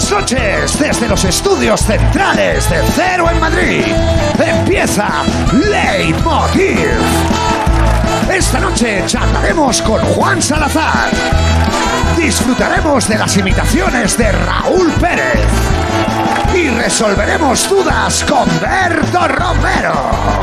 Buenas 0.00 0.12
noches 0.12 0.78
desde 0.78 1.08
los 1.08 1.24
estudios 1.26 1.82
centrales 1.82 2.70
de 2.70 2.76
Cero 2.94 3.28
en 3.30 3.38
Madrid. 3.38 3.84
Empieza 4.38 5.24
Leitmotiv. 5.52 6.88
Esta 8.32 8.60
noche 8.60 9.02
charlaremos 9.06 9.82
con 9.82 10.02
Juan 10.02 10.40
Salazar. 10.40 11.10
Disfrutaremos 12.16 13.08
de 13.08 13.18
las 13.18 13.36
imitaciones 13.36 14.16
de 14.16 14.32
Raúl 14.32 14.90
Pérez. 14.92 15.46
Y 16.54 16.70
resolveremos 16.70 17.68
dudas 17.68 18.24
con 18.24 18.48
Berto 18.58 19.28
Romero. 19.28 20.39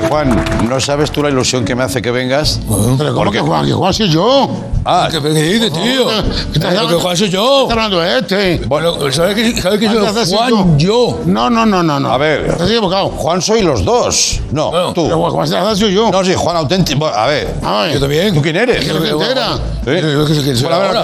Oye, 0.00 0.08
Juan, 0.08 0.44
¿no 0.68 0.80
sabes 0.80 1.10
tú 1.10 1.22
la 1.22 1.28
ilusión 1.28 1.64
que 1.64 1.74
me 1.74 1.82
hace 1.84 2.00
que 2.00 2.10
vengas? 2.10 2.60
Pero 2.98 3.14
¿cómo 3.14 3.30
que 3.30 3.40
Juan? 3.40 3.66
Que 3.66 3.72
Juan 3.72 3.92
soy 3.92 4.08
yo. 4.08 4.48
Ah, 4.84 5.08
¿Qué, 5.10 5.20
qué 5.20 5.28
dices, 5.28 5.72
tío? 5.72 6.06
¿Qué 6.52 6.58
estás 6.58 6.74
Eh, 6.74 6.86
que 6.88 6.94
Juan 6.94 7.16
soy 7.16 7.28
yo. 7.28 7.64
¿Qué 7.66 7.72
hablando 7.72 8.02
este? 8.02 8.58
Bueno, 8.66 8.94
¿sabes 9.12 9.34
que, 9.34 9.60
sabes 9.60 9.78
que 9.78 9.86
¿Qué 9.88 10.24
soy 10.24 10.36
Juan 10.36 10.78
yo? 10.78 11.20
No, 11.26 11.50
no, 11.50 11.66
no, 11.66 11.82
no. 11.82 12.00
no. 12.00 12.10
A 12.12 12.16
ver. 12.16 12.46
Estás 12.46 12.70
equivocado. 12.70 13.08
Juan 13.10 13.42
soy 13.42 13.60
los 13.62 13.84
dos. 13.84 14.40
No, 14.52 14.92
tú. 14.94 15.04
Pero 15.04 15.30
Juan 15.30 15.46
Salazar 15.46 15.76
soy 15.76 15.92
yo. 15.94 16.10
No, 16.10 16.24
sí, 16.24 16.32
Juan 16.34 16.56
auténtico. 16.56 17.06
A 17.06 17.26
ver, 17.26 17.54
A 17.62 17.82
ver. 17.82 17.94
Yo 17.94 18.00
también. 18.00 18.34
¿tú 18.34 18.40
quién 18.40 18.56
eres? 18.56 18.84
¿Qué 18.84 18.92
no 18.92 19.00
se 19.02 19.10
entera? 19.10 19.58
Quién 19.84 19.96
a 20.72 20.78
ver, 20.78 20.86
ahora. 20.86 21.02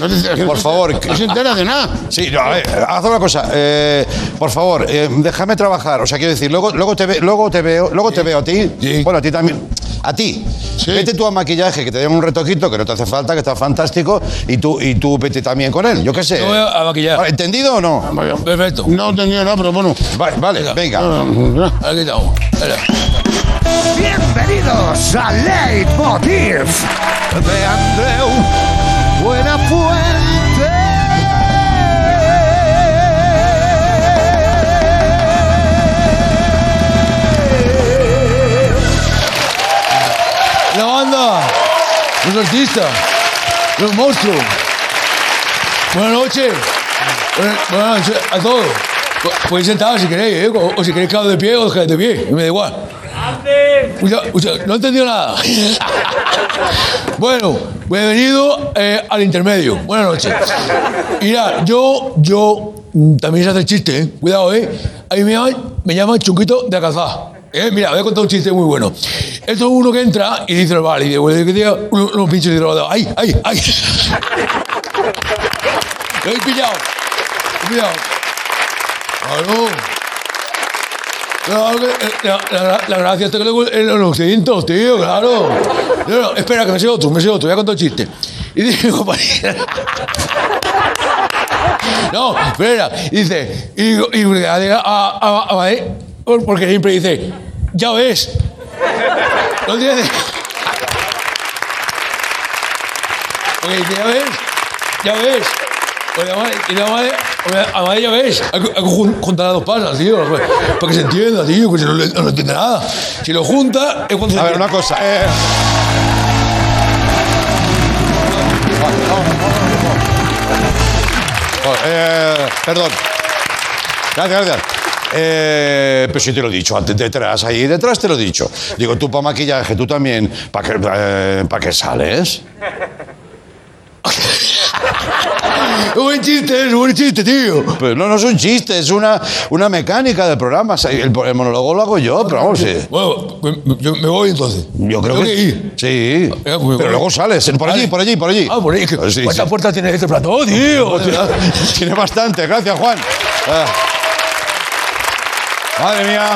No 0.00 0.46
Por 0.46 0.58
favor, 0.58 1.06
No 1.06 1.16
se 1.16 1.24
entera 1.24 1.54
de 1.54 1.64
nada. 1.64 1.88
Sí, 2.08 2.28
no, 2.30 2.40
a 2.40 2.50
ver, 2.50 2.86
haz 2.88 3.04
una 3.04 3.18
cosa. 3.18 3.48
eh, 3.52 4.06
por 4.38 4.50
favor, 4.50 4.86
eh, 4.88 5.08
déjame 5.18 5.56
trabajar. 5.56 6.00
O 6.00 6.06
sea, 6.06 6.18
quiero 6.18 6.32
decir, 6.32 6.50
luego, 6.50 6.70
luego, 6.70 6.94
te, 6.94 7.06
ve- 7.06 7.18
luego 7.20 7.50
te 7.50 7.62
veo, 7.62 7.90
luego 7.92 8.12
te 8.12 8.22
veo 8.22 8.35
a 8.38 8.44
ti. 8.44 8.70
Sí. 8.80 9.02
Bueno, 9.02 9.18
a 9.18 9.22
ti 9.22 9.30
también. 9.30 9.60
A 10.02 10.14
ti. 10.14 10.44
Sí. 10.76 10.92
Vete 10.92 11.14
tú 11.14 11.26
a 11.26 11.30
maquillaje, 11.30 11.84
que 11.84 11.90
te 11.90 11.98
den 11.98 12.12
un 12.12 12.22
retoquito, 12.22 12.70
que 12.70 12.78
no 12.78 12.84
te 12.84 12.92
hace 12.92 13.06
falta, 13.06 13.32
que 13.32 13.40
está 13.40 13.56
fantástico. 13.56 14.20
Y 14.46 14.58
tú, 14.58 14.80
y 14.80 14.94
tú 14.96 15.18
vete 15.18 15.42
también 15.42 15.72
con 15.72 15.84
él. 15.86 16.02
Yo 16.02 16.12
qué 16.12 16.22
sé. 16.22 16.38
Yo 16.38 16.46
voy 16.46 16.58
a, 16.58 16.84
maquillar. 16.84 17.18
Vale, 17.18 17.30
¿Entendido 17.30 17.76
o 17.76 17.80
no? 17.80 18.02
Perfecto. 18.44 18.84
No 18.88 19.10
entendía 19.10 19.42
nada, 19.44 19.56
pero 19.56 19.72
bueno. 19.72 19.94
Vale, 20.16 20.36
vale, 20.38 20.72
venga. 20.74 21.00
Ah, 21.02 21.72
Aquí 21.90 22.00
estamos. 22.00 22.38
Espera. 22.52 22.76
Bienvenidos 23.96 25.14
a 25.14 25.32
Leitmotiv 25.32 26.66
de 27.40 27.64
Andreu 27.64 28.28
Buenafuente. 29.22 30.25
Banda. 41.16 41.46
Los 42.34 42.44
artistas. 42.46 42.86
Los 43.78 43.94
monstruos. 43.94 44.36
Buenas 45.94 46.12
noches. 46.12 46.52
Buenas, 47.70 47.98
noches 48.08 48.22
a 48.32 48.38
todos. 48.38 48.66
Pu- 49.22 49.48
Podéis 49.48 49.66
sentar 49.66 49.98
si 49.98 50.06
queréis, 50.06 50.44
¿eh? 50.44 50.48
o, 50.48 50.72
o 50.80 50.84
si 50.84 50.92
queréis 50.92 51.10
quedar 51.10 51.26
de 51.26 51.36
pie 51.36 51.56
o 51.56 51.68
dejar 51.68 51.86
de 51.86 51.96
pie. 51.96 52.26
Me 52.30 52.42
da 52.42 52.46
igual. 52.48 52.74
Escucha, 54.00 54.50
no 54.66 54.74
he 54.74 54.76
entendido 54.76 55.04
nada. 55.04 55.36
bueno, 57.18 57.56
bienvenido 57.86 58.72
eh, 58.74 59.02
al 59.08 59.22
intermedio. 59.22 59.76
Buenas 59.76 60.06
noches. 60.06 60.34
Mira, 61.20 61.64
yo, 61.64 62.14
yo 62.18 62.74
mm, 62.92 63.16
también 63.16 63.44
se 63.44 63.50
hace 63.50 63.64
chiste, 63.64 63.98
¿eh? 63.98 64.08
Cuidado, 64.20 64.52
¿eh? 64.54 64.68
A 65.08 65.14
mí 65.14 65.24
me 65.24 65.32
llaman, 65.32 65.56
me 65.84 65.94
llaman 65.94 66.18
Chunquito 66.18 66.64
de 66.68 66.76
Alcazá. 66.76 67.35
Eh, 67.52 67.70
mira, 67.72 67.90
voy 67.90 68.00
a 68.00 68.02
contar 68.02 68.22
un 68.22 68.28
chiste 68.28 68.52
muy 68.52 68.64
bueno. 68.64 68.92
Esto 68.92 69.52
es 69.52 69.60
uno 69.62 69.90
que 69.92 70.02
entra 70.02 70.44
y 70.46 70.54
dice, 70.54 70.76
vale, 70.76 71.06
y 71.06 71.10
de 71.10 71.18
vuelta 71.18 71.44
que 71.44 71.52
diga 71.52 71.74
unos, 71.90 72.12
unos 72.14 72.28
pinches 72.30 72.52
de 72.52 72.58
droga. 72.58 72.86
¡Ay, 72.90 73.08
ay, 73.16 73.34
ay! 73.44 73.62
Lo 76.24 76.30
he 76.32 76.38
pillado. 76.40 76.72
Lo 76.72 77.66
he 77.66 77.68
pillado. 77.68 77.92
Claro. 79.22 79.68
Claro 81.46 81.78
eh, 81.88 82.10
la, 82.24 82.40
la, 82.50 82.80
la 82.88 82.98
gracia 82.98 83.26
es 83.26 83.32
que 83.32 83.38
luego 83.38 83.66
en 83.70 83.86
los 84.00 84.16
cintos, 84.16 84.66
tío, 84.66 84.96
claro. 84.96 85.48
No, 86.08 86.20
no, 86.20 86.32
espera, 86.36 86.66
que 86.66 86.72
me 86.72 86.80
sé 86.80 86.88
otro, 86.88 87.10
me 87.10 87.20
sé 87.20 87.28
otro, 87.28 87.46
voy 87.48 87.52
a 87.52 87.56
contar 87.56 87.74
un 87.74 87.78
chiste. 87.78 88.06
Y 88.54 88.62
digo, 88.62 88.98
compañera. 88.98 89.56
No, 92.12 92.36
espera, 92.38 92.90
y 93.10 93.16
dice, 93.16 93.72
y 93.76 93.94
y 94.18 94.44
a, 94.44 94.54
a, 94.54 95.18
a, 95.20 95.42
a 95.42 95.48
por- 95.48 96.15
porque 96.26 96.66
siempre 96.68 96.92
dice, 96.92 97.32
ya 97.72 97.92
ves. 97.92 98.30
¿No 99.68 99.74
entiendes? 99.74 100.08
Porque 103.60 103.76
dice, 103.76 103.94
ya 103.96 104.04
ves, 104.06 104.24
ya 105.04 105.14
ves. 105.14 105.46
Y 106.68 106.72
la 106.74 106.86
madre, 106.86 107.12
Madrid 107.82 108.02
ya 108.02 108.10
ves, 108.10 108.42
hay 108.52 108.60
que 108.60 108.68
hay 108.68 108.74
que 108.74 108.80
jun- 108.80 109.20
juntar 109.20 109.46
las 109.46 109.54
dos 109.54 109.64
pasas, 109.64 109.98
tío, 109.98 110.16
para 110.80 110.88
que 110.90 110.94
se 110.94 111.02
entienda, 111.02 111.44
tío, 111.46 111.70
que 111.72 111.78
si 111.78 111.84
no, 111.84 111.92
no 111.92 112.22
lo 112.22 112.28
entiende 112.30 112.54
nada. 112.54 112.82
Si 113.22 113.32
lo 113.32 113.44
junta, 113.44 114.06
es 114.08 114.16
cuando 114.16 114.34
se 114.34 114.40
A 114.40 114.44
ver, 114.44 114.56
una 114.56 114.68
cosa. 114.68 114.96
eh. 115.00 115.26
Eh, 121.84 122.48
perdón. 122.64 122.90
Gracias, 124.14 124.46
gracias. 124.46 124.75
Eh, 125.14 126.04
pero 126.08 126.20
si 126.20 126.32
te 126.32 126.40
lo 126.42 126.48
he 126.48 126.52
dicho 126.52 126.76
antes, 126.76 126.96
detrás, 126.96 127.44
ahí 127.44 127.66
detrás 127.66 127.98
te 127.98 128.08
lo 128.08 128.14
he 128.14 128.18
dicho. 128.18 128.50
Digo, 128.76 128.96
tú 128.96 129.10
para 129.10 129.22
maquillaje, 129.22 129.76
tú 129.76 129.86
también, 129.86 130.30
¿para 130.50 130.68
qué, 130.68 130.80
eh, 130.94 131.44
¿para 131.48 131.60
qué 131.66 131.72
sales? 131.72 132.42
Es 135.96 136.02
buen 136.02 136.20
chiste, 136.20 136.66
es 136.66 136.74
buen 136.74 136.94
chiste, 136.94 137.24
tío. 137.24 137.64
Pero 137.80 137.94
no, 137.94 138.06
no 138.06 138.16
es 138.16 138.24
un 138.24 138.36
chiste, 138.36 138.78
es 138.78 138.90
una, 138.90 139.20
una 139.50 139.68
mecánica 139.70 140.28
del 140.28 140.36
programa. 140.36 140.74
El, 140.90 141.00
el 141.24 141.34
monólogo 141.34 141.74
lo 141.74 141.82
hago 141.82 141.98
yo, 141.98 142.24
pero 142.28 142.42
vamos, 142.42 142.58
sí. 142.58 142.76
Bueno, 142.90 143.38
me, 143.42 143.52
me- 143.64 143.76
yo 143.80 143.94
me 143.96 144.06
voy 144.08 144.30
entonces. 144.30 144.66
Yo 144.74 145.00
creo 145.00 145.22
que 145.22 145.34
ir. 145.34 145.72
sí. 145.76 146.28
Pues, 146.30 146.42
pero 146.44 146.58
voy. 146.58 146.76
luego 146.78 147.10
sales, 147.10 147.50
por 147.58 147.70
allí, 147.70 147.86
por 147.86 148.00
allí, 148.00 148.16
por 148.16 148.28
allí. 148.30 148.46
Ah, 148.50 148.58
por 148.60 148.74
ahí. 148.74 148.84
que- 148.84 149.10
Sí, 149.10 149.22
¿Cuántas 149.24 149.44
sí. 149.46 149.48
puertas 149.50 149.72
tiene 149.72 149.90
este 149.90 150.06
plató, 150.06 150.44
tío? 150.44 150.98
Tiene 151.78 151.94
bastante, 151.94 152.46
gracias 152.46 152.78
Juan. 152.78 152.98
Ah. 153.48 153.64
Madre 155.78 156.04
mía. 156.06 156.30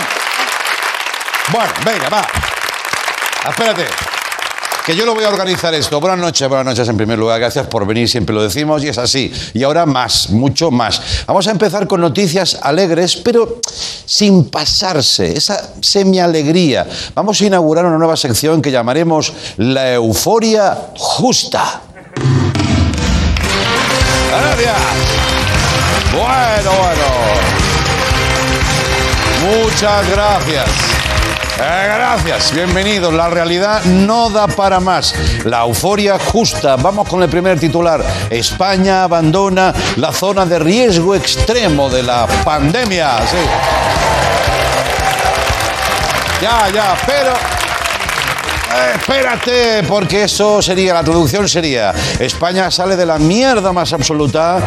Bueno, 1.50 1.72
venga, 1.84 2.08
va. 2.10 2.26
Espérate. 3.48 3.86
Que 4.84 4.94
yo 4.94 5.06
lo 5.06 5.14
voy 5.14 5.24
a 5.24 5.28
organizar 5.28 5.72
esto. 5.72 5.98
Buenas 6.00 6.18
noches, 6.18 6.48
buenas 6.48 6.66
noches 6.66 6.88
en 6.88 6.96
primer 6.96 7.18
lugar. 7.18 7.40
Gracias 7.40 7.66
por 7.66 7.86
venir, 7.86 8.08
siempre 8.08 8.34
lo 8.34 8.42
decimos 8.42 8.82
y 8.84 8.88
es 8.88 8.98
así. 8.98 9.32
Y 9.54 9.62
ahora 9.62 9.86
más, 9.86 10.30
mucho 10.30 10.70
más. 10.70 11.24
Vamos 11.26 11.46
a 11.46 11.52
empezar 11.52 11.86
con 11.86 12.00
noticias 12.00 12.58
alegres, 12.62 13.16
pero 13.16 13.60
sin 14.04 14.50
pasarse, 14.50 15.36
esa 15.36 15.74
semi-alegría. 15.80 16.86
Vamos 17.14 17.40
a 17.40 17.46
inaugurar 17.46 17.86
una 17.86 17.98
nueva 17.98 18.16
sección 18.16 18.60
que 18.60 18.70
llamaremos 18.70 19.32
La 19.56 19.92
Euforia 19.94 20.76
Justa. 20.96 21.82
Gracias. 24.30 24.76
Bueno, 26.12 26.70
bueno. 26.78 27.49
Muchas 29.50 30.08
gracias. 30.08 30.68
Eh, 31.58 31.92
gracias, 31.96 32.54
bienvenidos. 32.54 33.12
La 33.12 33.28
realidad 33.28 33.82
no 33.84 34.30
da 34.30 34.46
para 34.46 34.78
más. 34.78 35.12
La 35.44 35.62
euforia 35.62 36.18
justa. 36.20 36.76
Vamos 36.76 37.08
con 37.08 37.20
el 37.22 37.28
primer 37.28 37.58
titular. 37.58 38.00
España 38.30 39.02
abandona 39.02 39.74
la 39.96 40.12
zona 40.12 40.46
de 40.46 40.60
riesgo 40.60 41.16
extremo 41.16 41.90
de 41.90 42.04
la 42.04 42.28
pandemia. 42.44 43.18
Ya, 46.40 46.68
ya, 46.72 46.96
pero... 47.04 47.59
Eh, 48.72 48.92
espérate, 48.94 49.82
porque 49.88 50.25
eso 50.25 50.62
sería, 50.62 50.94
la 50.94 51.03
traducción 51.03 51.48
sería, 51.48 51.92
España 52.19 52.71
sale 52.71 52.97
de 52.97 53.04
la 53.04 53.18
mierda 53.18 53.72
más 53.72 53.92
absoluta, 53.92 54.60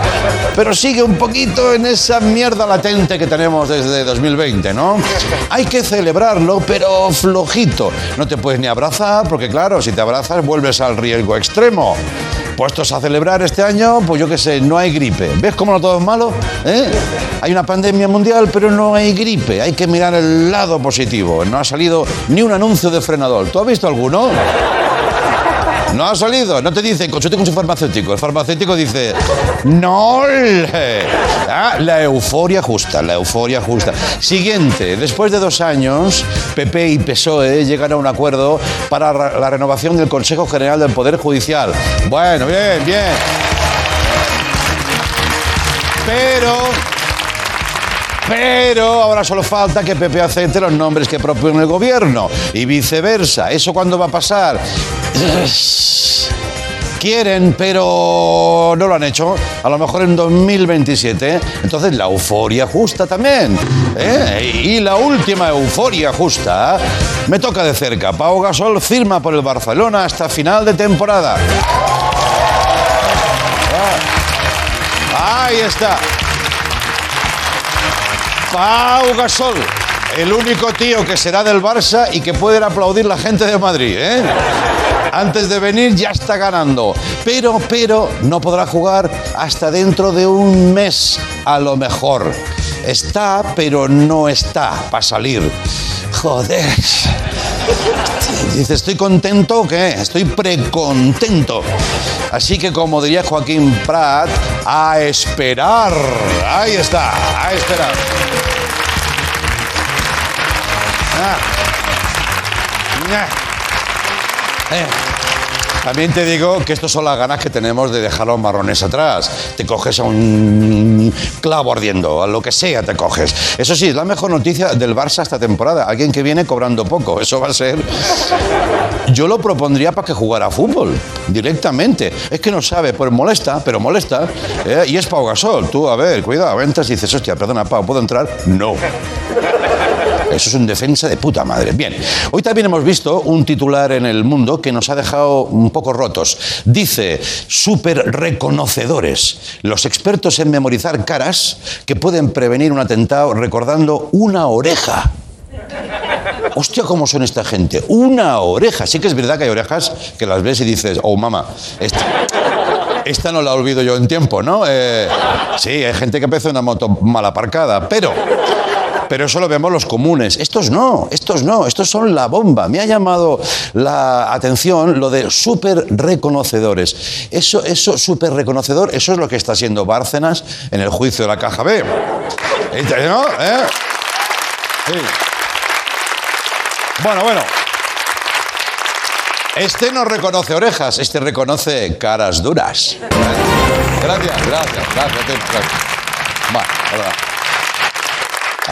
pero 0.55 0.73
sigue 0.73 1.01
un 1.01 1.15
poquito 1.15 1.73
en 1.73 1.85
esa 1.85 2.19
mierda 2.19 2.65
latente 2.65 3.17
que 3.17 3.27
tenemos 3.27 3.69
desde 3.69 4.03
2020, 4.03 4.73
¿no? 4.73 4.97
Hay 5.49 5.65
que 5.65 5.83
celebrarlo, 5.83 6.59
pero 6.59 7.11
flojito. 7.11 7.91
No 8.17 8.27
te 8.27 8.35
puedes 8.37 8.59
ni 8.59 8.67
abrazar, 8.67 9.27
porque 9.27 9.47
claro, 9.47 9.81
si 9.81 9.93
te 9.93 10.01
abrazas 10.01 10.45
vuelves 10.45 10.81
al 10.81 10.97
riesgo 10.97 11.37
extremo. 11.37 11.95
Puestos 12.55 12.91
a 12.91 13.01
celebrar 13.01 13.41
este 13.41 13.63
año, 13.63 14.01
pues 14.05 14.19
yo 14.19 14.27
qué 14.27 14.37
sé, 14.37 14.61
no 14.61 14.77
hay 14.77 14.91
gripe. 14.91 15.29
¿Ves 15.39 15.55
cómo 15.55 15.71
no 15.71 15.81
todo 15.81 15.97
es 15.97 16.03
malo? 16.03 16.31
¿Eh? 16.63 16.91
Hay 17.41 17.51
una 17.51 17.63
pandemia 17.65 18.07
mundial, 18.07 18.49
pero 18.53 18.69
no 18.69 18.93
hay 18.93 19.13
gripe. 19.13 19.61
Hay 19.61 19.73
que 19.73 19.87
mirar 19.87 20.13
el 20.13 20.51
lado 20.51 20.79
positivo. 20.79 21.43
No 21.45 21.57
ha 21.57 21.63
salido 21.63 22.05
ni 22.27 22.43
un 22.43 22.51
anuncio 22.51 22.91
de 22.91 23.01
frenador. 23.01 23.47
¿Tú 23.47 23.59
has 23.59 23.65
visto 23.65 23.87
alguno? 23.87 24.29
No 25.93 26.05
ha 26.05 26.15
salido. 26.15 26.61
No 26.61 26.71
te 26.73 26.81
dice 26.81 27.09
consulte 27.09 27.37
con 27.37 27.45
su 27.45 27.53
farmacéutico. 27.53 28.13
El 28.13 28.19
farmacéutico 28.19 28.75
dice 28.75 29.13
no. 29.65 30.23
Ah, 31.47 31.75
la 31.79 32.01
euforia 32.01 32.61
justa, 32.61 33.01
la 33.01 33.13
euforia 33.13 33.61
justa. 33.61 33.93
Siguiente. 34.19 34.95
Después 34.97 35.31
de 35.31 35.39
dos 35.39 35.61
años, 35.61 36.25
PP 36.55 36.87
y 36.89 36.99
PSOE 36.99 37.65
llegan 37.65 37.91
a 37.91 37.95
un 37.95 38.07
acuerdo 38.07 38.59
para 38.89 39.13
ra- 39.13 39.39
la 39.39 39.49
renovación 39.49 39.95
del 39.97 40.09
Consejo 40.09 40.47
General 40.47 40.79
del 40.79 40.91
Poder 40.91 41.17
Judicial. 41.17 41.71
Bueno, 42.09 42.47
bien, 42.47 42.83
bien. 42.85 43.13
Pero 46.05 46.53
pero 48.27 49.03
ahora 49.03 49.23
solo 49.23 49.43
falta 49.43 49.83
que 49.83 49.95
Pepe 49.97 50.21
acepte 50.21 50.59
los 50.61 50.71
nombres 50.71 51.07
que 51.09 51.19
propone 51.19 51.59
el 51.59 51.65
gobierno 51.65 52.29
y 52.53 52.65
viceversa. 52.65 53.51
¿Eso 53.51 53.73
cuándo 53.73 53.97
va 53.97 54.05
a 54.05 54.09
pasar? 54.09 54.59
Quieren, 57.03 57.53
pero 57.57 58.75
no 58.77 58.87
lo 58.87 58.95
han 58.95 59.03
hecho. 59.03 59.35
A 59.61 59.67
lo 59.67 59.77
mejor 59.77 60.03
en 60.03 60.15
2027. 60.15 61.37
Entonces 61.63 61.93
la 61.95 62.05
euforia 62.05 62.65
justa 62.65 63.05
también. 63.05 63.59
¿eh? 63.97 64.51
Y 64.63 64.79
la 64.79 64.95
última 64.95 65.49
euforia 65.49 66.13
justa 66.13 66.77
me 67.27 67.39
toca 67.39 67.61
de 67.63 67.73
cerca. 67.73 68.13
Pau 68.13 68.39
Gasol 68.39 68.79
firma 68.79 69.19
por 69.19 69.33
el 69.33 69.41
Barcelona 69.41 70.05
hasta 70.05 70.29
final 70.29 70.63
de 70.63 70.75
temporada. 70.75 71.35
Ahí 75.19 75.59
está. 75.59 75.97
Pau 78.53 79.13
Gasol, 79.17 79.55
el 80.17 80.31
único 80.31 80.71
tío 80.71 81.05
que 81.05 81.17
será 81.17 81.43
del 81.43 81.61
Barça 81.61 82.07
y 82.13 82.21
que 82.21 82.33
pueden 82.33 82.63
aplaudir 82.63 83.05
la 83.05 83.17
gente 83.17 83.45
de 83.45 83.57
Madrid, 83.57 83.97
¿eh? 83.99 84.23
Antes 85.13 85.47
de 85.47 85.59
venir 85.59 85.93
ya 85.93 86.09
está 86.09 86.37
ganando. 86.37 86.95
Pero, 87.23 87.59
pero, 87.69 88.09
no 88.23 88.41
podrá 88.41 88.65
jugar 88.65 89.11
hasta 89.35 89.69
dentro 89.69 90.11
de 90.11 90.25
un 90.25 90.73
mes, 90.73 91.19
a 91.45 91.59
lo 91.59 91.77
mejor. 91.77 92.33
Está, 92.83 93.53
pero 93.55 93.87
no 93.87 94.27
está 94.27 94.71
para 94.89 95.03
salir. 95.03 95.51
Joder. 96.13 96.65
Dice, 98.55 98.73
¿estoy 98.73 98.95
contento 98.95 99.61
o 99.61 99.67
qué? 99.67 99.89
Estoy 99.89 100.25
precontento. 100.25 101.61
Así 102.31 102.57
que, 102.57 102.73
como 102.73 102.99
diría 102.99 103.23
Joaquín 103.23 103.71
Prat, 103.85 104.29
a 104.65 104.99
esperar. 104.99 105.93
Ahí 106.43 106.73
está, 106.73 107.45
a 107.45 107.53
esperar. 107.53 107.93
Ah. 111.21 111.37
Ah. 113.11 115.02
También 115.83 116.13
te 116.13 116.23
digo 116.23 116.59
que 116.63 116.71
estas 116.71 116.91
son 116.91 117.03
las 117.03 117.17
ganas 117.17 117.39
que 117.39 117.49
tenemos 117.49 117.91
de 117.91 117.99
dejar 117.99 118.27
los 118.27 118.39
marrones 118.39 118.81
atrás. 118.83 119.29
Te 119.57 119.65
coges 119.65 119.99
a 119.99 120.03
un 120.03 121.13
clavo 121.41 121.73
ardiendo, 121.73 122.23
a 122.23 122.27
lo 122.27 122.41
que 122.41 122.51
sea 122.51 122.83
te 122.83 122.95
coges. 122.95 123.35
Eso 123.57 123.75
sí, 123.75 123.89
es 123.89 123.95
la 123.95 124.05
mejor 124.05 124.31
noticia 124.31 124.69
del 124.75 124.95
Barça 124.95 125.21
esta 125.21 125.37
temporada. 125.37 125.83
Alguien 125.83 126.11
que 126.11 126.23
viene 126.23 126.45
cobrando 126.45 126.85
poco. 126.85 127.19
Eso 127.19 127.39
va 127.39 127.47
a 127.47 127.53
ser... 127.53 127.77
Yo 129.11 129.27
lo 129.27 129.37
propondría 129.37 129.91
para 129.91 130.05
que 130.05 130.13
jugara 130.13 130.49
fútbol, 130.49 130.97
directamente. 131.27 132.13
Es 132.29 132.39
que 132.39 132.49
no 132.49 132.61
sabe, 132.61 132.93
pues 132.93 133.11
molesta, 133.11 133.61
pero 133.63 133.79
molesta. 133.79 134.27
¿eh? 134.65 134.85
Y 134.87 134.95
es 134.95 135.05
Pau 135.07 135.25
Gasol. 135.25 135.69
Tú, 135.69 135.89
a 135.89 135.97
ver, 135.97 136.23
cuidado, 136.23 136.61
entras 136.61 136.89
y 136.89 136.93
dices, 136.93 137.13
hostia, 137.13 137.35
perdona, 137.35 137.65
Pau, 137.65 137.85
¿puedo 137.85 137.99
entrar? 137.99 138.29
No. 138.45 138.75
Eso 140.33 140.49
es 140.49 140.55
un 140.55 140.65
defensa 140.65 141.07
de 141.07 141.17
puta 141.17 141.45
madre. 141.45 141.73
Bien, 141.73 141.95
hoy 142.31 142.41
también 142.41 142.65
hemos 142.65 142.83
visto 142.83 143.21
un 143.21 143.45
titular 143.45 143.91
en 143.91 144.07
el 144.07 144.23
mundo 144.23 144.59
que 144.59 144.71
nos 144.71 144.89
ha 144.89 144.95
dejado 144.95 145.43
un 145.43 145.69
poco 145.69 145.93
rotos. 145.93 146.37
Dice, 146.65 147.21
super 147.47 148.11
reconocedores, 148.11 149.37
los 149.61 149.85
expertos 149.85 150.39
en 150.39 150.49
memorizar 150.49 151.05
caras 151.05 151.57
que 151.85 151.95
pueden 151.95 152.31
prevenir 152.31 152.71
un 152.71 152.79
atentado 152.79 153.35
recordando 153.35 154.09
una 154.11 154.47
oreja. 154.47 155.11
Hostia, 156.55 156.83
¿cómo 156.83 157.05
son 157.05 157.21
esta 157.21 157.43
gente? 157.43 157.83
Una 157.89 158.39
oreja. 158.39 158.87
Sí 158.87 158.99
que 158.99 159.07
es 159.07 159.13
verdad 159.13 159.37
que 159.37 159.43
hay 159.43 159.49
orejas 159.51 159.91
que 160.17 160.25
las 160.25 160.41
ves 160.41 160.61
y 160.61 160.65
dices, 160.65 160.99
oh, 161.03 161.15
mamá, 161.15 161.45
esta, 163.05 163.31
no 163.31 163.41
la 163.41 163.53
olvido 163.53 163.83
yo 163.83 163.95
en 163.95 164.07
tiempo, 164.07 164.41
¿no? 164.41 164.63
Eh, 164.67 165.07
sí, 165.57 165.69
hay 165.69 165.93
gente 165.93 166.19
que 166.19 166.25
empezó 166.25 166.49
una 166.49 166.63
moto 166.63 166.89
mal 166.89 167.25
aparcada, 167.25 167.87
pero... 167.87 168.13
Pero 169.13 169.25
eso 169.25 169.39
lo 169.39 169.47
vemos 169.47 169.71
los 169.71 169.85
comunes. 169.85 170.37
Estos 170.37 170.71
no, 170.71 171.07
estos 171.11 171.43
no, 171.43 171.67
estos 171.67 171.87
son 171.87 172.15
la 172.15 172.25
bomba. 172.25 172.67
Me 172.67 172.79
ha 172.79 172.85
llamado 172.85 173.39
la 173.73 174.33
atención 174.33 174.99
lo 174.99 175.11
de 175.11 175.29
súper 175.29 175.85
reconocedores. 175.91 177.27
Eso, 177.29 177.63
eso, 177.63 177.95
súper 177.95 178.33
reconocedor, 178.33 178.89
eso 178.91 179.11
es 179.11 179.19
lo 179.19 179.27
que 179.27 179.35
está 179.35 179.51
haciendo 179.51 179.85
Bárcenas 179.85 180.43
en 180.71 180.81
el 180.81 180.89
juicio 180.89 181.25
de 181.25 181.29
la 181.29 181.37
Caja 181.37 181.61
B. 181.61 181.83
¿No? 181.83 183.25
¿Eh? 183.39 183.67
Sí. 184.87 184.93
Bueno, 187.03 187.21
bueno. 187.21 187.41
Este 189.57 189.91
no 189.91 190.05
reconoce 190.05 190.55
orejas, 190.55 190.97
este 190.97 191.19
reconoce 191.19 191.99
caras 191.99 192.41
duras. 192.41 192.97
Gracias, 194.01 194.47
gracias, 194.47 194.95
gracias. 194.95 195.25
gracias. 195.27 195.65
Bueno. 196.51 197.32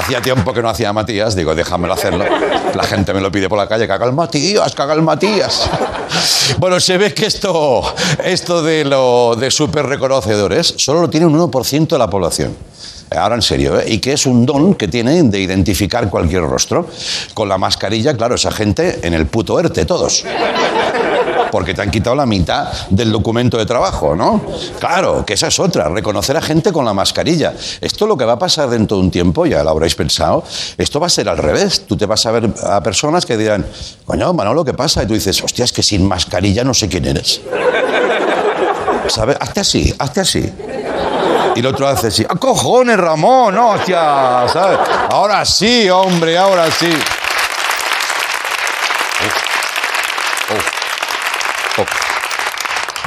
Hacía 0.02 0.20
tiempo 0.20 0.52
que 0.52 0.64
no 0.64 0.70
hacía 0.70 0.92
Matías, 0.92 1.36
digo, 1.36 1.54
déjamelo 1.54 1.94
hacerlo. 1.94 2.26
La 2.74 2.84
gente 2.84 3.14
me 3.14 3.22
lo 3.22 3.32
pide 3.32 3.48
por 3.48 3.58
la 3.58 3.68
calle, 3.68 3.88
caga 3.88 4.08
el 4.08 4.14
Matías, 4.14 4.74
caga 4.74 4.94
el 4.94 5.04
Matías. 5.04 5.70
Bueno, 6.58 6.80
se 6.80 6.98
ve 6.98 7.14
que 7.14 7.28
esto, 7.28 7.84
esto 8.24 8.64
de, 8.64 8.84
lo, 8.84 9.36
de 9.36 9.52
súper 9.52 9.86
reconocedores 9.86 10.74
solo 10.78 11.02
lo 11.02 11.10
tiene 11.10 11.28
un 11.28 11.38
1% 11.38 11.88
de 11.88 11.98
la 12.00 12.10
población. 12.10 12.58
Ahora 13.16 13.36
en 13.36 13.42
serio, 13.42 13.80
¿eh? 13.80 13.86
y 13.88 14.00
que 14.00 14.14
es 14.14 14.26
un 14.26 14.46
don 14.46 14.74
que 14.74 14.88
tienen 14.88 15.30
de 15.30 15.40
identificar 15.40 16.10
cualquier 16.10 16.44
rostro. 16.44 16.88
Con 17.34 17.48
la 17.48 17.58
mascarilla, 17.58 18.18
claro, 18.18 18.36
esa 18.36 18.52
gente 18.52 19.00
en 19.04 19.14
el 19.14 19.28
puto 19.28 19.60
ERTE, 19.60 19.86
todos 19.86 20.26
porque 21.52 21.74
te 21.74 21.82
han 21.82 21.92
quitado 21.92 22.16
la 22.16 22.26
mitad 22.26 22.70
del 22.90 23.12
documento 23.12 23.58
de 23.58 23.66
trabajo, 23.66 24.16
¿no? 24.16 24.42
Claro, 24.80 25.26
que 25.26 25.34
esa 25.34 25.48
es 25.48 25.60
otra, 25.60 25.90
reconocer 25.90 26.38
a 26.38 26.42
gente 26.42 26.72
con 26.72 26.86
la 26.86 26.94
mascarilla. 26.94 27.54
Esto 27.82 28.08
lo 28.08 28.18
que 28.18 28.26
va 28.26 28.34
a 28.34 28.40
pasar 28.40 28.70
dentro 28.70 28.98
de 28.98 29.04
un 29.04 29.12
tiempo, 29.12 29.46
ya 29.46 29.64
lo 29.64 29.70
habréis 29.70 29.96
pensado, 29.96 30.44
esto 30.78 31.00
va 31.00 31.08
a 31.08 31.10
ser 31.10 31.30
al 31.30 31.38
revés. 31.38 31.86
Tú 31.88 31.98
te 31.98 32.06
vas 32.06 32.26
a 32.26 32.32
ver 32.32 32.50
a 32.64 32.82
personas 32.82 33.26
que 33.26 33.38
dirán, 33.38 33.66
coño, 34.06 34.34
Manolo, 34.34 34.64
¿qué 34.64 34.74
pasa? 34.74 35.04
Y 35.04 35.08
tú 35.08 35.14
dices, 35.14 35.44
hostia, 35.44 35.66
es 35.66 35.74
que 35.74 35.84
sin 35.84 36.08
mascarilla 36.08 36.64
no 36.64 36.74
sé 36.74 36.88
quién 36.88 37.06
eres. 37.06 37.42
¿Sabes? 39.08 39.38
Hazte 39.40 39.60
así, 39.60 39.94
hazte 40.00 40.22
así. 40.22 40.54
Y 41.56 41.60
el 41.60 41.66
otro 41.66 41.88
hace 41.88 42.08
así, 42.08 42.26
¡ah, 42.30 42.36
cojones, 42.36 42.98
Ramón! 42.98 43.58
¡Hostia! 43.58 44.48
¿Sabes? 44.48 44.80
Ahora 45.10 45.44
sí, 45.44 45.90
hombre, 45.90 46.38
ahora 46.38 46.72
sí. 46.72 46.90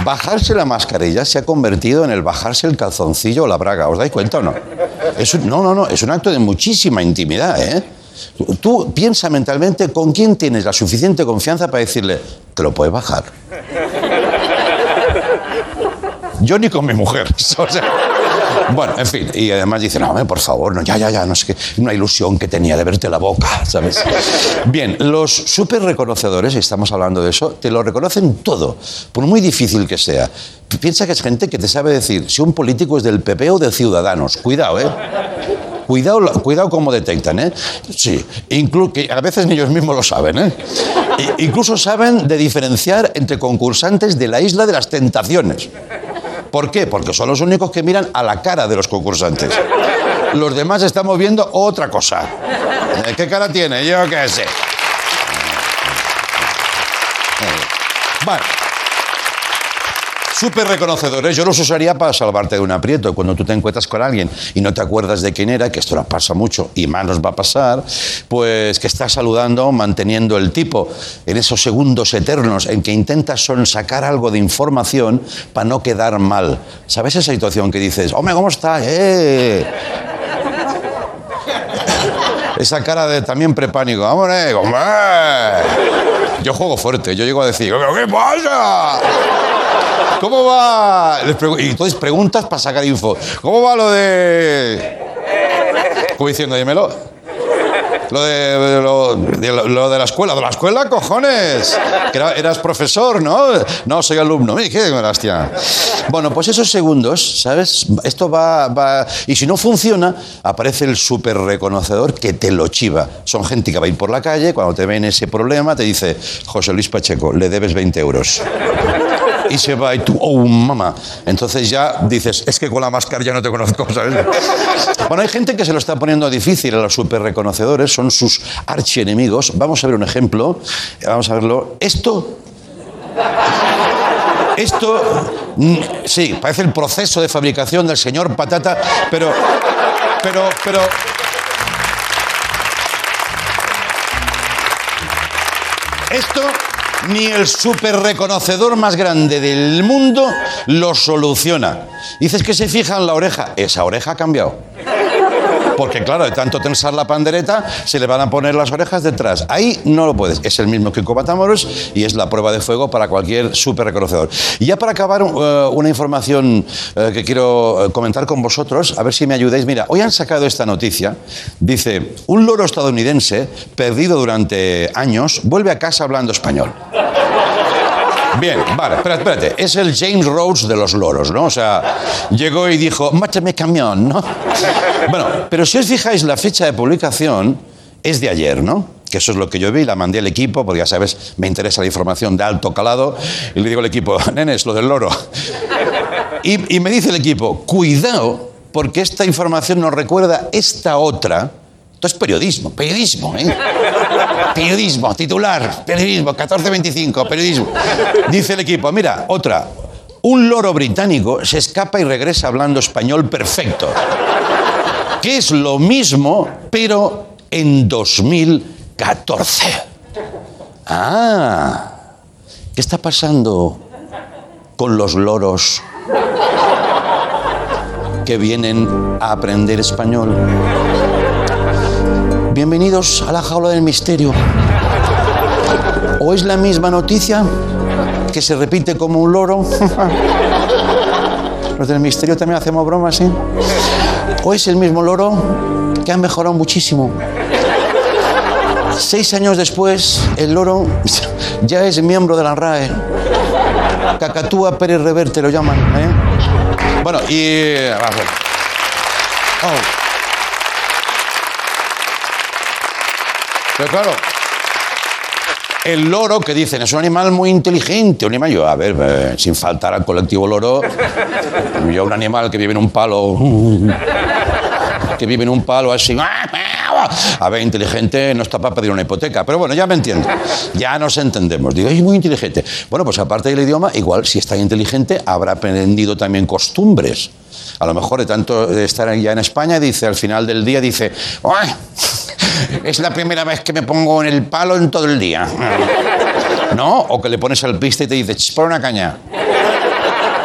Bajarse 0.05 0.55
la 0.55 0.65
mascarilla 0.65 1.25
se 1.25 1.39
ha 1.39 1.45
convertido 1.45 2.05
en 2.05 2.11
el 2.11 2.23
bajarse 2.23 2.67
el 2.67 2.77
calzoncillo 2.77 3.45
o 3.45 3.47
la 3.47 3.57
braga. 3.57 3.89
¿Os 3.89 3.97
dais 3.99 4.11
cuenta 4.11 4.39
o 4.39 4.43
no? 4.43 4.55
Es 5.17 5.33
un- 5.35 5.47
no, 5.49 5.63
no, 5.63 5.75
no. 5.75 5.87
Es 5.87 6.03
un 6.03 6.11
acto 6.11 6.31
de 6.31 6.39
muchísima 6.39 7.03
intimidad, 7.03 7.61
¿eh? 7.63 7.83
Tú, 8.61 8.93
piensa 8.93 9.29
mentalmente 9.31 9.89
con 9.93 10.13
quién 10.13 10.37
tienes 10.37 10.65
la 10.65 10.73
suficiente 10.73 11.25
confianza 11.25 11.67
para 11.69 11.79
decirle, 11.81 12.21
te 12.55 12.63
lo 12.63 12.73
puedes 12.73 12.93
bajar. 12.93 13.25
Yo 16.41 16.59
ni 16.59 16.69
con 16.69 16.85
mi 16.87 16.95
mujer. 16.95 17.29
O 17.59 17.69
sea, 17.69 17.83
bueno, 18.73 18.95
en 18.99 19.07
fin. 19.07 19.29
Y 19.35 19.51
además 19.51 19.81
dice, 19.83 19.99
no, 19.99 20.15
por 20.27 20.39
favor, 20.41 20.75
no, 20.75 20.83
ya, 20.83 20.97
ya, 20.97 21.11
ya, 21.11 21.27
no 21.27 21.33
es 21.33 21.45
que 21.45 21.57
una 21.79 21.93
ilusión 21.93 22.39
que 22.39 22.49
tenía 22.49 22.77
de 22.77 22.85
verte 22.85 23.09
la 23.09 23.19
boca, 23.19 23.65
¿sabes? 23.67 24.03
Bien, 24.67 24.97
los 25.01 25.33
súper 25.33 25.83
reconocedores, 25.83 26.55
estamos 26.55 26.93
hablando 26.93 27.23
de 27.23 27.31
eso, 27.31 27.51
te 27.61 27.71
lo 27.71 27.83
reconocen 27.83 28.37
todo, 28.37 28.77
por 29.13 29.27
muy 29.27 29.41
difícil 29.41 29.87
que 29.87 29.99
sea. 29.99 30.31
Piensa 30.81 31.07
que 31.07 31.13
es 31.13 31.23
gente 31.23 31.49
que 31.49 31.59
te 31.59 31.69
sabe 31.69 31.93
decir 31.93 32.29
si 32.29 32.43
un 32.43 32.53
político 32.53 32.97
es 32.99 33.05
del 33.05 33.21
PP 33.21 33.51
o 33.51 33.59
de 33.59 33.71
Ciudadanos. 33.71 34.39
Cuidado, 34.39 34.81
¿eh? 34.81 34.87
Cuidado, 35.87 36.21
cuidado 36.43 36.71
cómo 36.71 36.91
detectan, 36.91 37.39
¿eh? 37.39 37.53
Sí, 37.95 38.25
inclu- 38.49 38.91
que 38.91 39.13
a 39.13 39.21
veces 39.21 39.47
ni 39.47 39.53
ellos 39.55 39.69
mismos 39.69 39.95
lo 39.95 40.03
saben, 40.03 40.39
¿eh? 40.39 40.53
Incluso 41.39 41.77
saben 41.77 42.27
de 42.27 42.37
diferenciar 42.39 43.13
entre 43.15 43.39
concursantes 43.39 44.19
de 44.19 44.27
la 44.29 44.41
isla 44.41 44.65
de 44.67 44.73
las 44.73 44.89
tentaciones. 44.89 45.69
¿Por 46.55 46.71
qué? 46.71 46.87
Porque 46.87 47.13
son 47.13 47.29
los 47.29 47.41
únicos 47.41 47.73
que 47.73 47.83
miran 47.83 48.11
a 48.15 48.23
la 48.23 48.41
cara 48.41 48.69
de 48.69 48.77
los 48.77 48.87
concursantes. 48.87 49.51
Los 50.35 50.55
demás 50.55 50.85
estamos 50.85 51.19
viendo 51.19 51.49
otra 51.51 51.91
cosa. 51.91 52.29
¿Qué 53.17 53.29
cara 53.29 53.49
tiene? 53.49 53.85
Yo 53.85 54.09
qué 54.09 54.29
sé. 54.29 54.45
Vale. 58.25 58.64
Súper 60.45 60.69
reconocedores. 60.69 61.35
Yo 61.35 61.43
los 61.47 61.59
usaría 61.59 61.97
para 61.97 62.13
salvarte 62.13 62.57
de 62.57 62.61
un 62.61 62.71
aprieto. 62.71 63.15
Cuando 63.15 63.35
tú 63.35 63.47
te 63.47 63.55
encuentras 63.55 63.89
con 63.89 64.03
alguien 64.03 64.29
y 64.53 64.61
no 64.61 64.75
te 64.75 64.83
acuerdas 64.83 65.23
de 65.23 65.33
quién 65.33 65.49
era, 65.49 65.73
que 65.73 65.81
esto 65.81 65.97
nos 65.97 66.05
pasa 66.07 66.35
mucho 66.35 66.71
y 66.75 66.87
más 66.87 67.07
nos 67.07 67.19
va 67.19 67.31
a 67.31 67.35
pasar, 67.35 67.83
pues 68.29 68.79
que 68.79 68.87
estás 68.87 69.15
saludando, 69.15 69.73
manteniendo 69.73 70.37
el 70.37 70.53
tipo 70.53 70.87
en 71.25 71.39
esos 71.39 71.63
segundos 71.63 72.13
eternos 72.13 72.67
en 72.67 72.83
que 72.83 72.93
intentas 72.93 73.49
sacar 73.65 74.05
algo 74.05 74.31
de 74.31 74.37
información 74.37 75.23
para 75.55 75.65
no 75.65 75.83
quedar 75.83 76.19
mal. 76.19 76.59
¿Sabes 76.89 77.17
esa 77.17 77.33
situación 77.33 77.71
que 77.71 77.79
dices, 77.79 78.13
hombre, 78.13 78.35
¿cómo 78.35 78.49
estás? 78.49 78.83
¡Eh! 78.85 79.67
Esa 82.59 82.85
cara 82.85 83.07
de 83.07 83.23
también 83.23 83.55
prepánico. 83.55 84.07
¡Hombre! 84.07 84.53
¡Hombre! 84.53 84.79
Yo 86.43 86.53
juego 86.53 86.77
fuerte. 86.77 87.17
Yo 87.17 87.25
llego 87.25 87.41
a 87.41 87.47
decir, 87.47 87.73
¿qué 87.73 88.13
pasa? 88.13 89.01
¿Cómo 90.25 90.43
va? 90.43 91.19
Y 91.59 91.69
entonces 91.69 91.95
preguntas 91.97 92.47
para 92.47 92.59
sacar 92.59 92.83
info. 92.83 93.15
¿Cómo 93.43 93.61
va 93.61 93.77
lo 93.77 93.91
de...? 93.91 94.99
Como 96.17 96.29
diciendo, 96.29 96.57
dímelo. 96.57 96.89
Lo 98.11 98.23
de, 98.25 98.81
lo, 98.83 99.17
de, 99.91 99.99
la 99.99 100.05
escuela. 100.05 100.35
¿De 100.35 100.41
la 100.41 100.49
escuela, 100.49 100.89
cojones? 100.89 101.79
Que 102.11 102.17
era- 102.17 102.33
eras 102.33 102.57
profesor, 102.59 103.21
¿no? 103.21 103.49
No, 103.85 104.03
soy 104.03 104.17
alumno. 104.17 104.57
Qué 104.57 104.91
hostia. 104.93 105.51
Bueno, 106.09 106.33
pues 106.33 106.49
esos 106.49 106.71
segundos, 106.71 107.43
¿sabes? 107.43 107.85
Esto 108.03 108.31
va, 108.31 108.69
va... 108.69 109.07
Y 109.27 109.37
si 109.37 109.47
no 109.47 109.59
funciona, 109.59 110.15
aparece 110.43 110.87
el 110.87 110.97
súper 110.97 111.37
reconocedor 111.37 112.15
que 112.15 112.33
te 112.33 112.51
lo 112.51 112.69
chiva. 112.69 113.07
Son 113.25 113.45
gente 113.45 113.71
que 113.71 113.79
va 113.79 113.85
a 113.85 113.89
ir 113.91 113.99
por 113.99 114.09
la 114.09 114.23
calle, 114.23 114.55
cuando 114.55 114.73
te 114.73 114.87
ven 114.87 115.05
ese 115.05 115.27
problema, 115.29 115.77
te 115.77 115.83
dice, 115.83 116.17
José 116.47 116.73
Luis 116.73 116.89
Pacheco, 116.89 117.31
le 117.35 117.51
debes 117.51 117.75
20 117.75 118.01
euros 118.01 118.41
y 119.51 119.59
se 119.59 119.75
va 119.75 119.95
y 119.95 120.01
tú, 120.01 120.17
oh, 120.21 120.45
mamá. 120.47 120.95
Entonces 121.27 121.69
ya 121.69 121.99
dices, 122.03 122.45
es 122.47 122.59
que 122.59 122.69
con 122.71 122.81
la 122.81 122.91
máscara 122.91 123.25
ya 123.25 123.33
no 123.33 123.43
te 123.43 123.51
conozco. 123.51 123.87
Bueno, 125.09 125.23
hay 125.23 125.29
gente 125.29 125.57
que 125.57 125.65
se 125.65 125.73
lo 125.73 125.79
está 125.79 125.97
poniendo 125.99 126.31
difícil 126.31 126.75
a 126.75 126.79
los 126.79 126.95
super 126.95 127.21
reconocedores, 127.23 127.93
son 127.93 128.11
sus 128.11 128.41
archienemigos. 128.67 129.53
Vamos 129.57 129.83
a 129.85 129.87
ver 129.87 129.97
un 129.97 130.03
ejemplo, 130.03 130.59
vamos 131.07 131.31
a 131.31 131.35
verlo. 131.35 131.77
Esto. 131.81 132.39
Esto, 134.57 135.55
mm, 135.57 135.77
sí, 136.05 136.39
parece 136.41 136.63
el 136.63 136.73
proceso 136.73 137.21
de 137.21 137.29
fabricación 137.29 137.87
del 137.87 137.97
señor 137.97 138.35
Patata, 138.37 138.79
pero, 139.11 139.33
pero, 140.23 140.49
pero, 140.65 140.81
Esto 146.15 146.43
ni 147.09 147.27
el 147.27 147.47
súper 147.47 147.97
reconocedor 147.97 148.77
más 148.77 148.97
grande 148.97 149.41
del 149.41 149.83
mundo 149.83 150.31
lo 150.67 150.95
soluciona. 150.95 151.81
Dices 152.21 152.43
que 152.43 152.55
se 152.55 152.69
fija 152.69 152.97
en 152.97 153.07
la 153.07 153.15
oreja. 153.15 153.53
Esa 153.57 153.85
oreja 153.85 154.13
ha 154.13 154.17
cambiado. 154.17 154.59
Porque 155.77 156.05
claro, 156.05 156.25
de 156.25 156.31
tanto 156.33 156.61
tensar 156.61 156.95
la 156.95 157.07
pandereta, 157.07 157.65
se 157.85 157.99
le 157.99 158.07
van 158.07 158.21
a 158.21 158.31
poner 158.31 158.55
las 158.55 158.71
orejas 158.73 159.03
detrás. 159.03 159.45
Ahí 159.49 159.81
no 159.85 160.07
lo 160.07 160.15
puedes. 160.15 160.41
Es 160.45 160.59
el 160.59 160.69
mismo 160.69 160.93
que 160.93 161.03
Matamoros 161.15 161.93
y 161.95 162.05
es 162.05 162.15
la 162.15 162.29
prueba 162.29 162.51
de 162.53 162.61
fuego 162.61 162.91
para 162.91 163.09
cualquier 163.09 163.55
súper 163.55 163.87
reconocedor. 163.87 164.29
Y 164.59 164.67
ya 164.67 164.77
para 164.77 164.93
acabar, 164.93 165.23
eh, 165.23 165.69
una 165.73 165.89
información 165.89 166.65
eh, 166.97 167.11
que 167.15 167.25
quiero 167.25 167.87
eh, 167.87 167.93
comentar 167.93 168.27
con 168.27 168.43
vosotros, 168.43 168.99
a 168.99 169.03
ver 169.03 169.15
si 169.15 169.27
me 169.27 169.35
ayudáis. 169.35 169.65
Mira, 169.65 169.87
hoy 169.89 170.01
han 170.01 170.11
sacado 170.11 170.47
esta 170.47 170.67
noticia. 170.67 171.17
Dice, 171.61 172.15
un 172.27 172.45
loro 172.47 172.65
estadounidense, 172.65 173.49
perdido 173.77 174.19
durante 174.19 174.91
años, 174.95 175.41
vuelve 175.45 175.71
a 175.71 175.79
casa 175.79 176.05
hablando 176.05 176.33
español. 176.33 176.73
Bien, 178.41 178.59
vale, 178.77 178.97
espérate, 178.97 179.23
espérate. 179.23 179.63
Es 179.63 179.77
el 179.77 179.95
James 179.95 180.27
Rhodes 180.27 180.67
de 180.69 180.77
los 180.77 180.95
loros, 180.95 181.31
¿no? 181.31 181.45
O 181.45 181.51
sea, 181.51 182.29
llegó 182.31 182.69
y 182.69 182.77
dijo, 182.77 183.13
mátame 183.13 183.55
camión, 183.55 184.09
¿no? 184.09 184.23
Bueno, 185.09 185.27
pero 185.49 185.65
si 185.65 185.79
os 185.79 185.87
fijáis, 185.87 186.23
la 186.25 186.37
fecha 186.37 186.65
de 186.65 186.73
publicación 186.73 187.59
es 188.03 188.21
de 188.21 188.29
ayer, 188.29 188.63
¿no? 188.63 188.87
Que 189.11 189.19
eso 189.19 189.33
es 189.33 189.39
lo 189.39 189.49
que 189.49 189.59
yo 189.59 189.71
vi, 189.71 189.85
la 189.85 189.95
mandé 189.95 190.19
al 190.19 190.27
equipo, 190.27 190.65
porque 190.67 190.79
ya 190.79 190.87
sabes, 190.87 191.35
me 191.37 191.47
interesa 191.47 191.81
la 191.81 191.87
información 191.87 192.37
de 192.37 192.45
alto 192.45 192.75
calado, 192.75 193.17
y 193.55 193.61
le 193.61 193.69
digo 193.69 193.81
al 193.81 193.87
equipo, 193.87 194.19
nenes, 194.35 194.67
lo 194.67 194.75
del 194.75 194.89
loro. 194.89 195.09
Y, 196.43 196.77
y 196.77 196.81
me 196.81 196.91
dice 196.91 197.11
el 197.11 197.17
equipo, 197.17 197.61
cuidado, 197.61 198.51
porque 198.73 199.01
esta 199.01 199.25
información 199.25 199.81
nos 199.81 199.95
recuerda 199.95 200.49
esta 200.53 200.99
otra. 200.99 201.51
Esto 201.95 202.07
es 202.09 202.15
periodismo, 202.15 202.71
periodismo, 202.71 203.35
¿eh? 203.37 203.57
Periodismo, 204.55 205.15
titular, 205.15 205.85
periodismo, 205.85 206.31
1425, 206.31 207.29
periodismo. 207.29 207.69
Dice 208.31 208.55
el 208.55 208.61
equipo, 208.61 208.91
mira, 208.93 209.25
otra. 209.29 209.69
Un 210.23 210.49
loro 210.49 210.73
británico 210.73 211.45
se 211.45 211.59
escapa 211.59 212.01
y 212.01 212.05
regresa 212.05 212.49
hablando 212.49 212.81
español 212.81 213.29
perfecto. 213.29 213.89
Que 215.21 215.37
es 215.39 215.51
lo 215.51 215.79
mismo, 215.79 216.49
pero 216.71 217.27
en 217.51 217.89
2014. 217.89 219.67
Ah, 220.87 221.93
¿qué 222.75 222.81
está 222.81 222.99
pasando 222.99 223.79
con 224.77 224.97
los 224.97 225.15
loros 225.15 225.83
que 228.25 228.39
vienen 228.39 229.19
a 229.21 229.33
aprender 229.33 229.81
español? 229.81 230.35
Bienvenidos 232.55 233.23
a 233.27 233.33
la 233.33 233.43
jaula 233.43 233.71
del 233.71 233.83
misterio. 233.83 234.33
¿O 236.21 236.33
es 236.33 236.45
la 236.45 236.57
misma 236.57 236.89
noticia 236.89 237.43
que 238.33 238.41
se 238.41 238.55
repite 238.55 238.97
como 238.97 239.21
un 239.21 239.33
loro? 239.33 239.67
Los 241.79 241.89
del 241.89 241.99
misterio 241.99 242.37
también 242.37 242.57
hacemos 242.57 242.87
bromas, 242.87 243.17
¿sí? 243.17 243.29
¿O 244.45 244.55
es 244.55 244.69
el 244.69 244.77
mismo 244.77 245.03
loro 245.03 245.93
que 246.05 246.13
ha 246.13 246.17
mejorado 246.17 246.55
muchísimo? 246.55 247.11
Seis 248.97 249.35
años 249.35 249.57
después, 249.57 250.21
el 250.37 250.55
loro 250.55 250.87
ya 251.63 251.85
es 251.85 252.01
miembro 252.05 252.37
de 252.37 252.45
la 252.45 252.55
RAE. 252.55 252.89
Cacatúa 254.21 254.79
Pérez 254.79 255.01
Reverte 255.01 255.43
lo 255.43 255.51
llaman, 255.51 255.77
¿eh? 255.77 257.03
Bueno, 257.03 257.19
y... 257.29 257.75
Oh. 259.65 259.94
Pero 263.77 263.91
claro, 263.91 264.11
el 265.85 266.09
loro 266.09 266.39
que 266.41 266.55
dicen 266.55 266.81
es 266.83 266.93
un 266.93 267.01
animal 267.01 267.33
muy 267.33 267.51
inteligente, 267.51 268.25
un 268.25 268.33
animal, 268.33 268.51
yo, 268.51 268.67
a 268.67 268.77
ver, 268.77 268.97
eh, 268.99 269.35
sin 269.37 269.55
faltar 269.55 269.93
al 269.95 270.05
colectivo 270.05 270.47
loro, 270.47 270.81
yo 271.93 272.05
un 272.05 272.13
animal 272.13 272.51
que 272.51 272.57
vive 272.57 272.71
en 272.71 272.79
un 272.79 272.91
palo, 272.91 273.37
que 275.19 275.27
vive 275.27 275.43
en 275.43 275.49
un 275.49 275.65
palo 275.65 275.93
así, 275.93 276.17
a 277.41 277.49
ver, 277.51 277.63
inteligente 277.63 278.33
no 278.35 278.45
está 278.45 278.59
para 278.59 278.75
pedir 278.75 278.91
una 278.93 279.03
hipoteca, 279.03 279.45
pero 279.45 279.59
bueno, 279.59 279.75
ya 279.75 279.87
me 279.87 279.95
entiendo, 279.95 280.29
ya 280.75 280.99
nos 280.99 281.17
entendemos, 281.19 281.75
digo, 281.75 281.89
es 281.89 282.01
muy 282.01 282.17
inteligente. 282.17 282.65
Bueno, 282.89 283.05
pues 283.05 283.19
aparte 283.19 283.49
del 283.51 283.61
idioma, 283.61 283.91
igual 283.95 284.25
si 284.25 284.39
está 284.39 284.57
inteligente 284.57 285.21
habrá 285.27 285.53
aprendido 285.53 286.17
también 286.17 286.47
costumbres. 286.47 287.31
A 287.79 287.87
lo 287.87 287.95
mejor 287.95 288.21
de 288.21 288.27
tanto 288.27 288.71
estar 288.79 289.13
ya 289.17 289.33
en 289.33 289.39
España, 289.39 289.81
dice 289.81 290.07
al 290.07 290.15
final 290.15 290.47
del 290.47 290.65
día, 290.65 290.81
dice, 290.81 291.13
"Ay, 291.43 291.75
es 292.85 292.99
la 292.99 293.11
primera 293.11 293.45
vez 293.45 293.61
que 293.61 293.73
me 293.73 293.83
pongo 293.83 294.23
en 294.23 294.29
el 294.33 294.43
palo 294.45 294.77
en 294.77 294.91
todo 294.91 295.05
el 295.07 295.19
día. 295.19 295.47
¿No? 296.77 296.99
O 297.01 297.21
que 297.23 297.29
le 297.29 297.39
pones 297.39 297.63
al 297.65 297.79
pista 297.79 298.05
y 298.05 298.07
te 298.07 298.15
dice, 298.15 298.35
"Ch, 298.35 298.55
pon 298.55 298.67
una 298.67 298.81
caña. 298.81 299.17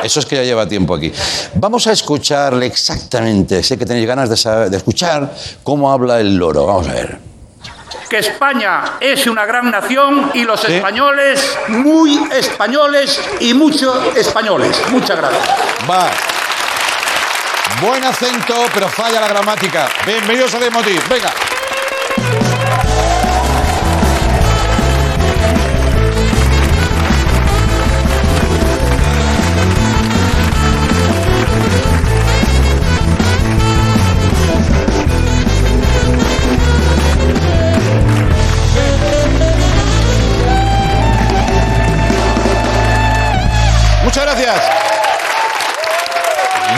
Eso 0.03 0.20
es 0.22 0.25
que 0.25 0.36
ya 0.38 0.44
lleva 0.44 0.65
tiempo 0.68 0.96
aquí. 0.96 1.12
Vamos 1.56 1.86
a 1.88 1.91
escucharle 1.91 2.65
exactamente. 2.68 3.62
Sé 3.63 3.77
que 3.77 3.86
tenéis 3.86 4.08
ganas 4.08 4.29
de, 4.29 4.38
saber- 4.38 4.70
de 4.70 4.77
escuchar 4.77 5.34
cómo 5.63 5.91
habla 5.91 6.20
el 6.20 6.36
loro. 6.38 6.65
Vamos 6.65 6.88
a 6.88 6.94
ver. 6.94 7.20
que 8.10 8.18
España 8.18 8.94
es 9.00 9.27
una 9.27 9.46
gran 9.46 9.70
nación 9.70 10.32
y 10.34 10.44
los 10.44 10.62
Sí. 10.62 10.74
españoles 10.74 11.56
muy 11.68 12.20
españoles 12.32 13.20
y 13.39 13.53
muchos 13.53 13.96
españoles. 14.18 14.75
Muchas 14.89 15.15
gracias. 15.18 15.44
Va. 15.88 16.10
Buen 17.82 18.03
acento, 18.03 18.56
pero 18.74 18.88
falla 18.89 19.22
la 19.22 19.27
gramática. 19.27 19.88
Bienvenidos 20.08 20.53
a 20.56 20.60
Leitmotiv. 20.60 21.08
Venga. 21.08 21.29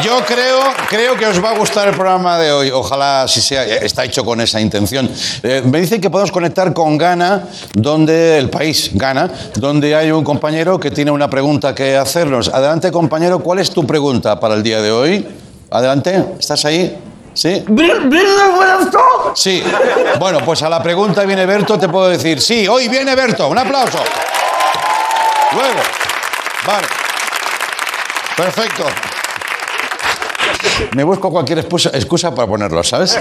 Yo 0.04 0.20
creo, 0.26 0.60
creo 0.90 1.16
que 1.16 1.26
os 1.28 1.44
va 1.44 1.52
a 1.52 1.58
gustar 1.58 1.88
el 1.88 1.94
programa 1.94 2.38
de 2.38 2.52
hoy. 2.52 2.72
Ojalá 2.72 3.28
si 3.28 3.42
sea, 3.42 3.64
está 3.64 4.04
hecho 4.04 4.26
con 4.26 4.42
esa 4.42 4.60
intención. 4.60 5.10
Eh, 5.44 5.62
me 5.66 5.80
dicen 5.80 6.02
que 6.02 6.10
podemos 6.10 6.32
conectar 6.32 6.74
con 6.74 6.98
Ghana, 6.98 7.48
donde 7.74 8.38
el 8.38 8.50
país, 8.50 8.90
Ghana, 8.94 9.30
donde 9.56 9.96
hay 9.96 10.12
un 10.12 10.24
compañero 10.24 10.80
que 10.80 10.90
tiene 10.90 11.12
una 11.12 11.30
pregunta 11.30 11.76
que 11.76 11.96
hacernos. 11.98 12.50
Adelante, 12.50 12.92
compañero, 12.92 13.40
¿cuál 13.40 13.60
es 13.60 13.70
tu 13.70 13.86
pregunta 13.86 14.40
para 14.40 14.56
el 14.56 14.64
día 14.64 14.82
de 14.82 14.92
hoy? 14.92 15.28
Adelante, 15.70 16.34
¿estás 16.40 16.66
ahí? 16.66 16.98
¿Sí? 17.34 17.64
Sí. 19.36 19.64
Bueno, 20.20 20.40
pues 20.44 20.64
a 20.64 20.70
la 20.70 20.82
pregunta 20.82 21.24
viene 21.26 21.46
Berto, 21.46 21.78
te 21.78 21.88
puedo 21.88 22.10
decir, 22.10 22.42
sí, 22.42 22.68
hoy 22.68 22.88
viene 22.88 23.16
Berto. 23.16 23.48
Un 23.48 23.58
aplauso. 23.58 24.00
Luego. 25.54 25.80
Vale. 26.66 26.88
Perfecto. 28.36 28.86
Me 30.96 31.04
busco 31.04 31.32
cualquier 31.32 31.60
excusa, 31.60 32.36
para 32.36 32.48
ponerlo, 32.48 32.84
¿sabes? 32.84 33.18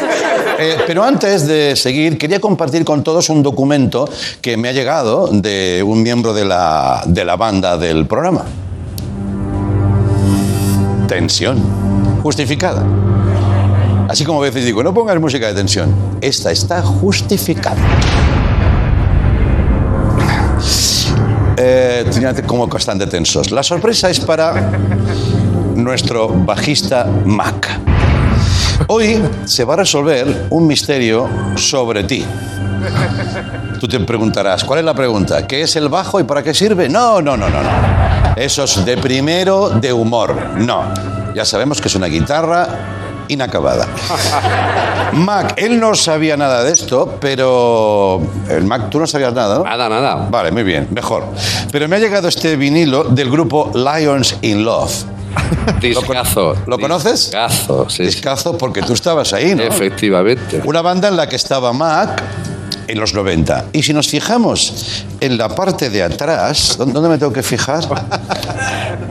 Eh, 0.58 0.76
pero 0.86 1.04
antes 1.04 1.46
de 1.46 1.76
seguir, 1.76 2.18
quería 2.18 2.40
compartir 2.40 2.84
con 2.84 3.02
todos 3.02 3.28
un 3.28 3.42
documento 3.42 4.08
que 4.40 4.56
me 4.56 4.68
ha 4.68 4.72
llegado 4.72 5.28
de 5.28 5.82
un 5.86 6.02
miembro 6.02 6.34
de 6.34 6.44
la, 6.44 7.02
de 7.06 7.24
la 7.24 7.36
banda 7.36 7.76
del 7.76 8.06
programa. 8.06 8.44
Tensión. 11.08 11.58
Justificada. 12.22 12.84
Así 14.08 14.24
como 14.24 14.40
a 14.40 14.42
veces 14.42 14.64
digo, 14.64 14.82
no 14.82 14.92
pongas 14.92 15.18
música 15.20 15.46
de 15.46 15.54
tensión. 15.54 15.94
Esta 16.20 16.50
está 16.50 16.82
justificada. 16.82 17.80
Eh, 21.56 22.04
como 22.46 22.66
bastante 22.66 23.06
tensos. 23.06 23.50
La 23.50 23.62
sorpresa 23.62 24.08
es 24.10 24.18
para 24.20 24.72
nuestro 25.82 26.28
bajista 26.28 27.06
Mac. 27.24 27.68
Hoy 28.86 29.22
se 29.44 29.64
va 29.64 29.74
a 29.74 29.76
resolver 29.78 30.46
un 30.50 30.66
misterio 30.66 31.28
sobre 31.56 32.04
ti. 32.04 32.24
Tú 33.78 33.88
te 33.88 34.00
preguntarás, 34.00 34.64
¿cuál 34.64 34.80
es 34.80 34.84
la 34.84 34.94
pregunta? 34.94 35.46
¿Qué 35.46 35.62
es 35.62 35.76
el 35.76 35.88
bajo 35.88 36.20
y 36.20 36.24
para 36.24 36.42
qué 36.42 36.54
sirve? 36.54 36.88
No, 36.88 37.22
no, 37.22 37.36
no, 37.36 37.48
no, 37.48 37.62
no. 37.62 37.70
Eso 38.36 38.64
es 38.64 38.84
de 38.84 38.96
primero 38.96 39.70
de 39.70 39.92
humor. 39.92 40.34
No. 40.58 40.84
Ya 41.34 41.44
sabemos 41.44 41.80
que 41.80 41.88
es 41.88 41.94
una 41.94 42.06
guitarra 42.06 42.68
inacabada. 43.28 43.86
Mac, 45.12 45.54
él 45.56 45.78
no 45.78 45.94
sabía 45.94 46.36
nada 46.36 46.64
de 46.64 46.72
esto, 46.72 47.16
pero... 47.20 48.20
El 48.48 48.64
Mac, 48.64 48.90
tú 48.90 48.98
no 48.98 49.06
sabías 49.06 49.32
nada, 49.32 49.58
¿no? 49.58 49.64
Nada, 49.64 49.88
nada. 49.88 50.28
Vale, 50.30 50.50
muy 50.50 50.62
bien, 50.62 50.88
mejor. 50.90 51.24
Pero 51.70 51.88
me 51.88 51.96
ha 51.96 51.98
llegado 51.98 52.28
este 52.28 52.56
vinilo 52.56 53.04
del 53.04 53.30
grupo 53.30 53.70
Lions 53.74 54.36
in 54.42 54.64
Love. 54.64 55.04
Discazo. 55.80 56.54
¿Lo 56.66 56.78
conoces? 56.78 57.26
Discazo, 57.30 57.88
sí. 57.88 58.02
Discazo 58.04 58.56
porque 58.58 58.82
tú 58.82 58.92
estabas 58.94 59.32
ahí, 59.32 59.54
¿no? 59.54 59.62
Efectivamente. 59.62 60.62
Una 60.64 60.82
banda 60.82 61.08
en 61.08 61.16
la 61.16 61.28
que 61.28 61.36
estaba 61.36 61.72
Mac 61.72 62.22
en 62.88 62.98
los 62.98 63.14
90. 63.14 63.66
Y 63.72 63.82
si 63.82 63.92
nos 63.92 64.08
fijamos 64.08 65.04
en 65.20 65.38
la 65.38 65.48
parte 65.48 65.90
de 65.90 66.02
atrás, 66.02 66.76
¿dó- 66.78 66.84
¿dónde 66.86 67.08
me 67.08 67.18
tengo 67.18 67.32
que 67.32 67.42
fijar? 67.42 67.84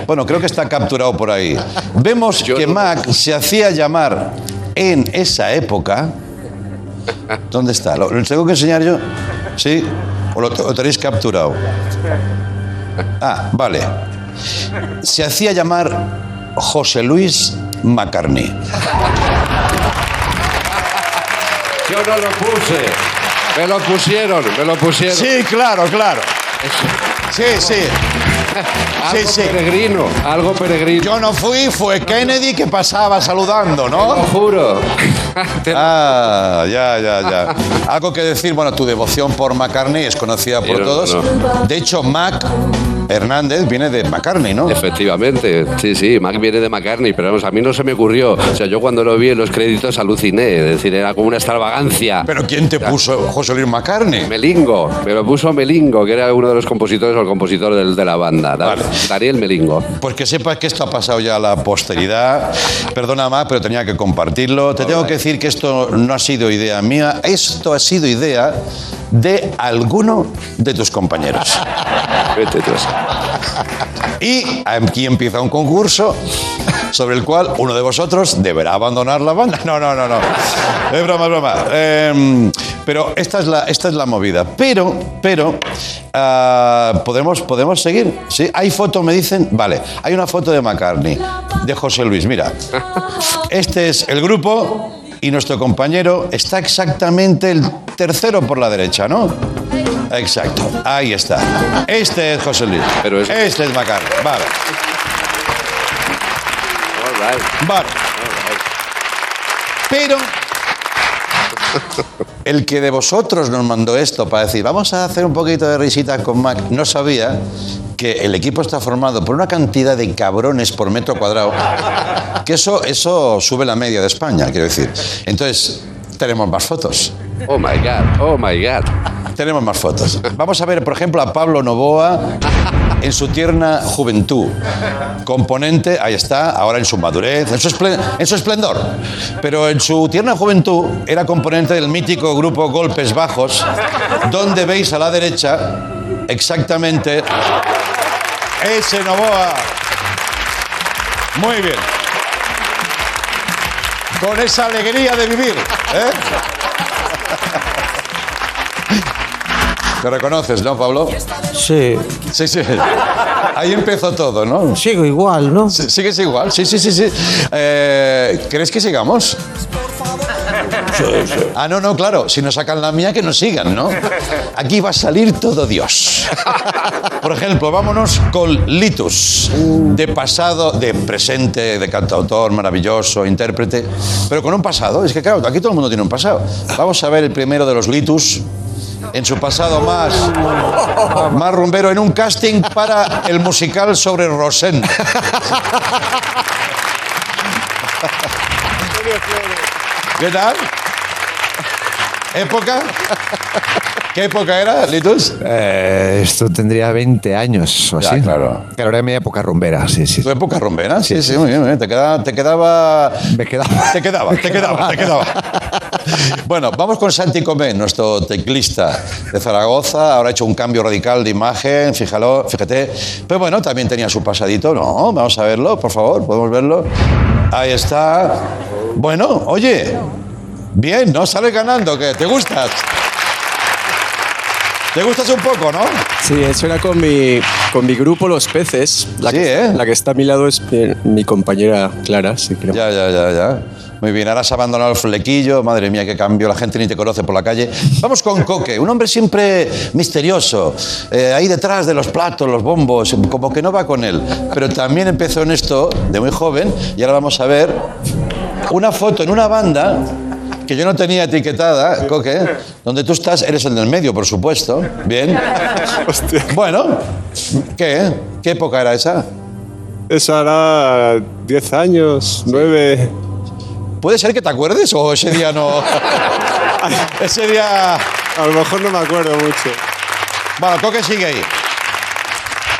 Bueno, 0.08 0.26
creo 0.26 0.40
que 0.40 0.48
está 0.48 0.68
capturado 0.68 1.16
por 1.16 1.30
ahí. 1.30 1.56
Vemos 1.94 2.44
Yo 2.44 2.56
que 2.56 2.66
no- 2.66 2.74
Mac 2.74 3.08
se 3.12 3.32
hacía 3.34 3.70
llamar 3.70 4.32
en 4.74 5.08
esa 5.14 5.54
época. 5.54 6.10
¿Dónde 7.52 7.74
está? 7.74 7.96
¿Lo, 7.96 8.10
lo 8.10 8.24
tengo 8.24 8.44
que 8.44 8.54
enseñar 8.54 8.82
yo? 8.82 8.98
¿Sí? 9.56 9.84
¿O 10.34 10.42
lo, 10.42 10.50
lo 10.50 10.74
tenéis 10.74 10.98
capturado? 10.98 11.54
Ah, 13.22 13.50
vale. 13.54 13.82
Se 15.02 15.24
hacía 15.24 15.52
llamar 15.52 16.52
José 16.56 17.04
Luis 17.04 17.56
McCartney. 17.84 18.56
Yo 21.90 21.98
no 22.06 22.18
lo 22.18 22.30
puse. 22.32 22.86
Me 23.58 23.68
lo 23.68 23.80
pusieron, 23.80 24.44
me 24.58 24.64
lo 24.66 24.76
pusieron. 24.76 25.16
Sí, 25.18 25.44
claro, 25.50 25.84
claro. 25.86 26.22
Sí, 27.32 27.44
sí. 27.60 27.74
algo 29.04 29.18
sí, 29.28 29.28
sí. 29.28 29.42
peregrino, 29.42 30.06
algo 30.26 30.54
peregrino. 30.54 31.04
Yo 31.04 31.20
no 31.20 31.34
fui, 31.34 31.70
fue 31.72 32.00
Kennedy 32.02 32.54
que 32.54 32.68
pasaba 32.68 33.22
saludando, 33.22 33.86
Te 33.86 33.92
¿no? 33.92 34.16
lo 34.16 34.24
juro. 34.24 34.82
Te- 35.64 35.74
Ah, 35.76 36.66
ya, 36.70 37.00
ya, 37.00 37.22
ya. 37.22 37.56
Algo 37.88 38.12
que 38.14 38.22
decir, 38.22 38.54
bueno, 38.54 38.74
tu 38.74 38.86
devoción 38.86 39.32
por 39.34 39.54
McCartney 39.54 40.06
es 40.06 40.16
conocida 40.16 40.62
por 40.62 40.84
todos. 40.84 41.16
no. 41.16 41.66
De 41.66 41.78
hecho, 41.78 42.04
Mac 42.04 42.44
Hernández 43.10 43.68
viene 43.68 43.90
de 43.90 44.04
McCartney, 44.06 44.54
¿no? 44.54 44.70
Efectivamente, 44.70 45.66
sí, 45.82 45.96
sí, 45.96 46.20
Mac 46.20 46.40
viene 46.40 46.60
de 46.60 46.70
McCartney, 46.70 47.14
pero 47.14 47.30
vamos, 47.30 47.44
a 47.44 47.52
mí 47.52 47.62
no 47.62 47.74
se 47.74 47.84
me 47.84 47.94
ocurrió. 47.94 48.34
O 48.34 48.56
sea, 48.56 48.68
yo 48.68 48.80
cuando 48.80 49.04
lo 49.04 49.18
vi 49.18 49.30
en 49.32 49.38
los 49.38 49.50
créditos 49.52 49.98
aluciné, 50.00 50.58
es 50.60 50.66
decir, 50.78 50.94
era 50.94 51.14
como 51.14 51.28
una 51.28 51.38
extravagancia. 51.38 52.24
Pero 52.26 52.46
¿quién 52.46 52.70
te 52.70 52.80
puso 52.80 53.18
José 53.30 53.54
Luis 53.56 53.68
McCartney? 53.68 54.28
Melingo, 54.28 54.90
me 55.06 55.14
lo 55.14 55.26
puso 55.26 55.52
Melingo, 55.52 56.06
que 56.06 56.14
era 56.14 56.34
uno 56.34 56.50
de 56.50 56.56
los 56.56 56.66
compositores 56.66 57.16
o 57.18 57.22
el 57.22 57.28
compositor 57.28 57.74
del- 57.76 57.96
de 57.96 58.06
la 58.06 58.16
banda. 58.16 58.56
Da- 58.56 58.68
Vale. 58.68 58.84
Daniel 59.10 59.38
Melingo. 59.38 59.84
Pues 60.00 60.14
que 60.16 60.26
sepas 60.26 60.58
que 60.58 60.68
esto 60.68 60.84
ha 60.84 60.90
pasado 60.90 61.20
ya 61.20 61.36
a 61.38 61.40
la 61.40 61.56
posteridad. 61.64 62.52
Perdona, 62.94 63.30
Mac, 63.30 63.48
pero 63.50 63.60
tenía 63.62 63.84
que 63.84 63.98
compartirlo. 63.98 64.76
Te 64.76 64.86
tengo 64.86 65.06
que 65.08 65.14
decir 65.14 65.40
que 65.40 65.48
esto 65.48 65.90
no 65.92 66.14
ha 66.14 66.20
sido 66.20 66.52
idea 66.52 66.82
mía, 66.82 67.22
esto 67.24 67.74
ha 67.74 67.80
sido 67.80 68.06
idea 68.08 68.54
de 69.12 69.52
alguno 69.58 70.28
de 70.58 70.74
tus 70.74 70.92
compañeros. 70.92 71.60
Vete 72.38 72.60
tú. 72.62 72.72
Y 74.22 74.64
aquí 74.66 75.06
empieza 75.06 75.40
un 75.40 75.50
concurso 75.50 76.16
sobre 76.92 77.16
el 77.16 77.24
cual 77.24 77.54
uno 77.58 77.74
de 77.74 77.82
vosotros 77.82 78.42
deberá 78.42 78.74
abandonar 78.74 79.22
la 79.22 79.34
banda. 79.34 79.60
No, 79.64 79.80
no, 79.80 79.96
no, 79.96 80.08
no. 80.08 80.20
Es 80.92 81.04
broma, 81.04 81.26
es 81.26 81.30
broma. 81.30 81.54
Em, 81.72 82.52
pero 82.86 83.14
esta 83.16 83.40
es 83.40 83.48
la, 83.48 83.64
esta 83.64 83.90
es 83.90 83.94
la 83.94 84.06
movida. 84.06 84.44
Pero, 84.44 84.96
pero, 85.22 85.60
ah, 86.14 87.02
¿podemos, 87.06 87.42
¿podemos 87.42 87.82
seguir? 87.82 88.20
¿Sí? 88.28 88.50
¿Hay 88.54 88.72
foto, 88.72 89.04
me 89.04 89.14
dicen? 89.14 89.50
Vale, 89.52 89.82
hay 90.04 90.14
una 90.14 90.28
foto 90.28 90.52
de 90.52 90.62
McCartney, 90.62 91.18
de 91.66 91.74
José 91.74 92.04
Luis, 92.04 92.26
mira. 92.26 92.52
Este 93.50 93.90
es 93.90 94.08
el 94.10 94.22
grupo 94.22 95.02
y 95.22 95.32
nuestro 95.32 95.58
compañero 95.60 96.30
está 96.32 96.60
exactamente 96.60 97.52
el 97.52 97.64
tercero 97.96 98.42
por 98.42 98.58
la 98.58 98.70
derecha, 98.70 99.08
¿no? 99.08 99.59
Exacto, 100.12 100.70
ahí 100.86 101.14
está. 101.14 101.86
Este 101.88 102.34
es 102.36 102.44
José 102.44 102.66
Luis. 102.66 102.82
Pero 103.04 103.22
es- 103.22 103.30
Este 103.30 103.64
es 103.66 103.74
McCartney. 103.74 104.24
Vale, 104.24 104.44
All 107.06 107.32
right. 107.34 107.68
vale. 107.68 107.90
Pero 109.90 110.18
el 112.46 112.66
que 112.66 112.82
de 112.82 112.90
vosotros 112.90 113.50
nos 113.50 113.64
mandó 113.64 113.98
esto 113.98 114.28
para 114.30 114.46
decir, 114.46 114.64
vamos 114.64 114.94
a 114.94 115.06
hacer 115.06 115.26
un 115.26 115.34
poquito 115.34 115.68
de 115.68 115.78
risita 115.78 116.22
con 116.24 116.42
Mac, 116.42 116.60
no 116.70 116.86
sabía 116.86 117.40
que 117.98 118.14
el 118.14 118.34
equipo 118.36 118.62
está 118.62 118.80
formado 118.80 119.24
por 119.26 119.36
una 119.36 119.48
cantidad 119.48 119.98
de 119.98 120.14
cabrones 120.16 120.72
por 120.72 120.90
metro 120.90 121.16
cuadrado, 121.16 121.52
que 122.46 122.54
eso, 122.54 122.84
eso 122.84 123.40
sube 123.42 123.66
la 123.66 123.76
media 123.76 124.00
de 124.02 124.08
España, 124.08 124.46
quiero 124.52 124.64
decir. 124.66 124.92
Entonces, 125.26 125.82
tenemos 126.18 126.48
más 126.48 126.64
fotos. 126.66 127.12
Oh 127.48 127.58
my 127.58 127.78
God, 127.78 128.20
oh 128.22 128.38
my 128.38 128.62
God. 128.62 128.84
Tenemos 129.36 129.64
más 129.64 129.78
fotos. 129.78 130.20
Vamos 130.36 130.60
a 130.62 130.66
ver, 130.66 130.84
por 130.84 130.94
ejemplo, 130.94 131.22
a 131.22 131.32
Pablo 131.32 131.64
Novoa 131.64 132.20
en 133.02 133.14
su 133.14 133.30
tierna 133.30 133.80
juventud. 133.84 134.48
Componente, 135.24 135.98
ahí 136.02 136.14
está, 136.14 136.50
ahora 136.52 136.78
en 136.78 136.86
su 136.86 136.98
madurez, 136.98 137.50
en 137.52 137.60
su, 137.60 137.70
esplen- 137.70 138.00
en 138.20 138.28
su 138.28 138.36
esplendor. 138.36 138.78
Pero 139.42 139.70
en 139.70 139.80
su 139.80 140.10
tierna 140.10 140.36
juventud 140.36 140.86
era 141.08 141.26
componente 141.26 141.74
del 141.74 141.88
mítico 141.88 142.36
grupo 142.36 142.70
Golpes 142.70 143.14
Bajos, 143.14 143.66
donde 144.30 144.66
veis 144.66 144.92
a 144.92 145.00
la 145.00 145.10
derecha 145.10 145.58
exactamente 146.28 147.24
ese 148.78 149.02
Novoa. 149.04 149.54
Muy 151.38 151.62
bien. 151.62 151.76
Con 154.20 154.38
esa 154.42 154.66
alegría 154.66 155.16
de 155.16 155.28
vivir. 155.28 155.56
¿eh? 155.94 156.12
¿Te 160.02 160.10
reconoces, 160.10 160.62
no, 160.64 160.78
Pablo? 160.78 161.10
Sí, 161.54 161.96
Sí, 162.32 162.48
sí. 162.48 162.62
Ahí 163.56 163.74
empezó 163.74 164.14
todo, 164.14 164.46
¿no? 164.46 164.76
sigo 164.76 165.04
igual, 165.04 165.54
¿no? 165.54 165.70
Sí, 165.70 165.90
¿Sigues 165.90 166.18
igual? 166.20 166.52
Sí, 166.52 166.66
sí, 166.66 166.80
sí, 166.80 166.92
sí. 166.92 167.06
Eh, 167.52 168.48
¿Crees 168.50 168.72
que 168.72 168.80
sigamos? 168.80 169.36
Ah, 171.56 171.68
no, 171.68 171.80
no, 171.82 171.96
claro. 171.96 172.28
Si 172.30 172.42
nos 172.42 172.56
sacan 172.56 172.82
la 172.82 172.92
mía, 172.92 173.12
que 173.14 173.22
nos 173.22 173.38
sigan, 173.38 173.76
¿no? 173.76 173.90
Aquí 174.56 174.80
va 174.80 174.90
a 174.90 174.94
salir 174.94 175.34
todo 175.34 175.66
Dios. 175.66 176.28
Por 177.22 177.34
ejemplo, 177.34 177.72
vámonos 177.72 178.20
con 178.32 178.66
Litus, 178.66 179.52
de 179.54 180.08
pasado, 180.10 180.72
de 180.72 180.94
presente, 180.94 181.80
de 181.80 181.90
cantautor 181.90 182.52
maravilloso, 182.52 183.26
intérprete, 183.26 183.86
pero 184.30 184.42
con 184.42 184.54
un 184.54 184.62
pasado. 184.62 185.04
Es 185.04 185.14
que, 185.14 185.22
claro, 185.22 185.42
aquí 185.46 185.60
todo 185.60 185.70
el 185.70 185.76
mundo 185.76 185.90
tiene 185.90 186.04
un 186.04 186.10
pasado. 186.10 186.42
Vamos 186.78 187.04
a 187.04 187.10
ver 187.10 187.26
el 187.26 187.32
primero 187.32 187.66
de 187.66 187.74
los 187.74 187.88
Litus, 187.88 188.42
en 189.14 189.26
su 189.26 189.38
pasado 189.38 189.82
más, 189.82 190.14
más 191.34 191.54
rumbero, 191.54 191.92
en 191.92 192.00
un 192.00 192.12
casting 192.12 192.62
para 192.62 193.24
el 193.28 193.40
musical 193.40 193.96
sobre 193.96 194.28
Rosén. 194.28 194.82
¿Qué 200.20 200.30
tal? 200.30 200.56
¿Época? 202.36 202.82
¿Qué 204.14 204.26
época 204.26 204.60
era, 204.62 204.86
Litus? 204.86 205.34
Eh, 205.44 206.22
esto 206.24 206.50
tendría 206.50 206.92
20 206.92 207.36
años 207.36 207.94
o 207.94 208.00
Ya, 208.00 208.12
así. 208.12 208.22
claro. 208.22 208.66
Claro, 208.76 208.90
era 208.92 209.02
mi 209.02 209.14
época 209.14 209.42
rumbera, 209.42 209.88
sí, 209.88 210.06
sí. 210.06 210.22
¿Tu 210.22 210.30
época 210.30 210.60
rumbera? 210.60 211.02
Sí, 211.04 211.22
sí, 211.22 211.38
muy 211.38 211.48
bien, 211.48 211.60
muy 211.60 211.68
bien. 211.70 211.80
Te 211.80 211.88
quedaba, 211.88 212.24
te 212.24 212.34
quedaba... 212.34 213.12
Me 213.38 213.46
quedaba. 213.46 213.92
Te 213.94 214.02
quedaba, 214.02 214.32
te 214.36 214.52
quedaba, 214.52 214.90
te 214.90 214.98
quedaba. 214.98 215.26
Bueno, 216.48 216.72
vamos 216.72 216.98
con 216.98 217.12
Santi 217.12 217.44
Comé, 217.44 217.74
nuestro 217.74 218.22
teclista 218.26 219.00
de 219.32 219.40
Zaragoza. 219.40 220.16
Ahora 220.16 220.30
ha 220.30 220.32
hecho 220.32 220.46
un 220.46 220.56
cambio 220.56 220.82
radical 220.84 221.24
de 221.24 221.30
imagen, 221.30 221.94
fíjalo, 221.94 222.46
fíjate. 222.50 222.92
Pero 223.28 223.40
bueno, 223.40 223.62
también 223.62 223.88
tenía 223.88 224.10
su 224.10 224.24
pasadito, 224.24 224.74
¿no? 224.74 225.14
Vamos 225.14 225.38
a 225.38 225.44
verlo, 225.44 225.80
por 225.80 225.92
favor, 225.92 226.26
podemos 226.26 226.50
verlo. 226.50 226.84
Ahí 227.52 227.72
está. 227.72 228.34
Bueno, 228.96 229.44
oye, 229.46 229.98
bien, 230.74 231.12
¿no? 231.12 231.26
Sales 231.26 231.54
ganando, 231.54 231.98
¿qué? 231.98 232.14
¿Te 232.18 232.26
gustas? 232.26 232.70
¿Te 234.94 235.04
gustas 235.04 235.30
un 235.30 235.40
poco, 235.40 235.72
no? 235.72 235.82
Sí, 236.24 236.42
eso 236.44 236.66
era 236.66 236.80
con 236.80 237.00
mi, 237.00 237.40
con 237.72 237.86
mi 237.86 237.94
grupo 237.96 238.28
Los 238.28 238.48
Peces. 238.48 239.08
La, 239.20 239.30
Sí, 239.30 239.38
que, 239.38 239.54
¿eh? 239.66 239.74
la 239.76 239.86
que 239.86 239.92
está 239.92 240.12
a 240.12 240.14
mi 240.16 240.24
lado 240.24 240.48
es 240.48 240.62
mi, 240.72 240.94
mi 241.04 241.24
compañera 241.24 241.92
Clara, 242.06 242.38
sí, 242.38 242.56
creo. 242.56 242.74
Ya, 242.74 242.90
ya, 242.90 243.10
ya, 243.12 243.32
ya. 243.32 243.60
Muy 244.02 244.12
bien, 244.14 244.28
ahora 244.30 244.42
has 244.42 244.52
abandonado 244.52 244.92
el 244.92 244.98
flequillo. 244.98 245.62
Madre 245.62 245.92
mía, 245.92 246.06
qué 246.06 246.16
cambio. 246.18 246.48
La 246.48 246.56
gente 246.56 246.80
ni 246.80 246.88
te 246.88 246.96
conoce 246.96 247.24
por 247.24 247.36
la 247.36 247.44
calle. 247.44 247.70
Vamos 248.02 248.24
con 248.24 248.44
Coque, 248.44 248.80
un 248.80 248.90
hombre 248.90 249.08
siempre 249.08 249.70
misterioso. 249.94 250.74
eh, 251.12 251.34
ahí 251.36 251.48
detrás 251.48 251.86
de 251.86 251.94
los 251.94 252.08
platos, 252.08 252.48
los 252.50 252.64
bombos, 252.64 253.16
como 253.30 253.54
que 253.54 253.62
no 253.62 253.72
va 253.72 253.86
con 253.86 254.04
él. 254.04 254.20
Pero 254.54 254.70
también 254.70 255.08
empezó 255.08 255.44
en 255.44 255.52
esto 255.52 255.90
de 256.10 256.20
muy 256.20 256.32
joven 256.32 256.74
y 256.98 257.02
ahora 257.04 257.14
vamos 257.14 257.40
a 257.42 257.46
ver 257.46 257.70
una 258.72 258.92
foto 258.92 259.22
en 259.22 259.30
una 259.30 259.48
banda 259.48 259.98
que 260.70 260.76
yo 260.76 260.86
no 260.86 260.96
tenía 260.96 261.24
etiquetada, 261.24 262.06
Coque, 262.06 262.48
donde 262.86 263.04
tú 263.04 263.14
estás, 263.14 263.42
eres 263.42 263.66
el 263.66 263.74
del 263.74 263.88
medio, 263.88 264.14
por 264.14 264.24
supuesto. 264.24 264.84
Bien. 265.06 265.36
Bueno, 266.54 267.00
¿qué? 267.76 268.14
¿Qué 268.44 268.52
época 268.52 268.80
era 268.80 268.94
esa? 268.94 269.26
Eso 270.08 270.36
hará 270.36 271.20
10 271.48 271.74
años, 271.74 272.44
9. 272.46 273.10
¿Puede 274.00 274.20
ser 274.20 274.32
que 274.32 274.44
te 274.44 274.50
acuerdes 274.50 274.94
o 274.94 275.12
ese 275.12 275.32
día 275.32 275.52
no? 275.52 275.82
ese 277.20 277.48
día. 277.48 277.96
A 277.96 278.46
lo 278.46 278.54
mejor 278.54 278.80
no 278.82 278.92
me 278.92 279.00
acuerdo 279.00 279.36
mucho. 279.38 279.72
Bueno, 280.60 280.78
Coque 280.84 281.02
sigue 281.02 281.26
ahí. 281.26 281.42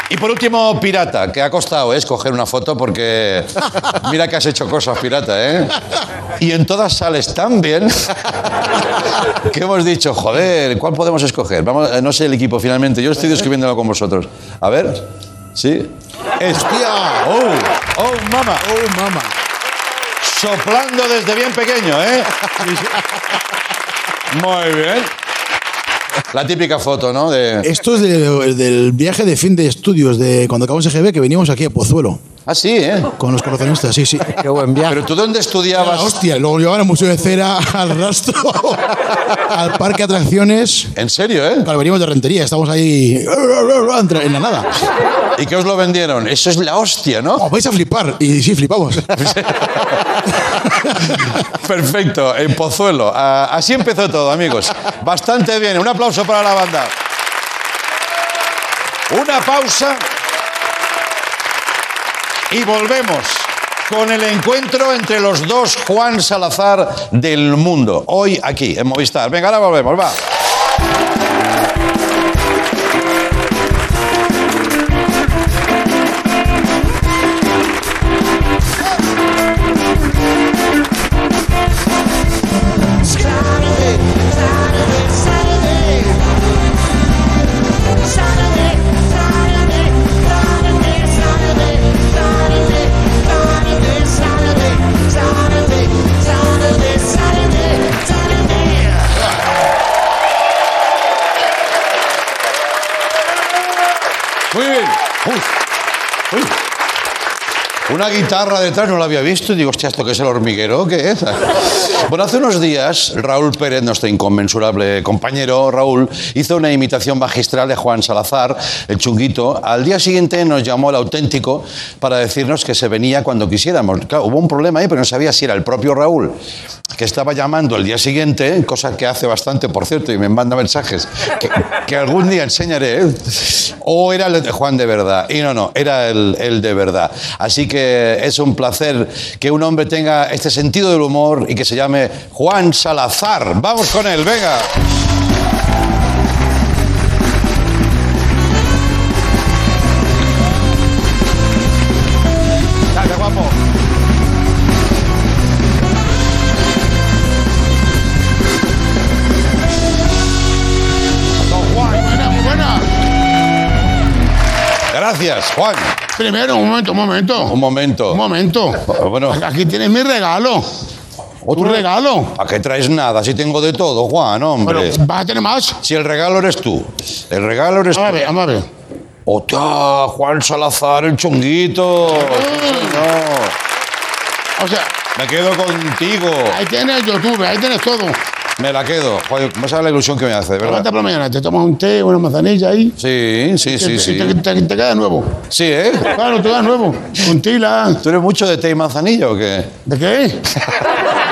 Y 0.10 0.18
por 0.18 0.32
último, 0.32 0.80
Pirata, 0.80 1.32
que 1.32 1.40
ha 1.40 1.52
costado 1.52 1.94
¿eh? 1.94 1.98
escoger 1.98 2.34
una 2.34 2.48
foto 2.48 2.76
porque 2.76 3.46
mira 4.12 4.28
que 4.28 4.36
has 4.36 4.46
hecho 4.48 4.68
cosas, 4.68 4.98
Pirata, 4.98 5.36
¿eh? 5.38 5.68
Y 6.40 6.52
en 6.52 6.66
todas 6.66 6.98
sales 6.98 7.32
tan 7.34 7.62
bien 7.62 7.88
que 9.54 9.60
hemos 9.60 9.86
dicho, 9.86 10.16
joder, 10.16 10.80
¿cuál 10.80 10.94
podemos 10.94 11.22
escoger? 11.22 11.62
Vamos, 11.62 11.92
eh, 11.92 12.02
no 12.02 12.12
sé 12.12 12.26
el 12.26 12.34
equipo 12.34 12.60
finalmente, 12.60 13.04
yo 13.04 13.12
estoy 13.12 13.30
describiéndolo 13.30 13.76
con 13.76 13.88
vosotros. 13.88 14.28
A 14.60 14.70
ver, 14.70 15.08
¿sí? 15.54 15.88
¡Hostia! 16.42 17.28
¡Oh! 17.28 18.02
¡Oh, 18.02 18.14
mama! 18.32 18.58
Oh, 18.68 19.02
mamá. 19.02 19.22
Soplando 20.42 21.08
desde 21.08 21.36
bien 21.36 21.52
pequeño, 21.54 22.02
¿eh? 22.02 22.24
Muy 24.42 24.74
bien. 24.74 25.29
La 26.34 26.46
típica 26.46 26.78
foto, 26.80 27.12
¿no? 27.12 27.32
De... 27.32 27.62
Esto 27.64 27.96
es 27.96 28.02
de- 28.02 28.54
del 28.56 28.92
viaje 28.92 29.24
de 29.26 29.36
fin 29.36 29.56
de 29.56 29.68
estudios 29.68 30.18
de 30.20 30.48
cuando 30.48 30.66
acabamos 30.66 30.86
EGB 30.86 31.12
que 31.12 31.20
veníamos 31.20 31.50
aquí 31.50 31.66
a 31.66 31.70
Pozuelo 31.70 32.20
Ah, 32.46 32.56
sí, 32.56 32.70
¿eh? 32.78 33.04
con 33.20 33.32
los 33.32 33.44
coleccionistas, 33.44 33.94
sí, 33.94 34.08
sí. 34.08 34.18
Qué 34.42 34.50
buen 34.50 34.74
viaje. 34.74 34.96
Pero 34.96 35.06
tú 35.06 35.14
dónde 35.16 35.40
estudiabas? 35.40 36.02
Hostia, 36.02 36.36
luego 36.38 36.58
llevaban 36.58 36.82
al 36.82 36.88
Museo 36.88 37.08
de 37.08 37.16
Cera, 37.18 37.60
al 37.74 37.96
rastro, 38.00 38.34
al 39.50 39.74
parque 39.74 39.98
de 40.08 40.16
atracciones. 40.16 40.88
¿En 40.96 41.12
serio, 41.12 41.46
eh? 41.48 41.58
Claro, 41.64 41.78
veníamos 41.78 42.00
de 42.00 42.08
Rentería, 42.08 42.44
estamos 42.46 42.68
ahí 42.70 43.24
en 43.24 44.34
la 44.34 44.40
nada. 44.40 44.66
¿Y 45.38 45.46
qué 45.46 45.56
os 45.58 45.66
lo 45.66 45.78
vendieron? 45.78 46.28
Eso 46.28 46.50
es 46.50 46.58
la 46.58 46.78
hostia, 46.78 47.22
¿no? 47.22 47.36
Oh, 47.36 47.50
vais 47.52 47.66
a 47.68 47.72
flipar. 47.72 48.16
Y 48.20 48.42
sí, 48.42 48.56
flipamos. 48.56 48.96
Perfecto, 51.68 52.36
en 52.36 52.56
Pozuelo. 52.56 53.14
Así 53.16 53.74
empezó 53.74 54.10
todo, 54.10 54.32
amigos. 54.32 54.72
Bastante 55.02 55.60
bien. 55.60 55.78
Un 55.78 55.88
aplauso 55.88 56.26
para 56.26 56.44
la 56.44 56.54
banda. 56.54 56.88
Una 59.12 59.40
pausa 59.42 59.98
y 62.52 62.64
volvemos 62.64 63.26
con 63.90 64.12
el 64.12 64.24
encuentro 64.24 64.94
entre 64.94 65.20
los 65.20 65.48
dos 65.48 65.78
Juan 65.88 66.22
Salazar 66.22 66.88
del 67.12 67.58
mundo. 67.58 68.04
Hoy 68.08 68.40
aquí, 68.44 68.76
en 68.78 68.88
Movistar. 68.88 69.30
Venga, 69.32 69.48
ahora 69.48 69.60
volvemos, 69.60 70.00
va. 70.00 70.12
Una 108.00 108.08
guitarra 108.08 108.62
detrás 108.62 108.88
no 108.88 108.98
la 108.98 109.04
había 109.04 109.20
visto 109.20 109.52
y 109.52 109.58
digo, 109.58 109.72
hostia, 109.72 109.90
¿esto 109.90 110.06
qué 110.06 110.14
es 110.14 110.20
el 110.22 110.28
hormiguero? 110.28 110.88
¿Qué 110.88 111.12
es? 111.12 111.22
Bueno, 112.10 112.24
hace 112.24 112.38
unos 112.38 112.60
días 112.60 113.14
Raúl 113.18 113.52
Pérez, 113.52 113.84
nuestro 113.84 114.10
inconmensurable 114.10 115.04
compañero 115.04 115.70
Raúl, 115.70 116.10
hizo 116.34 116.58
una 116.58 116.72
imitación 116.72 117.20
magistral 117.20 117.70
de 117.70 117.76
Juan 117.76 118.02
Salazar, 118.02 118.58
el 118.88 118.98
chunguito. 118.98 119.64
Al 119.64 119.86
día 119.86 120.00
siguiente 120.00 120.44
nos 120.44 120.64
llamó 120.64 120.90
el 120.90 120.96
auténtico 120.96 121.64
para 122.00 122.18
decirnos 122.18 122.66
que 122.66 122.74
se 122.74 122.88
venía 122.88 123.24
cuando 123.24 123.48
quisiéramos. 123.48 124.00
Claro, 124.08 124.26
hubo 124.26 124.40
un 124.40 124.48
problema 124.48 124.80
ahí, 124.80 124.88
pero 124.88 125.02
no 125.02 125.06
sabía 125.06 125.32
si 125.32 125.46
era 125.46 125.54
el 125.54 125.64
propio 125.64 125.94
Raúl 125.94 126.32
que 126.98 127.06
estaba 127.06 127.32
llamando 127.32 127.78
el 127.78 127.86
día 127.86 127.98
siguiente, 127.98 128.66
cosa 128.66 128.98
que 128.98 129.06
hace 129.06 129.26
bastante, 129.26 129.70
por 129.70 129.86
cierto, 129.86 130.12
y 130.12 130.18
me 130.18 130.28
manda 130.28 130.58
mensajes, 130.58 131.08
que, 131.40 131.50
que 131.88 131.96
algún 131.96 132.30
día 132.30 132.44
enseñaré, 132.44 133.04
¿eh? 133.04 133.14
o 133.92 134.14
era 134.14 134.28
el 134.28 134.44
de 134.44 134.52
Juan 134.52 134.78
de 134.78 134.86
verdad. 134.86 135.28
Y 135.30 135.42
no, 135.42 135.54
no, 135.54 135.72
era 135.74 136.10
el, 136.10 136.62
de 136.62 136.74
verdad. 136.74 137.12
Así 137.38 137.68
que 137.68 138.20
es 138.22 138.40
un 138.40 138.56
placer 138.56 139.08
que 139.40 139.50
un 139.50 139.64
hombre 139.64 139.86
tenga 139.86 140.26
este 140.26 140.50
sentido 140.52 140.92
del 140.92 141.02
humor 141.02 141.46
y 141.48 141.56
que 141.56 141.66
se 141.66 141.76
llame 141.76 141.99
Juan 142.32 142.74
Salazar. 142.74 143.54
Vamos 143.56 143.90
con 143.90 144.06
él, 144.08 144.24
venga. 144.24 144.58
Dale, 152.96 153.16
guapo. 153.16 153.42
Don 161.50 161.74
Juan. 161.74 161.92
buena, 162.04 162.30
muy 162.30 162.44
buena. 162.44 162.80
Gracias, 164.94 165.52
Juan. 165.56 165.76
Primero, 166.18 166.58
un 166.58 166.68
momento, 166.68 166.92
un 166.92 166.98
momento. 166.98 167.46
Un 167.46 167.60
momento. 167.60 168.12
Un 168.12 168.18
momento. 168.18 168.72
Bueno, 169.10 169.32
Aquí 169.32 169.66
tienes 169.66 169.90
mi 169.90 170.02
regalo. 170.04 170.62
Otro 171.52 171.64
regalo. 171.72 172.26
¿A 172.38 172.46
qué 172.46 172.60
traes 172.60 172.90
nada? 172.90 173.24
Si 173.24 173.34
tengo 173.34 173.60
de 173.62 173.74
todo, 173.74 174.08
Juan, 174.08 174.42
hombre. 174.44 174.92
¿vas 175.00 175.22
a 175.22 175.26
tener 175.26 175.42
más? 175.42 175.76
Si 175.82 175.96
el 175.96 176.04
regalo 176.04 176.40
eres 176.40 176.58
tú. 176.58 176.84
El 177.30 177.44
regalo 177.46 177.82
eres 177.82 177.96
tú. 177.96 178.02
Vamos 178.02 178.16
a 178.16 178.18
ver, 178.18 178.26
vamos 178.28 178.44
a 178.44 178.46
ver. 178.46 178.64
¡Hostia! 179.26 179.60
Juan 180.16 180.42
Salazar, 180.42 181.06
el 181.06 181.16
chunguito. 181.16 182.08
No. 182.14 184.66
O 184.66 184.68
sea, 184.68 184.80
Me 185.18 185.28
quedo 185.28 185.50
contigo. 185.56 186.30
ahí 186.56 186.66
tienes 186.66 187.06
YouTube, 187.06 187.42
ahí 187.44 187.58
tienes 187.58 187.82
todo. 187.82 188.06
Me 188.60 188.74
la 188.74 188.84
quedo. 188.84 189.18
Joder, 189.30 189.56
no 189.58 189.68
sabes 189.70 189.86
la 189.86 189.90
ilusión 189.90 190.18
que 190.18 190.26
me 190.26 190.34
hace, 190.34 190.54
de 190.54 190.60
Levanta 190.60 190.78
verdad. 190.80 190.92
por 190.92 190.98
la 190.98 191.04
mañana, 191.04 191.32
te 191.32 191.40
tomas 191.42 191.64
un 191.64 191.78
té, 191.78 192.04
una 192.04 192.18
manzanilla 192.18 192.70
ahí. 192.70 192.92
Sí, 192.98 193.54
sí, 193.58 193.80
sí, 193.80 193.92
y 193.94 194.00
sí. 194.00 194.18
te, 194.18 194.36
te- 194.36 194.62
te 194.64 194.76
queda 194.76 194.94
nuevo. 194.96 195.24
Sí, 195.48 195.64
¿eh? 195.66 195.94
Claro, 196.16 196.38
te 196.38 196.44
queda 196.50 196.62
nuevo. 196.62 196.94
Con 197.26 197.42
tila. 197.42 197.96
¿Tú 198.04 198.10
eres 198.10 198.22
mucho 198.22 198.46
de 198.46 198.58
té 198.58 198.70
y 198.72 198.76
manzanilla 198.76 199.30
o 199.30 199.38
qué? 199.38 199.64
¿De 199.86 199.98
qué? 199.98 200.42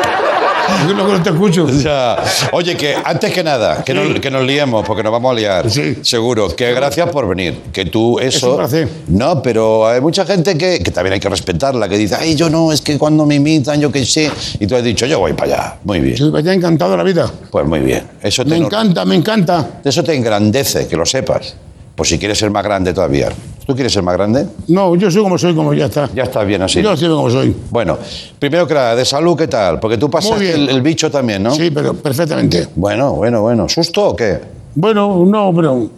Yo 0.88 0.95
que 0.95 1.13
no 1.13 1.23
te 1.23 1.30
escucho. 1.30 1.67
Ya. 1.77 2.17
Oye, 2.51 2.75
que 2.75 2.95
antes 3.03 3.32
que 3.32 3.43
nada, 3.43 3.84
que, 3.84 3.93
nos, 3.93 4.19
que 4.19 4.32
nos 4.32 4.43
liemos, 4.43 4.86
porque 4.86 5.03
nos 5.03 5.12
vamos 5.12 5.32
a 5.32 5.36
liar. 5.36 5.69
Sí. 5.69 5.97
Seguro. 6.01 6.53
Que 6.56 6.73
gracias 6.73 7.10
por 7.10 7.27
venir. 7.27 7.62
Que 7.71 7.86
tú 7.86 8.19
eso. 8.19 8.51
un 8.51 8.58
placer. 8.58 8.89
No, 9.08 9.41
pero 9.41 9.88
hay 9.88 10.01
mucha 10.01 10.25
gente 10.25 10.58
que, 10.58 10.80
que 10.80 10.91
también 10.91 11.13
hay 11.13 11.19
que 11.19 11.30
respetarla, 11.30 11.88
que 11.88 11.97
dice, 11.97 12.15
ay, 12.19 12.36
yo 12.36 12.49
no, 12.49 12.71
es 12.71 12.82
que 12.82 12.97
cuando 12.97 13.25
me 13.25 13.36
imitan, 13.36 13.80
yo 13.80 13.91
qué 13.91 14.06
sé. 14.06 14.32
Y 14.60 14.67
tú 14.67 14.75
has 14.75 14.84
dicho, 14.84 15.06
yo 15.06 15.19
voy 15.19 15.34
para 15.34 15.53
allá. 15.53 15.75
Muy 15.84 15.99
bien. 15.99 16.15
Yo 16.15 16.32
me 16.32 16.39
ha 16.49 16.53
encantado 16.53 16.97
la 16.97 17.03
vida. 17.03 17.32
Pues 17.51 17.65
muy 17.65 17.80
bien. 17.80 18.08
Eso 18.21 18.43
te 18.43 18.49
Me 18.49 18.58
encanta, 18.58 19.06
me 19.06 19.15
encanta. 19.15 19.80
Eso 19.84 20.03
te 20.03 20.15
engrandece, 20.15 20.88
que 20.88 20.97
lo 20.97 21.06
sepas. 21.06 21.56
Pues 21.95 22.10
si 22.10 22.19
quieres 22.19 22.38
ser 22.38 22.51
más 22.51 22.63
grande 22.63 22.93
todavía. 22.93 23.30
¿Tú 23.67 23.75
quieres 23.75 23.91
ser 23.91 24.01
más 24.01 24.15
grande? 24.15 24.47
No, 24.69 24.95
yo 24.95 25.12
soy 25.12 25.21
como 25.23 25.38
soy, 25.38 25.53
como 25.53 25.73
ya 25.73 25.88
está. 25.88 26.10
Ya 26.15 26.23
estás 26.23 26.47
bien 26.47 26.62
así. 26.62 26.82
Yo 26.82 26.95
soy 26.95 27.10
como 27.10 27.30
soy. 27.30 27.53
Bueno, 27.69 27.97
primero 28.39 28.65
que 28.65 28.73
nada, 28.73 28.95
de 28.95 29.03
salud, 29.03 29.36
¿qué 29.38 29.49
tal? 29.49 29.77
Porque 29.82 29.97
tú 29.97 30.10
bien. 30.39 30.53
el, 30.62 30.69
el 30.69 30.82
bicho 30.82 31.12
también, 31.12 31.43
¿no? 31.43 31.51
Sí, 31.53 31.69
pero 31.69 31.93
perfectamente. 31.93 32.69
Bueno, 32.75 33.12
bueno, 33.13 33.41
bueno. 33.41 33.67
¿Susto 33.67 34.08
o 34.08 34.15
qué? 34.15 34.39
Bueno, 34.73 35.25
no, 35.25 35.51
pero. 35.53 35.89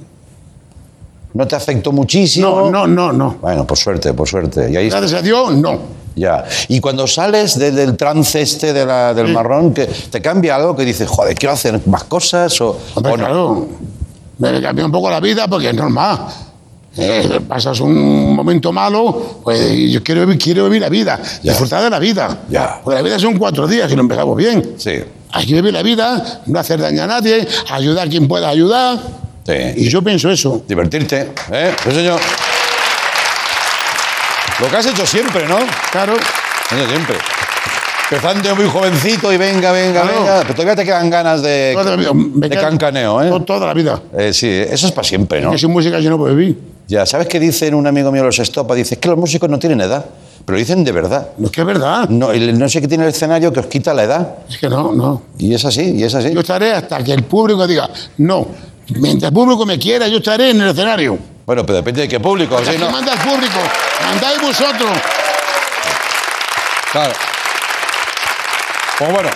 ¿No 1.31 1.47
te 1.47 1.55
afectó 1.55 1.91
muchísimo? 1.91 2.71
No, 2.71 2.71
no, 2.71 2.87
no, 2.87 3.13
no. 3.13 3.35
Bueno, 3.39 3.67
por 3.67 3.77
suerte, 3.77 4.13
por 4.13 4.27
suerte. 4.27 4.71
Y 4.71 4.75
ahí 4.75 4.89
Gracias 4.89 5.13
a 5.13 5.21
Dios, 5.21 5.53
no. 5.53 5.77
ya. 6.15 6.43
Y 6.69 6.79
cuando 6.79 7.05
sales 7.05 7.59
de- 7.59 7.71
del 7.71 7.95
trance 7.95 8.41
este 8.41 8.73
de 8.73 8.83
la- 8.83 9.13
del 9.13 9.31
marrón, 9.31 9.75
que 9.75 9.85
¿te 9.85 10.21
cambia 10.23 10.55
algo 10.55 10.75
que 10.75 10.83
dices, 10.85 11.07
joder, 11.07 11.35
quiero 11.35 11.53
hacer 11.53 11.79
más 11.85 12.05
cosas 12.05 12.59
o, 12.61 12.75
Hombre, 12.95 13.11
o 13.13 13.17
no? 13.17 13.23
claro. 13.23 13.67
Me 14.39 14.59
cambió 14.59 14.85
un 14.87 14.91
poco 14.91 15.11
la 15.11 15.19
vida 15.19 15.47
porque 15.47 15.69
es 15.69 15.75
normal. 15.75 16.17
Eh, 16.97 17.39
pasas 17.47 17.79
un 17.79 18.35
momento 18.35 18.71
malo, 18.73 19.39
pues 19.43 19.91
yo 19.91 20.03
quiero 20.03 20.21
vivir, 20.21 20.37
quiero 20.41 20.63
vivir 20.65 20.81
la 20.81 20.89
vida, 20.89 21.19
Ya. 21.43 21.51
disfrutar 21.51 21.83
de 21.83 21.89
la 21.89 21.99
vida. 21.99 22.39
Ya. 22.49 22.81
Porque 22.83 22.95
la 22.97 23.01
vida 23.03 23.19
son 23.19 23.37
cuatro 23.37 23.67
días 23.67 23.89
y 23.91 23.95
lo 23.95 24.01
empezamos 24.01 24.35
bien. 24.35 24.75
Sí, 24.77 24.93
Hay 25.31 25.45
que 25.45 25.53
vivir 25.53 25.71
la 25.73 25.83
vida, 25.83 26.41
no 26.47 26.59
hacer 26.59 26.79
daño 26.81 27.03
a 27.03 27.07
nadie, 27.07 27.47
ayudar 27.71 28.07
a 28.07 28.09
quien 28.09 28.27
pueda 28.27 28.49
ayudar. 28.49 28.97
sí. 29.45 29.53
Y 29.77 29.89
yo 29.89 30.01
pienso 30.01 30.29
eso. 30.31 30.63
Divertirte, 30.67 31.31
¿eh? 31.51 31.73
Sí, 31.83 31.91
señor. 31.91 32.19
Lo 34.59 34.67
que 34.69 34.75
has 34.75 34.85
hecho 34.87 35.05
siempre, 35.05 35.47
¿no? 35.47 35.57
Claro. 35.91 36.15
Siempre. 36.69 37.15
Empezando 38.11 38.55
muy 38.55 38.65
jovencito 38.67 39.31
y 39.31 39.37
venga, 39.37 39.71
venga, 39.71 40.01
Claro. 40.01 40.17
venga. 40.19 40.39
Pero 40.41 40.53
todavía 40.55 40.75
te 40.75 40.83
quedan 40.85 41.09
ganas 41.11 41.41
de, 41.43 41.73
Toda 41.75 41.91
la 41.91 41.95
vida. 41.95 42.11
Me 42.13 42.49
de 42.49 42.57
cancaneo, 42.57 43.21
¿eh? 43.21 43.29
to- 43.29 43.41
Toda 43.41 43.67
la 43.67 43.73
vida. 43.75 44.01
Eh, 44.17 44.33
sí, 44.33 44.47
eso 44.47 44.87
es 44.87 44.91
para 44.93 45.07
siempre, 45.07 45.41
¿no? 45.41 45.51
Que 45.51 45.59
sin 45.59 45.69
música 45.71 45.99
yo 45.99 46.09
no 46.09 46.17
puedo 46.17 46.35
vivir. 46.35 46.59
Ya, 46.87 47.05
¿sabes 47.05 47.27
qué 47.27 47.39
dicen 47.39 47.75
un 47.75 47.85
amigo 47.85 48.11
mío 48.11 48.23
de 48.23 48.27
los 48.29 48.39
Estopa? 48.39 48.73
Dice, 48.73 48.95
es 48.95 48.99
que 48.99 49.09
los 49.09 49.17
músicos 49.17 49.47
no 49.47 49.59
tienen 49.59 49.79
edad, 49.81 50.03
pero 50.43 50.55
lo 50.55 50.59
dicen 50.59 50.83
de 50.83 50.91
verdad. 50.91 51.29
No 51.37 51.45
es 51.47 51.51
que 51.51 51.61
es 51.61 51.67
verdad. 51.67 52.09
No, 52.09 52.31
el- 52.31 52.57
no 52.57 52.67
sé 52.67 52.81
qué 52.81 52.87
tiene 52.87 53.03
el 53.03 53.11
escenario 53.11 53.53
que 53.53 53.59
os 53.59 53.67
quita 53.67 53.93
la 53.93 54.03
edad. 54.03 54.37
Es 54.49 54.57
que 54.57 54.67
no, 54.69 54.91
no. 54.91 55.21
Y 55.37 55.53
es 55.53 55.63
así, 55.65 55.95
y 55.95 56.03
es 56.03 56.15
así. 56.15 56.33
Yo 56.33 56.39
estaré 56.39 56.73
hasta 56.73 57.03
que 57.03 57.13
el 57.13 57.21
público 57.23 57.67
diga, 57.67 57.87
no. 58.17 58.47
Mientras 58.95 59.29
el 59.29 59.35
público 59.35 59.67
me 59.67 59.77
quiera, 59.77 60.07
yo 60.07 60.17
estaré 60.17 60.49
en 60.49 60.61
el 60.61 60.69
escenario. 60.69 61.15
Bueno, 61.45 61.63
pero 61.63 61.75
depende 61.77 62.01
de 62.01 62.07
qué 62.07 62.19
público. 62.19 62.57
¿sí? 62.65 62.71
No, 62.79 62.89
manda 62.89 63.13
el 63.13 63.19
público, 63.19 63.59
mandáis 64.03 64.41
vosotros. 64.41 64.89
claro. 66.91 67.13
Pues 68.99 69.13
bueno, 69.13 69.29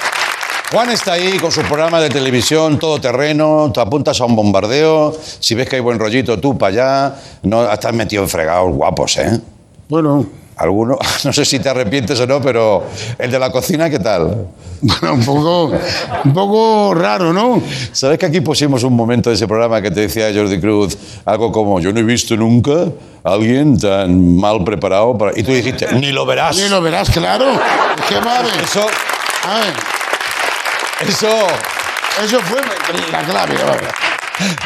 Juan 0.74 0.90
está 0.90 1.14
ahí 1.14 1.38
con 1.40 1.50
su 1.50 1.62
programa 1.62 2.02
de 2.02 2.10
televisión, 2.10 2.78
todo 2.78 3.00
terreno, 3.00 3.72
te 3.74 3.80
apuntas 3.80 4.20
a 4.20 4.26
un 4.26 4.36
bombardeo, 4.36 5.18
si 5.40 5.56
ves 5.56 5.70
que 5.70 5.78
hay 5.78 5.82
buen 5.82 5.98
rollito, 5.98 6.38
tú 6.38 6.58
para 6.58 7.08
allá, 7.08 7.16
no, 7.44 7.72
estás 7.72 7.94
metido 7.94 8.24
en 8.24 8.30
fregados 8.30 8.76
guapos, 8.76 9.18
¿eh? 9.20 9.40
Bueno, 9.88 10.26
Alguno, 10.58 10.98
no 11.24 11.34
sé 11.34 11.46
si 11.46 11.60
te 11.60 11.70
arrepientes 11.70 12.20
o 12.20 12.28
no, 12.28 12.42
pero 12.42 12.84
el 13.18 13.32
de 13.32 13.40
la 13.40 13.52
cocina, 13.52 13.90
¿qué 13.90 14.00
tal? 14.00 14.48
bueno, 14.82 15.14
un 15.14 15.26
poco, 15.26 15.72
un 16.26 16.34
poco 16.34 16.94
raro, 16.94 17.34
¿no? 17.34 17.62
¿Sabes 17.92 18.20
que 18.20 18.26
aquí 18.26 18.42
pusimos 18.42 18.84
un 18.84 18.94
momento 18.96 19.30
de 19.30 19.36
ese 19.36 19.48
programa 19.48 19.82
que 19.82 19.90
te 19.90 20.02
decía 20.02 20.30
Jordi 20.34 20.60
Cruz, 20.60 20.98
algo 21.26 21.52
como, 21.52 21.80
yo 21.80 21.92
no 21.92 22.00
he 22.00 22.04
visto 22.04 22.36
nunca 22.36 22.86
a 23.24 23.32
alguien 23.32 23.80
tan 23.80 24.38
mal 24.38 24.64
preparado 24.64 25.18
para... 25.18 25.32
Y 25.38 25.44
tú 25.44 25.52
dijiste, 25.52 25.88
ni 25.96 26.12
lo 26.12 26.26
verás. 26.26 26.58
Ni 26.58 26.70
lo 26.70 26.82
verás, 26.82 27.10
claro. 27.10 27.46
A 27.46 28.42
ver. 28.42 28.64
Eso, 28.64 28.86
Eso... 31.08 31.28
eso 32.24 32.40
fue 32.42 32.62
la 33.12 33.24
clave. 33.24 33.56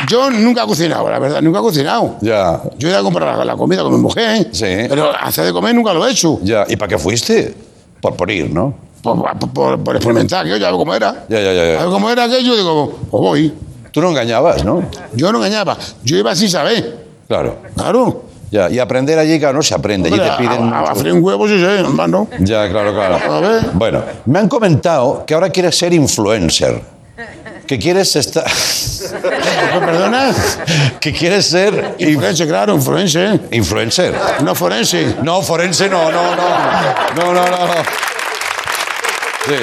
Yo 0.09 0.29
nunca 0.31 0.63
he 0.63 0.67
cocinado, 0.67 1.09
la 1.09 1.19
verdad, 1.19 1.41
nunca 1.41 1.59
he 1.59 1.61
cocinado. 1.61 2.15
Ya, 2.21 2.61
Yo 2.77 2.87
he 2.87 2.91
ido 2.91 2.99
a 2.99 3.03
comprar 3.03 3.37
la, 3.37 3.45
la 3.45 3.55
comida 3.55 3.83
con 3.83 3.93
mi 3.93 3.99
mujer, 3.99 4.47
Sí. 4.51 4.65
pero 4.87 5.11
hacer 5.19 5.45
de 5.45 5.51
comer 5.53 5.75
nunca 5.75 5.93
lo 5.93 6.07
he 6.07 6.11
hecho. 6.11 6.39
ya. 6.41 6.65
¿Y 6.67 6.75
para 6.77 6.89
qué 6.89 6.97
fuiste? 6.97 7.53
Por, 8.01 8.15
por 8.15 8.29
ir, 8.31 8.49
¿no? 8.51 8.73
Por, 9.01 9.21
por- 9.39 9.49
por- 9.49 9.83
por 9.83 9.95
experimentar, 9.95 10.43
que 10.45 10.51
yo 10.51 10.57
ya 10.57 10.69
veo 10.69 10.77
cómo 10.77 10.93
era. 10.93 11.25
Ya, 11.29 11.39
ya, 11.39 11.53
ya, 11.53 11.65
ya. 11.73 11.79
A 11.79 11.83
ver 11.83 11.89
cómo 11.89 12.09
era 12.09 12.23
aquello, 12.25 12.55
digo, 12.55 12.97
pues 13.09 13.21
voy. 13.21 13.53
Tú 13.91 14.01
no 14.01 14.09
engañabas, 14.09 14.63
¿no? 14.63 14.83
Yo 15.13 15.31
no 15.31 15.37
engañaba, 15.39 15.75
yo 16.03 16.17
iba 16.17 16.35
sin 16.35 16.49
saber. 16.49 17.05
Claro. 17.27 17.57
Claro. 17.75 18.23
Ya, 18.49 18.69
y 18.69 18.79
aprender 18.79 19.19
allí, 19.19 19.39
claro, 19.39 19.57
no 19.57 19.63
se 19.63 19.73
aprende. 19.75 20.07
Allí 20.09 20.19
Hombre, 20.19 20.35
te 20.37 20.37
piden... 20.43 20.73
a, 20.73 20.79
a, 20.79 20.93
un 20.93 21.23
huevo, 21.23 21.47
sí, 21.47 21.57
sí, 21.57 21.65
hermano. 21.65 22.27
Ya, 22.39 22.69
claro, 22.69 22.93
claro. 22.93 23.15
A 23.29 23.39
ver. 23.41 23.61
Bueno, 23.73 24.03
me 24.25 24.39
han 24.39 24.47
comentado 24.47 25.25
que 25.25 25.33
ahora 25.33 25.49
quieres 25.49 25.77
ser 25.77 25.93
influencer. 25.93 26.81
Que 27.67 27.77
quieres 27.77 28.15
estar... 28.15 28.45
¿Me 28.45 29.85
perdonas? 29.85 30.59
que 31.01 31.11
quieres 31.11 31.45
ser 31.47 31.95
inf- 31.97 32.09
Influencer, 32.11 32.47
claro, 32.47 32.73
influencer. 32.75 33.41
influencer. 33.51 34.15
No 34.41 34.55
forense. 34.55 35.15
No, 35.21 35.41
forense 35.41 35.89
no, 35.89 36.09
no, 36.09 36.33
no. 36.35 36.43
No, 37.17 37.33
no, 37.33 37.45
no. 37.45 37.67
no. 37.67 37.73
Sí. 39.47 39.55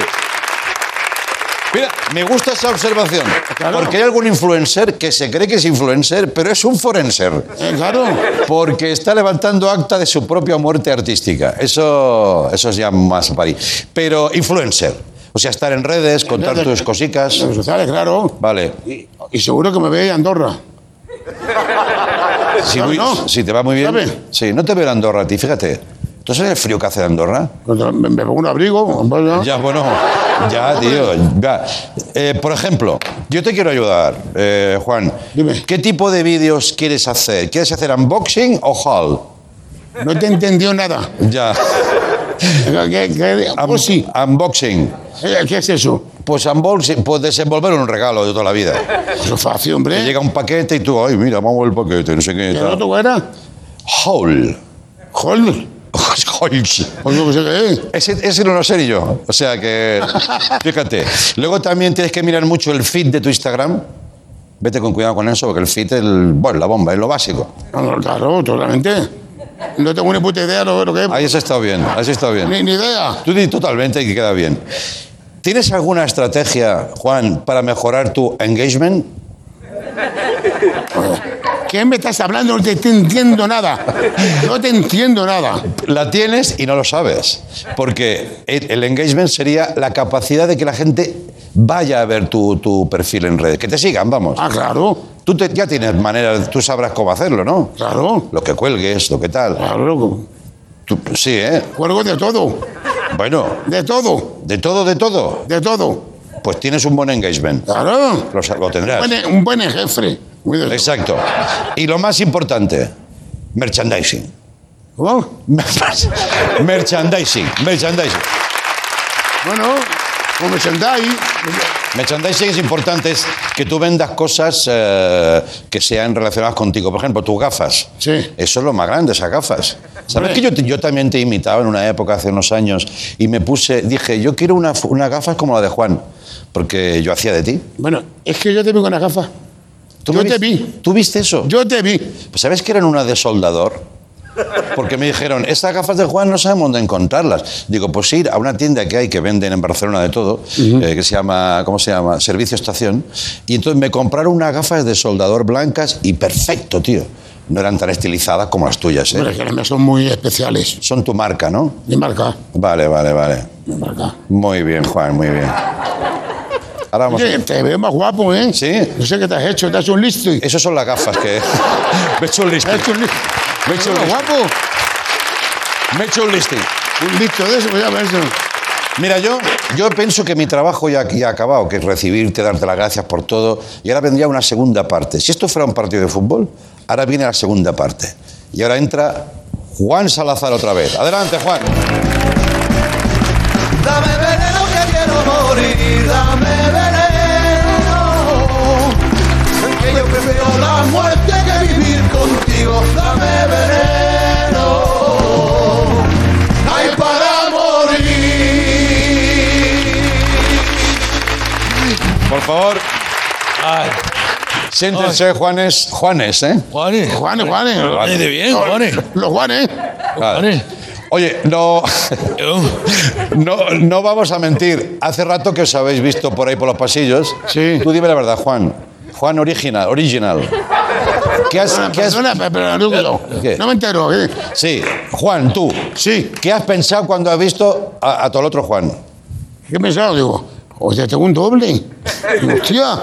Mira, 1.75 1.89
me 2.13 2.23
gusta 2.23 2.53
esa 2.53 2.69
observación. 2.69 3.23
Claro. 3.57 3.79
Porque 3.79 3.97
hay 3.97 4.03
algún 4.03 4.25
influencer 4.27 4.93
que 4.95 5.11
se 5.11 5.29
cree 5.29 5.45
que 5.47 5.55
es 5.55 5.65
influencer, 5.65 6.31
pero 6.33 6.49
es 6.51 6.63
un 6.63 6.79
forenser. 6.79 7.33
Eh, 7.59 7.73
claro. 7.75 8.05
Porque 8.47 8.91
está 8.93 9.13
levantando 9.13 9.69
acta 9.69 9.97
de 9.99 10.05
su 10.05 10.25
propia 10.25 10.57
muerte 10.57 10.91
artística. 10.91 11.55
Eso, 11.59 12.49
eso 12.53 12.69
es 12.69 12.75
ya 12.77 12.89
más 12.91 13.29
para 13.31 13.49
ahí. 13.49 13.57
Pero 13.93 14.29
influencer. 14.33 14.95
O 15.33 15.37
sea, 15.39 15.51
estar 15.51 15.73
en 15.73 15.83
redes, 15.83 16.23
contar 16.23 16.57
tus 16.63 16.81
cositas. 16.81 17.37
Redes 17.39 17.55
sociales, 17.57 17.87
claro. 17.91 18.37
Vale. 18.39 18.71
Y, 18.85 19.05
y 19.31 19.39
seguro 19.41 19.73
que 19.73 19.79
me 19.81 19.89
ve 19.89 20.09
Andorra. 20.09 20.57
Si, 22.63 22.79
¿Sabe, 22.79 22.87
muy- 22.87 22.97
no? 22.97 23.27
si 23.27 23.43
te 23.43 23.51
va 23.51 23.61
muy 23.63 23.75
bien. 23.75 23.87
¿Sabe? 23.87 24.07
Sí, 24.31 24.53
no 24.53 24.63
te 24.63 24.73
veo 24.73 24.83
en 24.85 24.89
Andorra 24.91 25.21
a 25.23 25.27
ti, 25.27 25.37
fíjate. 25.37 25.79
¿Tú 26.25 26.33
sabes 26.33 26.51
el 26.51 26.57
frío 26.57 26.79
que 26.79 26.87
hace 26.87 26.99
de 27.01 27.05
Andorra? 27.05 27.47
Me, 27.67 28.09
me 28.09 28.25
pongo 28.25 28.39
un 28.39 28.47
abrigo. 28.47 29.07
ya. 29.43 29.57
Bueno, 29.57 29.83
ya, 30.51 30.79
tío. 30.79 31.13
ya. 31.39 31.63
Eh, 32.15 32.37
por 32.41 32.51
ejemplo, 32.51 32.97
yo 33.29 33.43
te 33.43 33.53
quiero 33.53 33.69
ayudar, 33.69 34.15
eh, 34.33 34.79
Juan. 34.83 35.13
Dime. 35.35 35.63
¿Qué 35.67 35.77
tipo 35.77 36.09
de 36.09 36.23
vídeos 36.23 36.73
quieres 36.75 37.07
hacer? 37.07 37.51
¿Quieres 37.51 37.71
hacer 37.71 37.91
unboxing 37.91 38.57
o 38.63 38.73
haul? 38.89 39.19
No 40.03 40.17
te 40.17 40.25
entendió 40.25 40.73
nada. 40.73 41.07
Ya. 41.29 41.53
¿Qué, 42.39 43.11
qué, 43.15 43.47
Un- 43.57 43.67
pues 43.67 43.85
sí. 43.85 44.05
Unboxing. 44.13 44.91
¿Qué 45.47 45.57
es 45.59 45.69
eso? 45.69 46.03
Pues 46.25 46.43
unboxing, 46.47 47.03
pues 47.03 47.21
desenvolver 47.21 47.71
un 47.73 47.87
regalo 47.87 48.25
de 48.25 48.31
toda 48.33 48.43
la 48.45 48.51
vida. 48.51 48.73
Eso 49.23 49.35
es 49.35 49.41
fácil, 49.41 49.71
Te 49.71 49.75
hombre. 49.75 50.03
llega 50.03 50.19
un 50.19 50.31
paquete 50.31 50.75
y 50.77 50.79
tú, 50.79 51.05
ay, 51.05 51.15
mira, 51.17 51.39
vamos 51.39 51.67
el 51.67 51.73
paquete, 51.73 52.15
no 52.15 52.21
sé 52.21 52.33
qué. 52.33 52.45
¿Y 52.51 52.55
el 52.55 52.59
tal. 52.59 52.73
otro 52.73 52.97
era? 52.97 53.29
Haul. 54.05 54.57
Haul. 55.13 55.67
Pues 57.03 57.35
es. 57.35 57.81
Ese, 57.93 58.27
ese 58.27 58.43
no 58.43 58.53
lo 58.53 58.63
sé 58.63 58.85
yo. 58.85 59.21
O 59.27 59.33
sea 59.33 59.59
que, 59.59 60.01
fíjate. 60.63 61.05
Luego 61.37 61.61
también 61.61 61.93
tienes 61.93 62.11
que 62.11 62.23
mirar 62.23 62.45
mucho 62.45 62.71
el 62.71 62.83
feed 62.83 63.07
de 63.07 63.21
tu 63.21 63.29
Instagram. 63.29 63.81
Vete 64.59 64.79
con 64.79 64.93
cuidado 64.93 65.15
con 65.15 65.27
eso, 65.29 65.47
porque 65.47 65.61
el 65.61 65.67
feed 65.67 65.85
es 65.85 65.99
el, 65.99 66.33
bueno, 66.33 66.59
la 66.59 66.65
bomba, 66.65 66.93
es 66.93 66.99
lo 66.99 67.07
básico. 67.07 67.53
No, 67.73 67.81
no, 67.81 67.97
claro, 67.97 68.43
totalmente. 68.43 69.09
No 69.77 69.93
tengo 69.93 70.13
ni 70.13 70.19
puta 70.19 70.43
idea 70.43 70.63
de 70.63 70.85
lo 70.85 70.93
que 70.93 71.05
es. 71.05 71.11
Ahí 71.11 71.25
has 71.25 71.35
estado 71.35 71.59
bien, 71.61 71.83
ahí 71.83 72.01
has 72.01 72.07
estado 72.07 72.33
bien. 72.33 72.49
Ni, 72.49 72.63
ni 72.63 72.73
idea. 72.73 73.17
Tú 73.23 73.33
di 73.33 73.47
totalmente 73.47 74.01
y 74.01 74.05
que 74.05 74.15
queda 74.15 74.31
bien. 74.31 74.59
¿Tienes 75.41 75.71
alguna 75.71 76.05
estrategia, 76.05 76.89
Juan, 76.97 77.43
para 77.45 77.61
mejorar 77.61 78.11
tu 78.13 78.35
engagement? 78.39 79.05
¿Qué 81.69 81.83
me 81.85 81.95
estás 81.97 82.19
hablando? 82.19 82.57
No 82.57 82.63
te, 82.63 82.71
entiendo 82.71 83.47
nada. 83.47 83.79
No 84.45 84.59
te 84.61 84.69
entiendo 84.69 85.25
nada. 85.25 85.61
La 85.87 86.09
tienes 86.09 86.59
y 86.59 86.65
no 86.65 86.75
lo 86.75 86.83
sabes. 86.83 87.43
Porque 87.75 88.43
el, 88.47 88.83
engagement 88.83 89.29
sería 89.29 89.73
la 89.75 89.91
capacidad 89.91 90.47
de 90.47 90.55
que 90.57 90.65
la 90.65 90.73
gente 90.73 91.15
vaya 91.53 92.01
a 92.01 92.05
ver 92.05 92.27
tu, 92.27 92.57
tu 92.57 92.89
perfil 92.89 93.25
en 93.25 93.37
redes, 93.37 93.57
que 93.57 93.67
te 93.67 93.77
sigan, 93.77 94.09
vamos. 94.09 94.37
Ah, 94.39 94.49
claro. 94.51 94.97
Tú 95.23 95.35
te- 95.35 95.53
ya 95.53 95.65
tienes 95.65 95.95
maneras, 95.95 96.49
tú 96.49 96.61
sabrás 96.61 96.91
cómo 96.91 97.11
hacerlo, 97.11 97.43
¿no? 97.43 97.69
Claro. 97.75 98.27
Lo 98.31 98.43
que 98.43 98.53
cuelgues, 98.53 99.09
lo 99.09 99.19
que 99.19 99.29
tal. 99.29 99.57
Claro. 99.57 100.19
Tú- 100.85 100.99
sí, 101.15 101.31
¿eh? 101.31 101.61
Cuelgo 101.75 102.03
de 102.03 102.15
todo. 102.15 102.59
Bueno, 103.17 103.45
De 103.65 103.83
todo. 103.83 104.37
de 104.43 104.57
todo, 104.59 104.85
de 104.85 104.95
todo. 104.95 105.45
De 105.47 105.61
todo. 105.61 106.14
Pues 106.45 106.59
tienes 106.59 106.85
un 106.85 106.95
buen 106.95 107.09
engagement. 107.09 107.65
Claro. 107.65 108.29
Lo, 108.31 108.55
lo 108.59 108.69
tendrás. 108.69 108.99
Buen- 108.99 109.25
un 109.25 109.43
buen 109.43 109.59
jefe. 109.61 110.19
Muy 110.43 110.59
de- 110.59 110.71
Exacto. 110.75 111.17
Y 111.75 111.87
lo 111.87 111.97
más 111.97 112.19
importante, 112.19 112.87
merchandising. 113.55 114.31
¿Cómo? 114.95 115.41
merchandising, 116.61 117.47
merchandising. 117.65 118.19
Bueno, 119.47 119.73
Con 120.37 120.51
merchandise. 120.51 121.17
Merchandising 121.95 122.49
es 122.49 122.57
importante, 122.57 123.11
es 123.11 123.25
que 123.55 123.65
tú 123.65 123.79
vendas 123.79 124.11
cosas 124.11 124.69
eh, 124.69 125.41
que 125.69 125.79
sean 125.79 126.13
relacionadas 126.13 126.55
contigo. 126.55 126.91
Por 126.91 126.99
ejemplo, 126.99 127.23
tus 127.23 127.39
gafas. 127.39 127.87
Sí. 127.97 128.31
Eso 128.35 128.59
es 128.59 128.65
lo 128.65 128.73
más 128.73 128.87
grande, 128.87 129.13
esas 129.13 129.31
gafas. 129.31 129.77
¿Sabes 130.07 130.31
que 130.31 130.41
yo, 130.41 130.79
también 130.79 131.09
te 131.09 131.19
imitaba 131.19 131.61
en 131.61 131.67
una 131.67 131.87
época, 131.87 132.15
hace 132.15 132.29
unos 132.29 132.51
años, 132.51 132.85
y 133.17 133.27
me 133.27 133.41
puse, 133.41 133.81
dije, 133.81 134.21
yo 134.21 134.35
quiero 134.35 134.55
una, 134.55 134.73
unas 134.83 135.09
gafas 135.09 135.35
como 135.35 135.55
la 135.55 135.61
de 135.61 135.69
Juan, 135.69 136.01
porque 136.51 137.01
yo 137.01 137.11
hacía 137.11 137.31
de 137.31 137.43
ti. 137.43 137.59
Bueno, 137.77 138.03
es 138.23 138.37
que 138.37 138.53
yo 138.53 138.63
te 138.63 138.71
vi 138.71 138.81
con 138.81 138.91
las 138.91 139.01
gafas. 139.01 139.29
¿Tú 140.03 140.13
Yo 140.13 140.23
te 140.23 140.37
vi. 140.37 140.75
¿Tú 140.83 140.93
viste 140.93 141.19
eso? 141.19 141.47
Yo 141.47 141.67
te 141.67 141.81
vi. 141.81 141.97
Pues 141.97 142.39
¿Sabes 142.39 142.61
que 142.61 142.71
eran 142.71 142.83
una 142.83 143.03
de 143.03 143.15
soldador? 143.15 143.94
Porque 144.75 144.97
me 144.97 145.07
dijeron, 145.07 145.45
estas 145.45 145.73
gafas 145.73 145.97
de 145.97 146.05
Juan 146.05 146.29
no 146.29 146.37
sabemos 146.37 146.65
dónde 146.65 146.79
encontrarlas. 146.79 147.65
Digo, 147.67 147.91
pues 147.91 148.11
ir 148.13 148.29
a 148.29 148.37
una 148.37 148.55
tienda 148.57 148.87
que 148.87 148.97
hay 148.97 149.09
que 149.09 149.19
venden 149.19 149.53
en 149.53 149.61
Barcelona 149.61 150.01
de 150.01 150.09
todo, 150.09 150.41
eh, 150.57 150.93
que 150.95 151.03
se 151.03 151.15
llama, 151.15 151.61
¿cómo 151.65 151.79
se 151.79 151.91
llama? 151.91 152.19
Servicio 152.19 152.55
Estación. 152.55 153.03
Y 153.47 153.55
entonces 153.55 153.79
me 153.79 153.89
compraron 153.91 154.33
unas 154.33 154.53
gafas 154.53 154.85
de 154.85 154.95
soldador 154.95 155.45
blancas 155.45 155.99
y 156.03 156.13
perfecto, 156.13 156.81
tío. 156.81 157.03
No 157.47 157.59
eran 157.59 157.77
tan 157.77 157.91
estilizadas 157.91 158.47
como 158.47 158.65
las 158.65 158.79
tuyas, 158.79 159.13
¿eh? 159.13 159.23
mías 159.51 159.67
son 159.67 159.81
muy 159.81 160.07
especiales. 160.07 160.77
Son 160.81 161.03
tu 161.03 161.13
marca, 161.13 161.49
¿no? 161.49 161.75
Mi 161.85 161.95
marca. 161.95 162.35
Vale, 162.55 162.87
vale, 162.87 163.13
vale. 163.13 163.43
Mi 163.67 163.75
marca. 163.75 164.15
Muy 164.29 164.63
bien, 164.63 164.83
Juan, 164.83 165.15
muy 165.15 165.29
bien. 165.29 165.45
Ahora 166.91 167.05
vamos 167.05 167.21
Oye, 167.21 167.35
a... 167.35 167.39
te 167.39 167.61
veo 167.61 167.77
más 167.77 167.91
guapo, 167.91 168.33
¿eh? 168.33 168.51
Sí. 168.51 168.71
No 168.97 169.05
sé 169.05 169.19
qué 169.19 169.27
te 169.27 169.35
has 169.35 169.43
hecho. 169.43 169.69
Te 169.69 169.77
has 169.77 169.83
hecho 169.83 169.93
un 169.93 170.01
listo. 170.01 170.31
Esas 170.31 170.61
son 170.61 170.73
las 170.73 170.85
gafas 170.85 171.17
que... 171.17 171.39
me 172.19 172.25
he 172.25 172.29
hecho 172.29 172.43
un 172.43 172.51
listing. 172.51 172.71
has 172.71 172.81
hecho 172.81 172.91
un 172.93 173.01
listo. 173.01 173.15
Me 173.67 173.73
he 173.73 173.77
hecho 173.77 173.89
un 173.91 173.95
Más 173.97 174.05
listing. 174.07 174.25
guapo. 174.35 174.47
Me 175.97 176.03
he 176.03 176.07
hecho 176.07 176.23
un 176.23 176.31
listing. 176.31 176.59
Un 177.01 177.19
listo 177.19 177.45
de 177.45 177.57
eso, 177.57 177.69
pues 177.69 177.81
ya 177.83 177.89
ves. 177.89 178.09
Mira, 178.97 179.17
yo, 179.19 179.37
yo 179.75 179.89
pienso 179.89 180.23
que 180.23 180.35
mi 180.35 180.47
trabajo 180.47 180.87
ya, 180.87 181.05
ya 181.09 181.27
ha 181.27 181.31
acabado, 181.31 181.67
que 181.67 181.77
es 181.77 181.83
recibirte, 181.83 182.41
darte 182.41 182.65
las 182.65 182.77
gracias 182.77 183.03
por 183.05 183.23
todo, 183.23 183.61
y 183.83 183.89
ahora 183.89 183.99
vendría 184.01 184.27
una 184.27 184.41
segunda 184.41 184.87
parte. 184.87 185.19
Si 185.19 185.31
esto 185.31 185.49
fuera 185.49 185.65
un 185.65 185.73
partido 185.73 186.01
de 186.03 186.07
fútbol, 186.07 186.47
ahora 186.87 187.05
viene 187.05 187.25
la 187.25 187.33
segunda 187.33 187.73
parte. 187.75 188.13
Y 188.53 188.61
ahora 188.63 188.77
entra 188.77 189.25
Juan 189.77 190.09
Salazar 190.09 190.53
otra 190.53 190.71
vez. 190.71 190.95
Adelante, 190.95 191.37
Juan. 191.43 191.59
Dame 193.83 194.24
Por 212.35 212.41
favor, 212.43 212.77
Ay, 213.63 213.89
siéntense, 214.69 215.31
Juanes. 215.31 215.87
Juanes, 215.89 216.43
¿eh? 216.43 216.59
Juanes. 216.69 217.13
Juanes, 217.13 217.47
Juanes. 217.47 217.77
Juanes 217.81 218.19
de 218.19 218.27
bien, 218.27 218.53
Juanes. 218.55 218.95
Los 219.13 219.29
Juanes. 219.31 219.69
Juanes. 220.17 220.61
Oye, 221.11 221.39
no, 221.45 221.81
no, 223.37 223.57
no 223.79 224.01
vamos 224.01 224.31
a 224.33 224.39
mentir. 224.39 224.97
Hace 224.99 225.23
rato 225.23 225.53
que 225.53 225.61
os 225.61 225.73
habéis 225.75 226.01
visto 226.01 226.29
por 226.31 226.49
ahí 226.49 226.57
por 226.57 226.67
los 226.67 226.77
pasillos. 226.77 227.33
Sí. 227.47 227.79
Tú 227.81 227.91
dime 227.93 228.07
la 228.09 228.15
verdad, 228.15 228.35
Juan. 228.37 228.73
Juan 229.13 229.39
original, 229.39 229.87
original. 229.87 230.41
¿Qué 231.49 231.59
has, 231.61 231.71
Perdona, 231.71 231.91
qué 231.93 232.01
has- 232.03 232.15
perdona, 232.15 232.49
pero 232.51 232.77
no, 232.77 233.01
no, 233.01 233.41
¿Qué? 233.41 233.57
no 233.57 233.67
me 233.67 233.73
entero. 233.73 234.13
¿eh? 234.13 234.29
Sí, 234.53 234.83
Juan, 235.11 235.53
tú. 235.53 235.71
Sí. 235.93 236.31
¿Qué 236.41 236.51
has 236.51 236.63
pensado 236.63 237.05
cuando 237.07 237.31
has 237.31 237.37
visto 237.39 237.93
a, 238.01 238.25
a 238.25 238.29
todo 238.29 238.41
el 238.41 238.47
otro 238.47 238.63
Juan? 238.63 238.91
¿Qué 239.69 239.77
he 239.77 239.79
pensado? 239.79 240.13
Digo, 240.15 240.45
oye, 240.79 241.07
tengo 241.07 241.23
un 241.23 241.33
doble. 241.33 241.83
Hostia. 242.55 242.99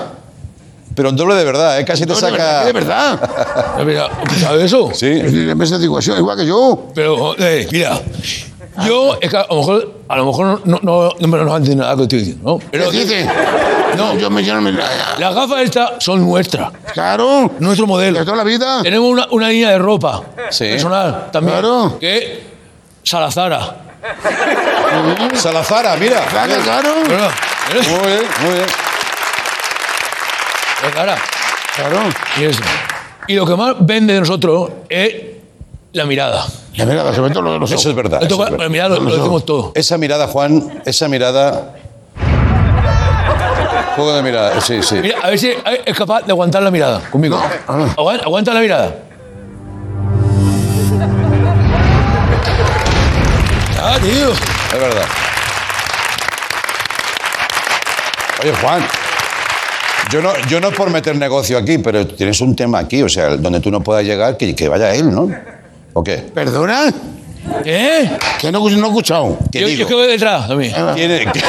Pero 0.95 1.09
un 1.09 1.17
doble 1.17 1.35
de 1.37 1.45
verdad, 1.45 1.81
¿eh? 1.81 1.85
Casi 1.87 2.05
te 2.05 2.13
no, 2.13 2.21
de 2.21 2.31
verdad, 2.31 2.61
saca. 2.61 2.67
de 2.67 2.73
verdad. 2.73 3.77
Mira, 3.87 4.09
¿Sabes 4.41 4.65
eso? 4.65 4.91
Sí. 4.93 5.07
En 5.07 5.57
vez 5.57 5.71
de 5.71 5.79
"Sí, 5.79 6.13
igual 6.13 6.37
que 6.37 6.47
yo. 6.47 6.89
Pero, 6.95 7.35
eh, 7.39 7.67
mira, 7.73 7.99
yo, 8.87 9.17
es 9.21 9.31
que 9.31 9.37
a 9.39 9.47
lo 9.49 9.57
mejor, 9.57 9.95
a 10.09 10.17
lo 10.17 10.27
mejor 10.27 10.61
no, 10.67 10.79
no, 10.83 11.11
no 11.19 11.29
me 11.29 11.39
no 11.39 11.57
entiendo 11.57 11.83
nada 11.85 11.97
que 11.97 12.03
estoy 12.03 12.19
diciendo, 12.19 12.43
¿no? 12.45 12.59
Pero 12.71 12.91
¿Qué 12.91 13.01
dices? 13.01 13.27
No. 13.97 14.19
yo 14.19 14.29
me 14.31 14.43
llamo. 14.43 14.69
las 15.19 15.35
gafas 15.35 15.63
estas 15.63 15.93
son 16.05 16.27
nuestras, 16.27 16.71
Claro. 16.93 17.51
nuestro 17.59 17.87
modelo. 17.87 18.19
De 18.19 18.25
toda 18.27 18.37
la 18.37 18.45
vida. 18.45 18.83
Tenemos 18.83 19.09
una, 19.11 19.27
una 19.31 19.49
línea 19.49 19.71
de 19.71 19.79
ropa 19.79 20.23
Sí. 20.51 20.65
personal 20.65 21.29
también. 21.33 21.59
Claro. 21.59 21.97
Que 21.99 22.17
es 22.19 22.25
Salazara. 23.03 23.77
Salazara, 25.35 25.97
mira. 25.97 26.21
Claro, 26.31 26.55
claro. 26.63 26.89
Muy 27.71 27.81
bien, 28.07 28.23
muy 28.43 28.55
bien. 28.55 28.67
Salazara. 30.81 31.17
Claro. 31.77 31.99
Y 32.39 32.45
eso. 32.45 32.61
Y 33.29 33.35
lo 33.35 33.47
que 33.47 33.57
más 33.57 33.75
vende 33.81 34.15
de 34.15 34.21
nosotros 34.21 34.71
es 34.89 35.15
la 35.93 36.05
mirada. 36.05 36.45
La 36.77 36.85
verdad, 36.85 37.15
sobre 37.15 37.31
todo 37.31 37.43
lo 37.43 37.53
de 37.53 37.59
los 37.61 37.71
Eso 37.71 37.91
es 37.91 37.95
verdad. 37.95 38.23
Eso 38.23 38.45
es 38.47 38.53
la 38.53 38.69
mirada 38.69 38.97
lo, 38.97 39.03
lo 39.03 39.17
decimos 39.17 39.45
todo. 39.45 39.73
Esa 39.75 39.97
mirada, 39.99 40.27
Juan, 40.27 40.83
esa 40.85 41.09
mirada. 41.09 41.77
Juego 43.95 44.15
de 44.15 44.23
mirada, 44.23 44.61
sí, 44.61 44.83
sí. 44.83 44.97
Mira, 44.97 45.19
a 45.23 45.29
ver 45.29 45.39
si 45.39 45.53
es 45.85 45.97
capaz 45.97 46.23
de 46.23 46.33
aguantar 46.33 46.63
la 46.63 46.71
mirada 46.71 47.01
conmigo. 47.11 47.41
Ah. 47.69 47.87
Aguanta, 47.97 48.25
aguanta 48.25 48.55
la 48.55 48.61
mirada. 48.61 48.95
Ah, 53.79 53.99
tío. 54.01 54.33
Es 54.33 54.81
verdad. 54.81 55.05
Oye, 58.43 58.53
Juan, 58.61 58.83
yo 60.11 60.21
no, 60.21 60.33
yo 60.49 60.61
no 60.61 60.69
es 60.69 60.75
por 60.75 60.91
meter 60.91 61.15
negocio 61.17 61.57
aquí, 61.57 61.79
pero 61.79 62.05
tienes 62.07 62.41
un 62.41 62.57
tema 62.57 62.81
aquí, 62.81 63.01
o 63.03 63.09
sea, 63.09 63.37
donde 63.37 63.61
tú 63.61 63.71
no 63.71 63.81
puedas 63.83 64.05
llegar, 64.05 64.37
que, 64.37 64.55
que 64.55 64.69
vaya 64.69 64.93
él, 64.95 65.15
¿no? 65.15 65.31
¿O 65.93 66.03
qué? 66.03 66.17
¿Perdona? 66.35 66.93
¿Eh? 67.65 68.11
Que 68.41 68.51
no, 68.53 68.61
no 68.61 68.87
he 68.87 68.89
escuchado. 68.89 69.39
¿Qué 69.51 69.61
Yo, 69.61 69.67
digo? 69.67 69.81
yo 69.81 69.87
que 69.89 69.95
voy 69.95 70.07
detrás 70.07 70.49
a 70.51 70.55
mí. 70.55 70.71
Tiene- 70.95 71.27
que, 71.33 71.43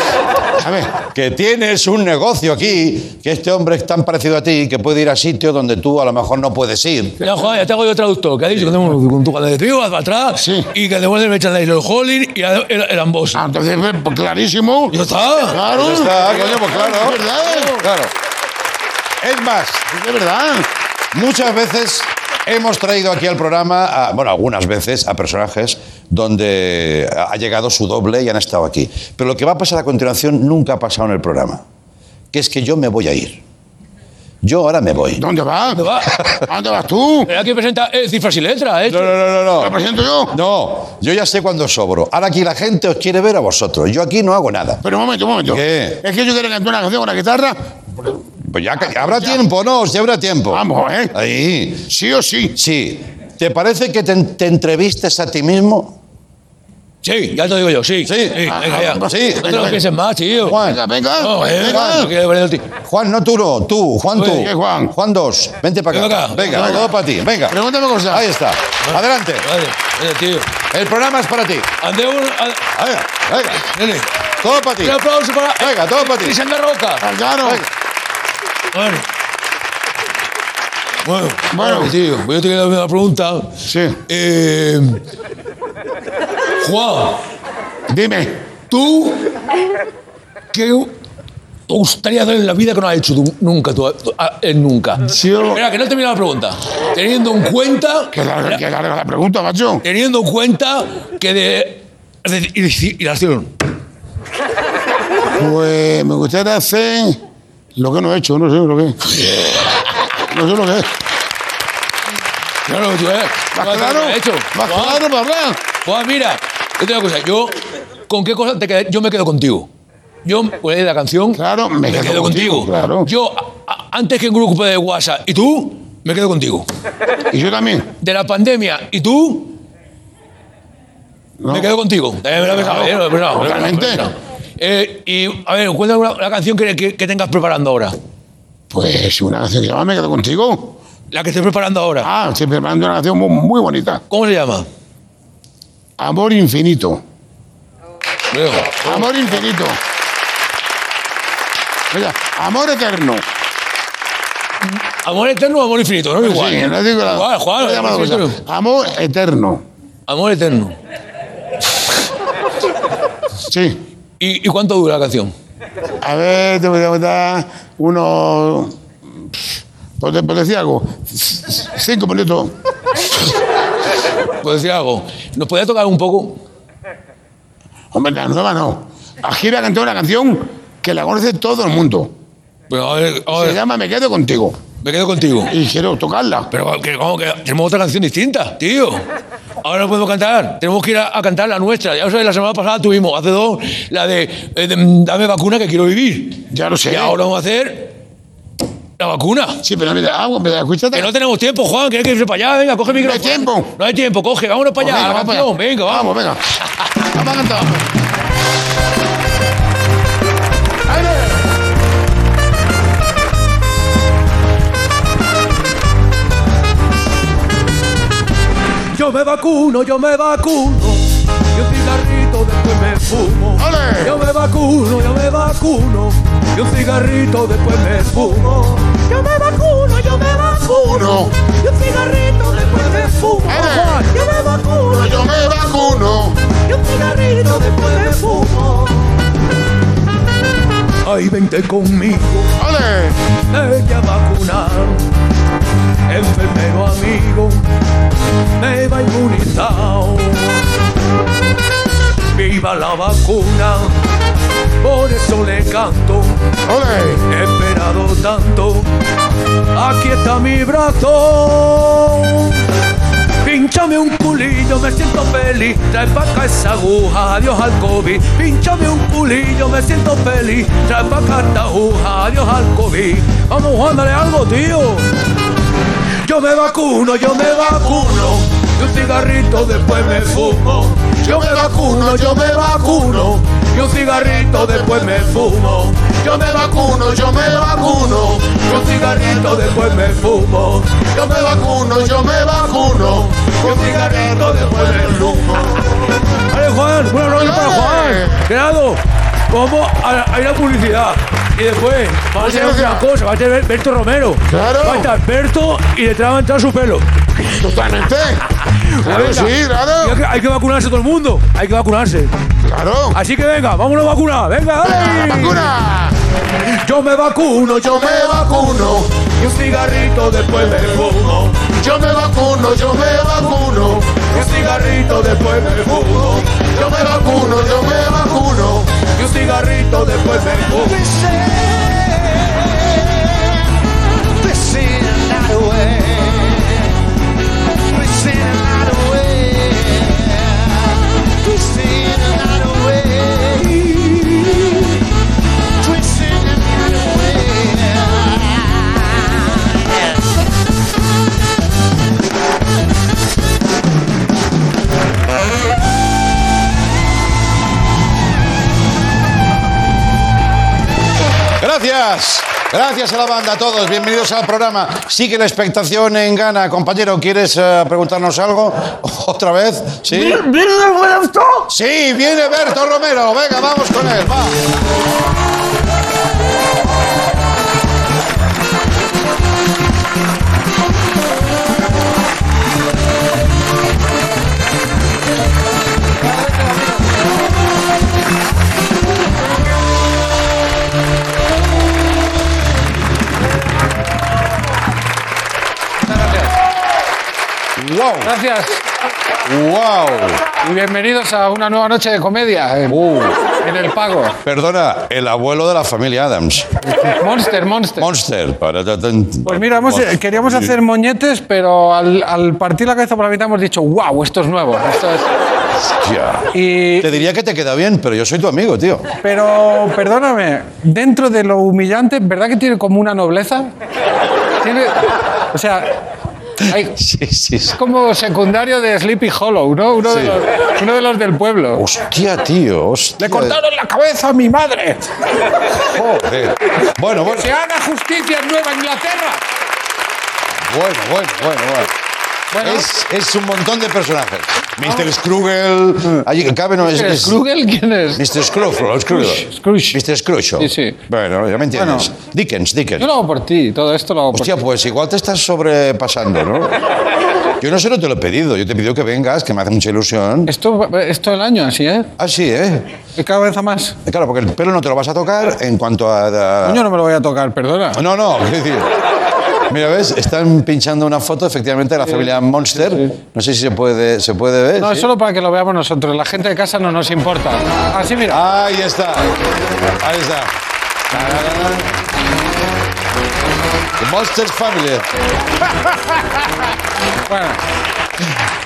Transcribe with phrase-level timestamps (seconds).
[0.65, 0.85] A ver.
[1.13, 5.01] que tienes un negocio aquí, que este hombre es tan parecido a ti, que puede
[5.01, 7.15] ir a sitios donde tú a lo mejor no puedes ir.
[7.19, 8.39] Ya, Juan, ya te hago yo traductor.
[8.39, 10.63] Que ha dicho que tenemos un cuando de trigo para atrás Sí.
[10.73, 13.37] y que devuelve el merchandise, el holding y el, el, el amboso.
[13.39, 14.89] Ah, entonces, pues, clarísimo.
[14.91, 15.15] Ya está.
[15.53, 15.87] Claro.
[15.87, 16.95] Ya está, coño, pues claro.
[16.95, 17.79] Es verdad.
[17.81, 18.03] Claro.
[19.23, 19.67] Es más,
[19.99, 20.53] Es de verdad.
[21.15, 22.01] Muchas veces
[22.47, 25.77] hemos traído aquí al programa, a- bueno, algunas veces, a personajes
[26.09, 28.89] donde ha llegado su doble y han estado aquí.
[29.15, 31.61] Pero lo que va a pasar a continuación nunca ha pasado en el programa,
[32.31, 33.41] que es que yo me voy a ir.
[34.45, 35.15] Yo ahora me voy.
[35.21, 35.69] ¿Dónde vas?
[35.69, 36.05] ¿Dónde vas?
[36.49, 37.25] ¿A dónde vas tú?
[37.39, 38.91] Aquí presenta eh, cifras y letras, ¿eh?
[38.91, 39.71] No, no, no, no, ¿Lo no.
[39.71, 40.29] presento yo?
[40.35, 42.09] No, yo ya sé cuándo sobro.
[42.11, 43.89] Ahora aquí la gente os quiere ver a vosotros.
[43.89, 44.79] Yo aquí no hago nada.
[44.83, 45.55] Pero un momento, un momento.
[45.55, 46.01] ¿Qué?
[46.03, 47.55] Es que yo quiero cantar una canción con la guitarra.
[48.53, 49.85] Pues ya que- habrá tiempo, ¿no?
[49.87, 50.51] Si habrá tiempo.
[50.51, 51.09] Vamos, ¿eh?
[51.13, 51.85] Ahí.
[51.89, 52.53] Sí o sí.
[52.55, 53.01] Sí.
[53.37, 56.01] ¿Te parece que te, te entrevistes a ti mismo?
[57.01, 58.05] Sí, ya te digo yo, sí.
[58.07, 58.13] Sí.
[58.33, 59.09] venga, Ah, ya.
[59.09, 59.33] sí.
[59.35, 60.47] No te lo pienses más, tío.
[60.47, 60.67] Juan.
[60.69, 61.21] Venga, venga.
[61.21, 61.95] No, eh, venga.
[61.99, 62.61] no quiero ver el tío.
[62.85, 64.31] Juan, no tú, no, tú, Juan, tú.
[64.31, 64.87] Oye, Juan.
[64.87, 65.51] Juan dos.
[65.61, 66.07] Vente para acá.
[66.07, 66.33] Ven acá.
[66.35, 66.71] Venga, Venga.
[66.79, 67.19] todo para ti.
[67.19, 67.49] Venga.
[67.49, 68.15] Pregúntame cosas.
[68.15, 68.51] Ahí está.
[68.95, 69.33] Adelante.
[69.49, 69.63] Vale,
[69.99, 70.37] vale, tío.
[70.79, 71.55] El programa es para ti.
[71.81, 72.15] Ande un.
[72.15, 73.51] ande- Venga, venga.
[73.79, 73.95] Nene,
[74.41, 74.83] Todo para ti.
[74.83, 75.53] Un aplauso para.
[75.67, 76.23] Venga, todo para ti.
[76.25, 76.95] Cristian de Roca.
[77.01, 77.45] Ah, Claro.
[77.47, 77.63] Bueno.
[78.73, 78.97] Bueno,
[81.05, 81.27] Bueno.
[81.53, 83.41] bueno, tío, voy a tener una pregunta.
[83.55, 83.81] Sí.
[84.07, 84.79] Eh,
[86.67, 87.15] Juan,
[87.93, 88.27] Dime.
[88.69, 89.13] ¿tú
[90.51, 90.65] qué
[91.67, 93.73] te gustaría hacer en la vida que no has hecho tú nunca?
[93.73, 95.05] Tú, ah, eh, nunca.
[95.07, 96.51] Yo- Mira, que no he terminado la pregunta.
[96.95, 99.81] Teniendo en cuenta, Que larga, larga la pregunta, macho.
[99.83, 100.83] teniendo en cuenta
[101.19, 101.83] que de,
[102.23, 103.47] de- la acción.
[105.51, 107.17] Pues me gustaría hacer
[107.75, 108.95] lo que no he hecho, no sé lo que es.
[110.35, 110.85] No sé lo que es.
[112.65, 113.13] Claro, tú, ¿eh?
[113.57, 114.09] ¿Más ¿Qué claro?
[114.09, 114.31] hecho?
[114.55, 115.59] ¿Más Juan, claro para hablar?
[115.85, 116.39] Juan, mira,
[116.79, 117.25] yo te digo una cosa.
[117.25, 117.47] Yo,
[118.07, 118.87] ¿con qué cosa te quedé?
[118.89, 119.69] Yo me quedo contigo.
[120.25, 123.05] Yo, pues la canción, Claro, me quedo contigo, claro.
[123.05, 123.33] Yo,
[123.67, 125.73] a- antes que en grupo de WhatsApp, ¿y tú?
[126.05, 126.65] Me quedo contigo.
[127.33, 127.83] Y yo también.
[127.99, 129.49] De la pandemia, ¿y tú?
[131.39, 131.51] No.
[131.51, 132.15] Me quedo contigo.
[132.23, 132.39] Eh,
[134.57, 137.91] eh, y, a ver, cuéntame una, una canción que, que- que tengas preparando ahora.
[138.69, 140.81] Pues una canción que se llama Me quedo contigo.
[141.11, 142.01] La que estés preparando ahora.
[142.05, 144.01] Ah, estoy preparando una canción muy, muy bonita.
[144.07, 144.65] ¿Cómo se llama?
[145.97, 147.01] Amor infinito.
[148.93, 149.63] Amor infinito.
[151.95, 153.15] Oiga, amor eterno.
[155.05, 156.25] Amor eterno o amor infinito, ¿no?
[156.25, 156.51] Igual.
[156.51, 158.17] Sí, no digo la- Igual, Juan, no cosa.
[158.47, 159.61] Amor eterno.
[160.07, 160.73] Amor eterno.
[163.51, 163.92] Sí.
[164.23, 165.33] ¿Y, y cuánto dura la canción?
[166.01, 167.45] A ver, te voy a dar
[167.77, 168.73] unos.
[169.99, 170.81] Pues te decía algo.
[171.05, 172.49] Cinco minutos.
[174.41, 175.03] ¿Puedo decir algo?
[175.35, 176.37] ¿Nos podía tocar un poco?
[177.91, 178.87] Hombre, la nueva no.
[179.23, 180.39] Aquí voy a cantar una canción
[180.81, 182.09] que la conoce todo el mundo.
[182.69, 184.53] Pero a ver, a Se llama Me quedo contigo.
[184.83, 185.45] me quedo contigo.
[185.51, 186.49] Y quiero tocarla.
[186.49, 188.89] Pero que, ¿cómo que tenemos otra canción distinta, tío.
[189.63, 190.59] Ahora no podemos cantar.
[190.59, 191.95] Tenemos que ir a, a cantar la nuestra.
[191.95, 193.59] Ya sabes, la semana pasada tuvimos, hace dos,
[193.89, 194.23] la de,
[194.55, 196.47] eh, de, mm, Dame vacuna que quiero vivir.
[196.51, 196.91] Ya lo sé.
[196.93, 197.93] Y ahora vamos a hacer
[198.99, 199.47] la vacuna.
[199.61, 200.97] Sí, pero mira, ah, mira, escúchate.
[200.97, 202.59] Que no tenemos tiempo, Juan, que hay que irse para allá.
[202.59, 203.29] Venga, coge el No hay micrófono.
[203.35, 203.75] tiempo.
[203.79, 205.23] No hay tiempo, coge, vámonos para allá.
[205.23, 205.57] venga, vamos.
[205.57, 205.83] Venga.
[205.85, 206.35] Vamos, venga.
[207.15, 208.02] Vamos a cantar.
[219.03, 220.77] Yo me vacuno, yo me vacuno.
[220.79, 223.57] Y un cigarrito después me fumo.
[223.61, 224.05] ¡Ole!
[224.05, 226.09] Yo me vacuno, yo me vacuno.
[226.55, 228.77] Y un cigarrito después me fumo.
[229.11, 231.29] Yo me vacuno, yo me vacuno.
[231.61, 233.51] Y un cigarrito después me fumo.
[233.51, 234.05] ¡Ale!
[234.15, 236.33] Yo me vacuno, Yo me vacuno.
[236.69, 238.85] y un cigarrito después me fumo.
[241.05, 242.17] Ay, vente conmigo,
[242.69, 243.79] ¡Ole!
[243.79, 244.71] ella vacunar.
[246.09, 247.49] Enfermero amigo,
[248.61, 250.17] me va inmunizado.
[252.37, 253.77] Viva la vacuna,
[254.81, 256.21] por eso le canto.
[257.31, 258.81] He esperado tanto,
[259.77, 262.49] aquí está mi brazo.
[263.45, 265.77] Pínchame un culillo, me siento feliz.
[265.91, 268.19] Trae pa' acá esa aguja, adiós al COVID.
[268.37, 270.65] Pínchame un culillo, me siento feliz.
[270.87, 273.15] Trae pa' acá esta aguja, adiós al COVID.
[273.49, 274.95] Vamos, Juan, dale algo, tío.
[276.27, 278.39] Yo me vacuno, yo me vacuno.
[278.79, 280.87] Y un cigarrito después me fumo.
[281.27, 283.39] Yo me vacuno, yo me vacuno.
[283.75, 285.91] Y un cigarrito después me fumo.
[286.25, 288.37] Yo me vacuno, yo me vacuno.
[288.71, 290.81] Y un cigarrito después me fumo.
[291.15, 293.27] Yo me vacuno, yo me vacuno.
[293.63, 295.53] Y un cigarrito después me fumo.
[296.53, 298.13] Vale, Juan, una rollo para Juan.
[298.47, 298.95] Gerardo,
[299.53, 301.13] vamos a, a ir a publicidad.
[301.57, 302.93] Y después, vamos a una gracias.
[302.95, 304.35] cosa, va a tener Berto Romero.
[304.49, 304.79] Claro.
[304.87, 306.99] Va a estar Berto y detrás va a entrar su pelo.
[307.61, 308.15] Totalmente.
[309.03, 309.33] Claro, Venga.
[309.33, 310.15] sí, Y hay claro.
[310.15, 311.39] que, hay que vacunarse todo el mundo.
[311.55, 312.27] Hay que vacunarse.
[312.67, 313.11] Claro.
[313.15, 314.49] Así que venga, vámonos a vacunar.
[314.49, 315.29] Venga, dale.
[315.29, 316.09] ¡Vacuna!
[316.87, 319.03] Yo me vacuno, yo me vacuno.
[319.41, 321.51] Y un cigarrito después me fumo.
[321.83, 323.99] Yo me vacuno, yo me vacuno.
[324.35, 326.41] Y un cigarrito después me fumo.
[326.79, 328.83] Yo me vacuno, yo me vacuno.
[329.23, 331.82] Un cigarrito después me.
[361.79, 362.43] Gracias.
[362.71, 363.89] Gracias a la banda, a todos.
[363.89, 364.87] Bienvenidos al programa.
[365.07, 366.69] Sigue la expectación en Gana.
[366.69, 368.71] Compañero, ¿quieres eh, preguntarnos algo?
[369.25, 369.81] ¿Otra vez?
[370.03, 370.17] ¿Sí?
[370.17, 371.41] ¿Viene Berto?
[371.69, 373.33] Sí, viene Berto Romero.
[373.33, 374.23] Venga, vamos con él.
[374.29, 375.42] Va.
[398.03, 398.11] ¡Wow!
[398.21, 398.65] Gracias.
[399.69, 400.69] ¡Wow!
[400.69, 404.23] Y bienvenidos a una nueva noche de comedia en, en el pago.
[404.43, 406.67] Perdona, el abuelo de la familia Adams.
[407.23, 408.03] Monster, Monster.
[408.03, 408.57] Monster.
[408.57, 413.31] Pues mira, hemos- eh, queríamos hacer moñetes, pero al, al partir la cabeza por la
[413.31, 414.77] mitad hemos dicho, wow, esto es nuevo.
[414.77, 415.21] Esto es...
[416.55, 416.99] Y...
[416.99, 418.99] Te diría que te queda bien, pero yo soy tu amigo, tío.
[419.21, 423.63] Pero, perdóname, dentro de lo humillante, ¿verdad que tiene como una nobleza?
[424.61, 424.83] Tiene,
[425.53, 425.83] o sea,
[426.59, 429.95] es como secundario de Sleepy Hollow, ¿no?
[429.95, 430.37] Uno, de, los,
[430.81, 431.79] uno de los del pueblo.
[431.79, 432.89] Hostia, tío.
[432.89, 433.27] Hostia.
[433.27, 434.97] Le cortaron la cabeza a mi madre.
[435.97, 436.55] Joder.
[436.99, 437.41] Bueno, bueno.
[437.41, 439.33] Se haga justicia en Nueva Inglaterra.
[440.75, 442.12] Bueno, bueno, bueno, bueno.
[442.53, 442.69] Bueno.
[442.73, 442.79] Ah.
[443.11, 444.39] Es, es un montón de personajes.
[444.77, 445.11] Mr.
[445.13, 446.23] Scrooge.
[446.25, 447.01] Allí cabe, no es.
[447.01, 447.05] ¿Mr.
[447.11, 447.65] es- Scrooge?
[447.65, 448.17] ¿Quién es?
[448.19, 448.43] Mr.
[448.43, 449.49] Scrooge, Scrooge.
[449.53, 449.97] Scrooge.
[449.97, 450.17] Mr.
[450.17, 450.57] Scrooge.
[450.61, 450.97] Sí, sí.
[451.09, 452.11] Bueno, ya me entiendes.
[452.33, 453.01] Dickens, Dickens.
[453.01, 454.61] Yo lo hago por ti, todo esto lo hago por Hostia, ti.
[454.61, 456.69] pues igual te estás sobrepasando, ¿no?
[457.61, 458.57] Yo no sé, no te lo he pedido.
[458.57, 460.45] Yo te he pedido que vengas, que me hace mucha ilusión.
[460.49, 462.03] Esto es todo el año así, ¿eh?
[462.17, 462.81] Ah, sí, ¿eh?
[463.15, 463.95] Y cada vez a más.
[464.11, 466.65] Claro, porque el pelo no te lo vas a tocar en cuanto a...
[466.65, 467.91] a- Coño, no me lo voy a tocar, perdona.
[468.01, 468.73] No, no, quiero decir...
[469.73, 470.11] Mira, ¿ves?
[470.15, 473.11] Están pinchando una foto, efectivamente, de la familia Monster.
[473.33, 474.81] No sé si se puede, se puede ver.
[474.81, 474.93] No, ¿sí?
[474.93, 476.15] es solo para que lo veamos nosotros.
[476.15, 477.49] La gente de casa no nos importa.
[477.97, 478.65] Así, mira.
[478.65, 479.13] Ahí está.
[479.13, 480.43] Ahí está.
[483.99, 484.91] The Monsters Family.
[487.29, 487.47] Bueno.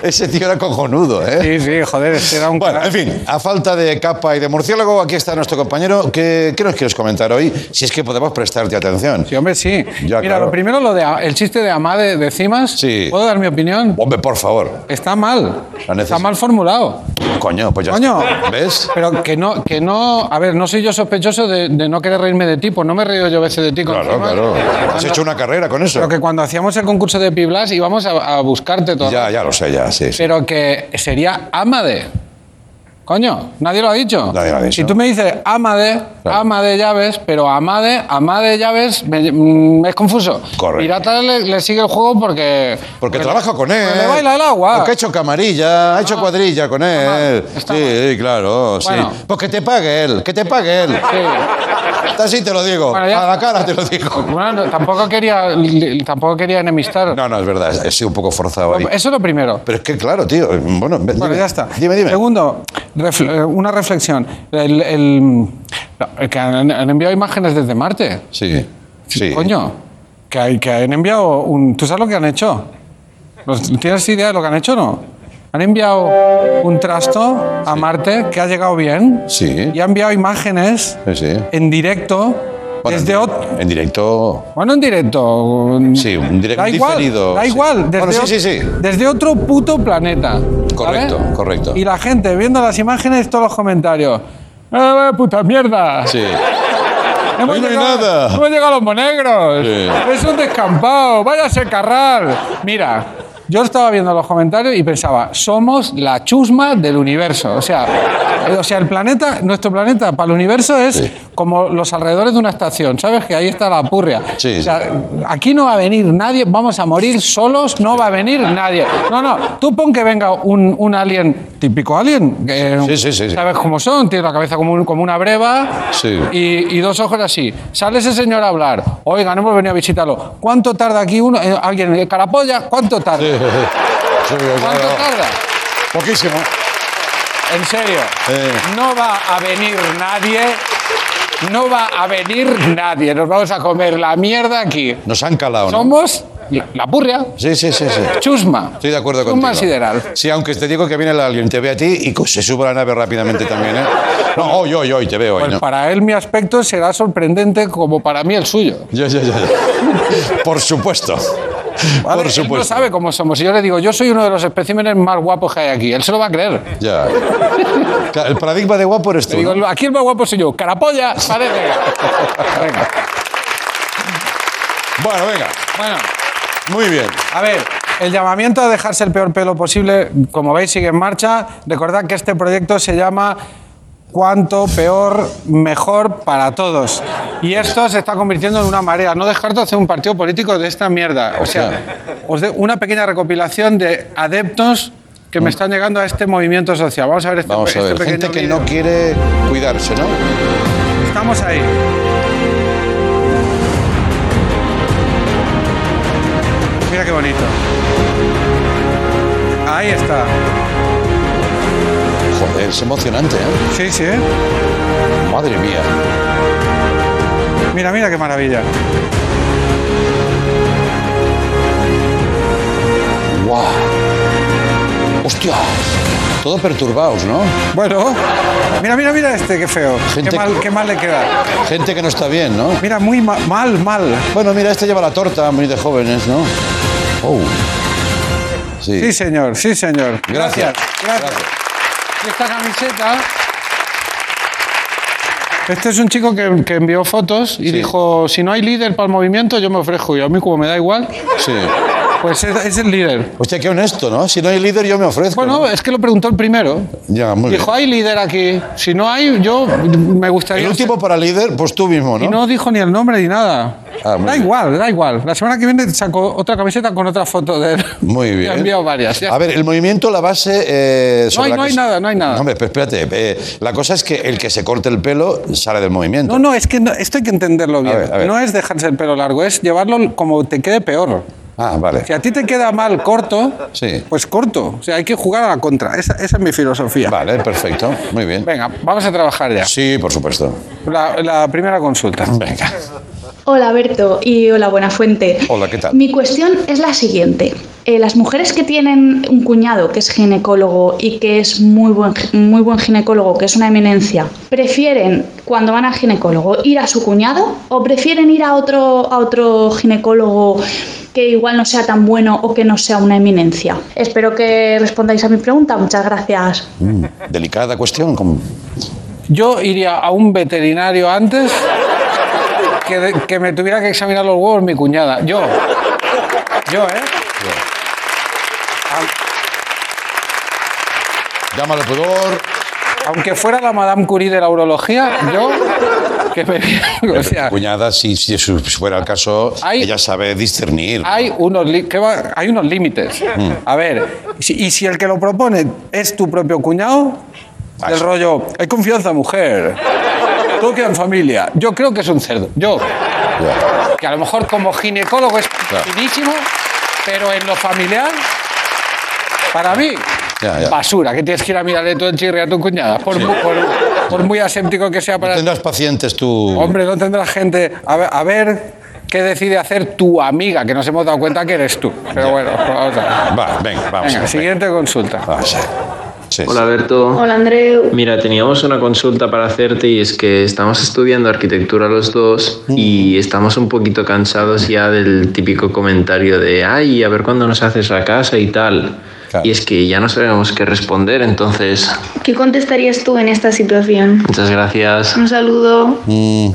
[0.03, 1.39] Ese tío era cojonudo, ¿eh?
[1.41, 2.59] Sí, sí, joder, era un...
[2.59, 6.11] Bueno, en fin, a falta de capa y de murciélago, aquí está nuestro compañero.
[6.11, 7.51] ¿Qué, qué nos quieres comentar hoy?
[7.71, 9.25] Si es que podemos prestarte atención.
[9.27, 9.83] Sí, hombre, sí.
[10.05, 10.45] Ya, Mira, claro.
[10.45, 12.71] lo primero, lo de el chiste de Amade de Cimas.
[12.71, 13.07] Sí.
[13.09, 13.95] ¿Puedo dar mi opinión?
[13.97, 14.69] Hombre, por favor.
[14.87, 15.63] Está mal.
[15.97, 17.01] Está mal formulado.
[17.39, 18.21] Coño, pues ya Coño.
[18.21, 18.49] está.
[18.51, 18.89] ¿Ves?
[18.93, 20.27] Pero que no, que no...
[20.31, 22.93] A ver, no soy yo sospechoso de, de no querer reírme de ti, pues no
[22.95, 23.83] me he reído yo a veces de ti.
[23.83, 24.31] con Claro, Cimas.
[24.31, 24.53] claro.
[24.55, 25.99] Has Cuando- hecho una carrera con eso.
[25.99, 29.11] Pero que cuando hacíamos el concurso de Piblas íbamos a, a buscarte todo.
[29.11, 30.11] Ya, ya lo sé, ya, sí.
[30.11, 30.17] sí.
[30.17, 32.05] Pero que sería Amade.
[33.05, 34.33] Coño, nadie lo ha dicho.
[34.33, 34.75] Nadie lo ha dicho.
[34.81, 36.39] Si tú me dices Amade, Claro.
[36.41, 40.41] Amade Llaves, pero Amade, Amade Llaves me- mm, es confuso.
[40.57, 40.81] Correcto.
[40.81, 42.77] Pirata le, le sigue el juego porque...
[42.99, 43.85] Porque trabaja con él.
[43.88, 44.75] porque le baila el agua.
[44.75, 47.45] Porque ha hecho camarilla, ha hecho cuadrilla con él.
[47.55, 49.11] está Sí, claro, Bueno.
[49.15, 49.23] sí.
[49.25, 50.89] Pues que te pague él, que te pague él.
[50.89, 51.17] Sí.
[52.17, 52.91] Así te lo digo.
[52.91, 53.23] Bueno, ya.
[53.23, 54.21] A la cara te lo digo.
[54.23, 55.49] Bueno, no, tampoco quería,
[56.05, 57.15] tampoco quería enemistar.
[57.15, 58.85] No, no, es verdad, he sido un poco forzado ahí.
[58.91, 59.61] Eso es lo primero.
[59.63, 60.47] Pero es que, claro, tío.
[60.47, 61.37] Bueno, ve- Bueno, dime.
[61.37, 61.67] ya está.
[61.77, 62.09] Dime, dime.
[62.09, 62.63] Segundo,
[62.95, 64.25] refle- eh, una reflexión.
[64.51, 65.47] El, el-
[66.19, 68.21] el que han, han enviado imágenes desde Marte.
[68.31, 68.65] Sí,
[69.07, 69.33] sí.
[69.33, 69.71] Coño,
[70.29, 71.75] que, hay, que han enviado un...
[71.77, 72.65] ¿Tú sabes lo que han hecho?
[73.45, 74.99] ¿Los- ¿Tienes idea de lo que han hecho o no?
[75.53, 76.09] Han enviado
[76.63, 79.71] un trasto a Marte que ha llegado bien Sí.
[79.73, 81.37] y ha enviado imágenes Sí, sí.
[81.51, 82.35] en directo
[82.83, 84.45] Bueno, desde en, en directo.
[84.55, 85.79] Bueno, en directo.
[85.95, 87.33] Sí, un directo Da igual, diferido.
[87.33, 87.47] da sí.
[87.47, 87.89] igual.
[87.89, 88.69] Desde, Bueno, sí, sí, sí.
[88.81, 90.33] desde otro puto planeta.
[90.33, 90.75] ¿vale?
[90.75, 91.73] Correcto, correcto.
[91.75, 94.21] Y la gente viendo las imágenes, todos los comentarios.
[94.71, 96.05] ¡Eh, puta mierda!
[96.05, 96.23] Sí.
[97.39, 98.33] Hemos no hay llegado- nada.
[98.35, 99.65] Hemos llegado a los monegros.
[99.65, 99.87] Sí.
[100.13, 101.23] Es un descampado.
[101.23, 102.35] Váyase carral.
[102.63, 103.05] Mira,
[103.47, 107.55] yo estaba viendo los comentarios y pensaba, somos la chusma del universo.
[107.55, 107.85] O sea,
[108.47, 112.39] eh, o sea, el planeta, nuestro planeta para el universo es como los alrededores de
[112.39, 112.97] una estación.
[112.97, 113.25] ¿Sabes?
[113.25, 114.23] Que ahí está la purria.
[114.38, 114.81] Sí, O sea,
[115.27, 118.88] aquí no va a venir nadie, vamos a morir solos, no va a venir nadie.
[119.11, 122.35] No, no, tú pon que venga un, un alien, típico alien.
[122.97, 123.29] Sí, sí.
[123.29, 124.09] ¿Sabes cómo son?
[124.09, 126.19] Tiene la cabeza como, un- como una breva Sí.
[126.31, 127.53] y, y dos ojos así.
[127.71, 128.83] Sale ese señor a hablar.
[129.03, 130.33] Oiga, no hemos venido a visitarlo.
[130.39, 131.39] ¿Cuánto tarda aquí uno?
[131.39, 133.19] eh, alguien, eh, carapolla, ¿cuánto tarda?
[133.23, 135.25] Sí, ¿Cuánto tarda?
[135.93, 136.33] Poquísimo.
[137.55, 137.99] En serio.
[138.75, 140.39] No va a venir nadie.
[141.51, 143.13] No va a venir nadie.
[143.13, 144.95] Nos vamos a comer la mierda aquí.
[145.05, 145.77] Nos han calado, ¿no?
[145.77, 146.23] Somos
[146.73, 147.25] la, purria.
[147.35, 148.01] Sí, sí, sí, sí.
[148.19, 148.71] Chusma.
[148.73, 149.53] Estoy de acuerdo Chusma contigo.
[149.59, 150.03] sideral.
[150.13, 152.63] Sí, aunque te digo que viene el alien, te ve a ti y se sube
[152.63, 153.83] a la nave rápidamente también, ¿eh?
[154.35, 155.59] No, hoy, hoy, hoy, te veo hoy, Pues ¿no?
[155.59, 158.77] para él mi aspecto será sorprendente como para mí el suyo.
[158.91, 159.33] Ya, ya, ya.
[160.43, 161.15] Por supuesto.
[162.03, 162.17] ¿vale?
[162.17, 162.65] Por Él no supuesto.
[162.65, 163.39] sabe cómo somos.
[163.39, 165.93] Y yo le digo, yo soy uno de los especímenes más guapos que hay aquí.
[165.93, 166.61] Él se lo va a creer.
[166.80, 167.07] Ya.
[168.11, 169.34] Claro, El paradigma de guapo eres tú.
[169.34, 169.65] Le digo, ¿no?
[169.67, 170.53] aquí el más guapo soy yo.
[170.53, 171.13] ¡Carapolla!
[171.30, 171.75] Vale, venga.
[172.61, 172.89] Venga.
[175.03, 175.47] Bueno, venga.
[175.78, 175.95] Bueno,
[176.71, 177.05] Muy bien.
[177.34, 177.63] a ver,
[177.99, 181.45] el llamamiento a dejarse el peor pelo posible, como veis, sigue en marcha.
[181.67, 183.38] Recordad que este proyecto se llama
[184.11, 187.03] Cuanto peor, mejor para todos.
[187.41, 189.13] Y esto se está convirtiendo en una marea.
[189.13, 191.35] No descarto hacer un partido político de esta mierda.
[191.41, 191.79] O sea,
[192.27, 194.91] os doy una pequeña recopilación de adeptos
[195.29, 197.09] que me están llegando a este movimiento social.
[197.09, 197.97] Vamos a ver este, Vamos a este ver.
[197.97, 199.13] pequeño Gente que no quiere
[199.49, 200.05] cuidarse, ¿no?
[201.07, 201.61] Estamos ahí.
[206.91, 207.43] Mira qué bonito.
[209.67, 210.23] Ahí está.
[212.70, 213.39] Es emocionante, ¿eh?
[213.76, 214.05] Sí, sí.
[215.32, 215.80] Madre mía.
[217.76, 218.61] Mira, mira qué maravilla.
[223.45, 223.63] ¡Guau!
[225.24, 225.53] ¡Hostia!
[226.43, 227.41] Todo perturbados, ¿no?
[227.74, 228.13] Bueno,
[228.82, 229.97] mira, mira, mira este, qué feo.
[230.13, 231.43] Gente- Qué, mal, qué mal le queda.
[231.68, 232.70] Gente que no está bien, ¿no?
[232.82, 234.15] Mira, muy ma- mal, mal.
[234.34, 236.38] Bueno, mira, este lleva la torta, muy de jóvenes, ¿no?
[237.24, 237.39] Oh.
[238.80, 238.99] Sí.
[239.01, 240.22] Sí, señor, sí, señor.
[240.28, 240.74] Gracias.
[241.03, 241.32] Gracias.
[242.26, 243.18] Esta camiseta.
[245.68, 249.07] Este es un chico que, que envió fotos y dijo: si no hay líder para
[249.07, 250.15] el movimiento, yo me ofrezco.
[250.18, 251.07] Y a mí, como me da igual,
[251.39, 251.51] Sí.
[252.22, 253.34] pues es, es el líder.
[253.38, 254.30] Hostia, qué honesto, ¿no?
[254.30, 255.36] Si no hay líder, yo me ofrezco.
[255.41, 255.68] Bueno, ¿no?
[255.68, 256.82] es que lo preguntó el primero.
[257.09, 257.78] Ya, muy Dijo: bien.
[257.78, 258.61] hay líder aquí.
[258.78, 260.63] Si no hay, yo me gustaría.
[260.63, 262.24] El último para líder, pues tú mismo, ¿no?
[262.24, 263.76] Y no dijo ni el nombre ni nada.
[264.03, 264.41] Ah, da bien.
[264.43, 265.23] igual, da igual.
[265.25, 267.85] La semana que viene saco otra camiseta con otra foto de él.
[268.01, 268.51] Muy bien.
[268.51, 269.19] ha enviado varias.
[269.19, 269.33] ya.
[269.33, 270.63] A ver, el movimiento, la base.
[270.67, 272.33] eh, No hay- no hay nada, no hay nada.
[272.35, 273.07] No, hombre, pero espérate.
[273.11, 276.33] eh, la cosa es que el que se corte el pelo sale del movimiento.
[276.33, 277.97] No, no, es que no- esto hay que entenderlo bien.
[277.97, 278.27] ver, a ver.
[278.27, 281.23] No es dejarse el pelo largo, es llevarlo como te quede peor.
[281.59, 282.05] Ah, vale.
[282.05, 284.03] Si a ti te queda mal corto, Sí.
[284.07, 284.75] pues corto.
[284.79, 285.95] O sea, hay que jugar a la contra.
[285.95, 287.09] Esa, esa es mi filosofía.
[287.09, 287.91] Vale, perfecto.
[288.11, 288.45] Muy bien.
[288.45, 289.65] Venga, vamos a trabajar ya.
[289.65, 290.53] Sí, por supuesto.
[290.85, 292.25] La, la primera consulta.
[292.33, 292.71] Venga.
[293.49, 295.37] Hola Berto y hola Buenafuente.
[295.47, 295.95] Hola, ¿qué tal?
[295.95, 297.53] Mi cuestión es la siguiente.
[297.85, 302.11] Eh, las mujeres que tienen un cuñado que es ginecólogo y que es muy buen,
[302.33, 307.05] muy buen ginecólogo, que es una eminencia, ¿prefieren cuando van al ginecólogo ir a su
[307.05, 310.61] cuñado o prefieren ir a otro, a otro ginecólogo
[311.13, 313.77] que igual no sea tan bueno o que no sea una eminencia?
[313.95, 315.77] Espero que respondáis a mi pregunta.
[315.77, 316.67] Muchas gracias.
[316.81, 318.13] Mm, delicada cuestión.
[319.29, 321.49] Yo iría a un veterinario antes
[323.27, 325.19] que, me tuviera que examinar los huevos mi cuñada.
[325.23, 325.41] Yo.
[326.71, 327.01] Yo, ¿eh?
[331.57, 332.38] Llámalo pudor.
[333.07, 335.49] Aunque fuera la Madame Curie de la urología, yo
[336.33, 336.59] que me
[337.19, 341.01] o sea, Cuñada, si, si fuera el caso, Hay- ella sabe discernir.
[341.05, 342.31] hay unos li- ¿qué va?
[342.35, 343.23] hay unos límites.
[343.38, 343.51] Mm.
[343.65, 344.07] A ver,
[344.39, 347.13] si- y si el que lo propone es tu propio cuñado,
[347.81, 349.75] Ah, el rollo, hay confianza, mujer.
[350.59, 351.49] Todo queda en familia.
[351.53, 352.49] Yo creo que es un cerdo.
[352.55, 353.95] Yo, Ya.
[353.95, 355.47] que a lo mejor como ginecólogo es
[355.85, 356.33] finísimo,
[357.05, 358.09] pero en lo familiar,
[359.53, 359.91] para mí,
[360.41, 360.69] Ya, ya.
[360.69, 361.13] basura.
[361.13, 364.07] Que tienes que ir a mirarle todo el chirri a tu cuñada, por, mu- por-
[364.09, 366.59] por muy aséptico que sea para Tendrás pacientes tú.
[366.59, 367.71] Hombre, no tendrá gente.
[367.85, 368.73] A ver, a ver
[369.09, 371.91] qué decide hacer tu amiga, que nos hemos dado cuenta que eres tú.
[372.13, 373.39] Pero bueno, vamos a ver.
[373.39, 374.13] Va, venga, vamos.
[374.13, 375.21] Venga, siguiente consulta.
[375.27, 375.57] Ah, sí.
[376.45, 377.07] Hola Berto.
[377.17, 377.89] Hola Andreu.
[377.93, 383.17] Mira, teníamos una consulta para hacerte y es que estamos estudiando arquitectura los dos y
[383.17, 387.89] estamos un poquito cansados ya del típico comentario de, ay, a ver cuándo nos haces
[387.89, 388.97] la casa y tal.
[389.43, 391.91] Y es que ya no sabemos qué responder, entonces,
[392.23, 394.23] ¿Qué contestarías tú en esta situación?
[394.28, 395.15] muchas gracias.
[395.17, 395.99] Un saludo.
[396.05, 396.51] Mm.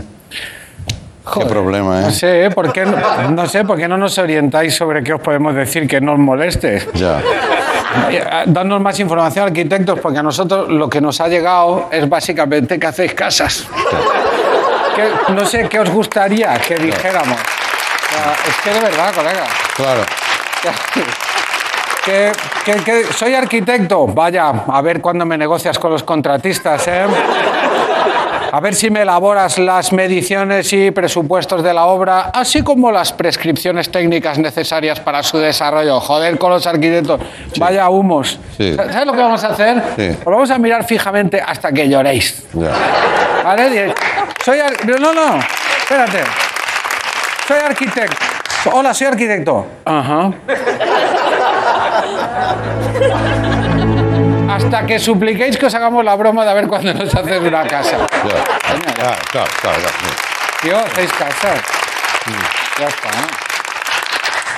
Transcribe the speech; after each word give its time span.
Qué 1.39 1.47
problema, 1.47 2.01
No 2.03 2.09
¿eh? 2.09 2.13
sé, 2.13 2.51
¿por 2.55 2.73
qué 2.73 2.85
no, 2.85 3.31
no 3.31 3.47
sé, 3.47 3.65
¿por 3.65 3.79
qué 3.79 3.89
no 3.89 3.97
nos 3.97 4.19
orientáis 4.19 4.75
sobre 4.75 5.03
qué 5.03 5.13
os 5.15 5.21
podemos 5.21 5.55
decir 5.55 5.87
que 5.87 6.01
no 6.01 6.13
os 6.15 6.19
moleste? 6.19 6.83
Ya. 6.95 7.21
Eh, 8.11 8.25
Dadnos 8.47 8.81
más 8.81 8.99
información, 9.01 9.47
arquitectos, 9.47 9.99
porque 10.01 10.19
a 10.19 10.23
nosotros 10.23 10.69
lo 10.69 10.89
que 10.89 11.01
nos 11.01 11.21
ha 11.21 11.29
llegado 11.29 11.89
es 11.91 12.09
básicamente 12.09 12.79
que 12.79 12.87
hacéis 12.87 13.15
casas. 13.15 13.67
Que- 14.97 15.33
no 15.33 15.45
sé 15.47 15.69
qué 15.69 15.81
os 15.81 15.91
gustaría 15.91 16.55
que 16.59 16.77
dijéramos. 16.77 17.39
O 17.39 18.15
sea, 18.15 18.35
es 18.49 18.57
que 18.63 18.71
de 18.73 18.81
verdad, 18.81 19.15
colega. 19.15 19.45
Claro. 19.77 20.03
Que, 22.05 22.33
que- 22.65 22.83
que 22.83 23.05
soy 23.13 23.35
arquitecto. 23.35 24.07
Vaya, 24.09 24.49
a 24.69 24.83
ver 24.83 25.01
cuándo 25.01 25.25
me 25.25 25.39
negocias 25.39 25.79
con 25.79 25.93
los 25.93 26.03
contratistas, 26.03 26.87
¿eh? 26.89 27.07
A 28.55 28.61
ver 28.61 28.75
si 28.75 28.91
me 28.91 29.01
elaboras 29.01 29.59
las 29.59 29.95
mediciones 29.95 30.71
y 30.75 30.91
presupuestos 30.91 31.63
de 31.63 31.73
la 31.73 31.87
obra, 31.87 32.31
así 32.35 32.61
como 32.63 32.93
las 32.93 33.11
prescripciones 33.11 33.91
técnicas 33.91 34.37
necesarias 34.39 35.01
para 35.01 35.23
su 35.23 35.39
desarrollo. 35.39 35.99
Joder 36.01 36.37
con 36.39 36.51
los 36.51 36.67
arquitectos. 36.67 37.19
Vaya 37.57 37.89
humos. 37.89 38.39
Sí. 38.59 38.75
¿Sabes 38.77 39.07
lo 39.07 39.13
que 39.15 39.21
vamos 39.23 39.43
a 39.43 39.49
hacer? 39.49 39.83
Sí. 39.97 40.09
Os 40.19 40.25
vamos 40.27 40.51
a 40.51 40.59
mirar 40.59 40.85
fijamente 40.85 41.41
hasta 41.41 41.73
que 41.73 41.89
lloréis. 41.89 42.45
Ya. 42.53 42.73
¿Vale? 43.43 43.95
Soy 44.45 44.61
ar- 44.61 44.85
No, 44.87 44.99
no, 44.99 45.15
no. 45.15 45.39
Espérate. 45.79 46.19
Soy 47.49 47.57
arquitecto. 47.59 48.17
Hola, 48.71 48.93
soy 48.93 49.07
arquitecto. 49.07 49.67
Ajá. 49.87 50.31
Hasta 54.55 54.87
que 54.87 54.99
supliquéis 54.99 55.57
que 55.57 55.67
os 55.67 55.75
hagamos 55.75 56.05
la 56.05 56.15
broma 56.15 56.45
de 56.45 56.51
a 56.51 56.55
ver 56.55 56.67
cuándo 56.69 56.93
nos 56.95 57.15
hacéis 57.15 57.41
una 57.43 57.65
casa. 57.67 57.97
Claro, 58.07 59.17
claro, 59.31 59.51
claro. 59.61 59.79
Tío, 60.63 60.79
hacéis 60.79 61.13
casas. 61.13 61.61
Ya 62.79 62.87
está. 62.87 63.09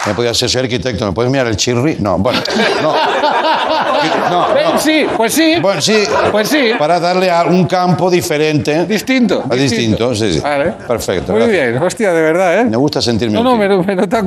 Me 0.06 0.12
podías 0.12 0.36
ser, 0.36 0.58
arquitecto, 0.62 1.06
¿me 1.06 1.12
puedes 1.12 1.32
mirar 1.32 1.46
el 1.46 1.56
chirri? 1.56 1.96
No, 1.98 2.18
bueno, 2.18 2.38
no. 2.82 2.92
No, 2.92 4.54
Ven, 4.54 4.64
no. 4.74 4.78
Sí, 4.78 5.06
pues 5.16 5.32
sí. 5.32 5.56
Bueno, 5.62 5.80
sí. 5.80 6.04
Pues 6.30 6.48
sí. 6.48 6.72
Para 6.78 7.00
darle 7.00 7.30
a 7.30 7.44
un 7.44 7.66
campo 7.66 8.10
diferente. 8.10 8.84
Distinto. 8.84 9.44
Ah, 9.50 9.54
distinto, 9.54 10.14
sí, 10.14 10.34
sí. 10.34 10.40
Vale. 10.40 10.72
Perfecto. 10.86 11.32
Muy 11.32 11.40
gracias. 11.42 11.70
bien, 11.70 11.82
hostia, 11.82 12.12
de 12.12 12.20
verdad, 12.20 12.60
¿eh? 12.60 12.64
Me 12.64 12.76
gusta 12.76 13.00
sentirme 13.00 13.34
No, 13.34 13.42
no, 13.42 13.56
me, 13.56 13.66
me 13.66 13.94
nota- 13.96 14.22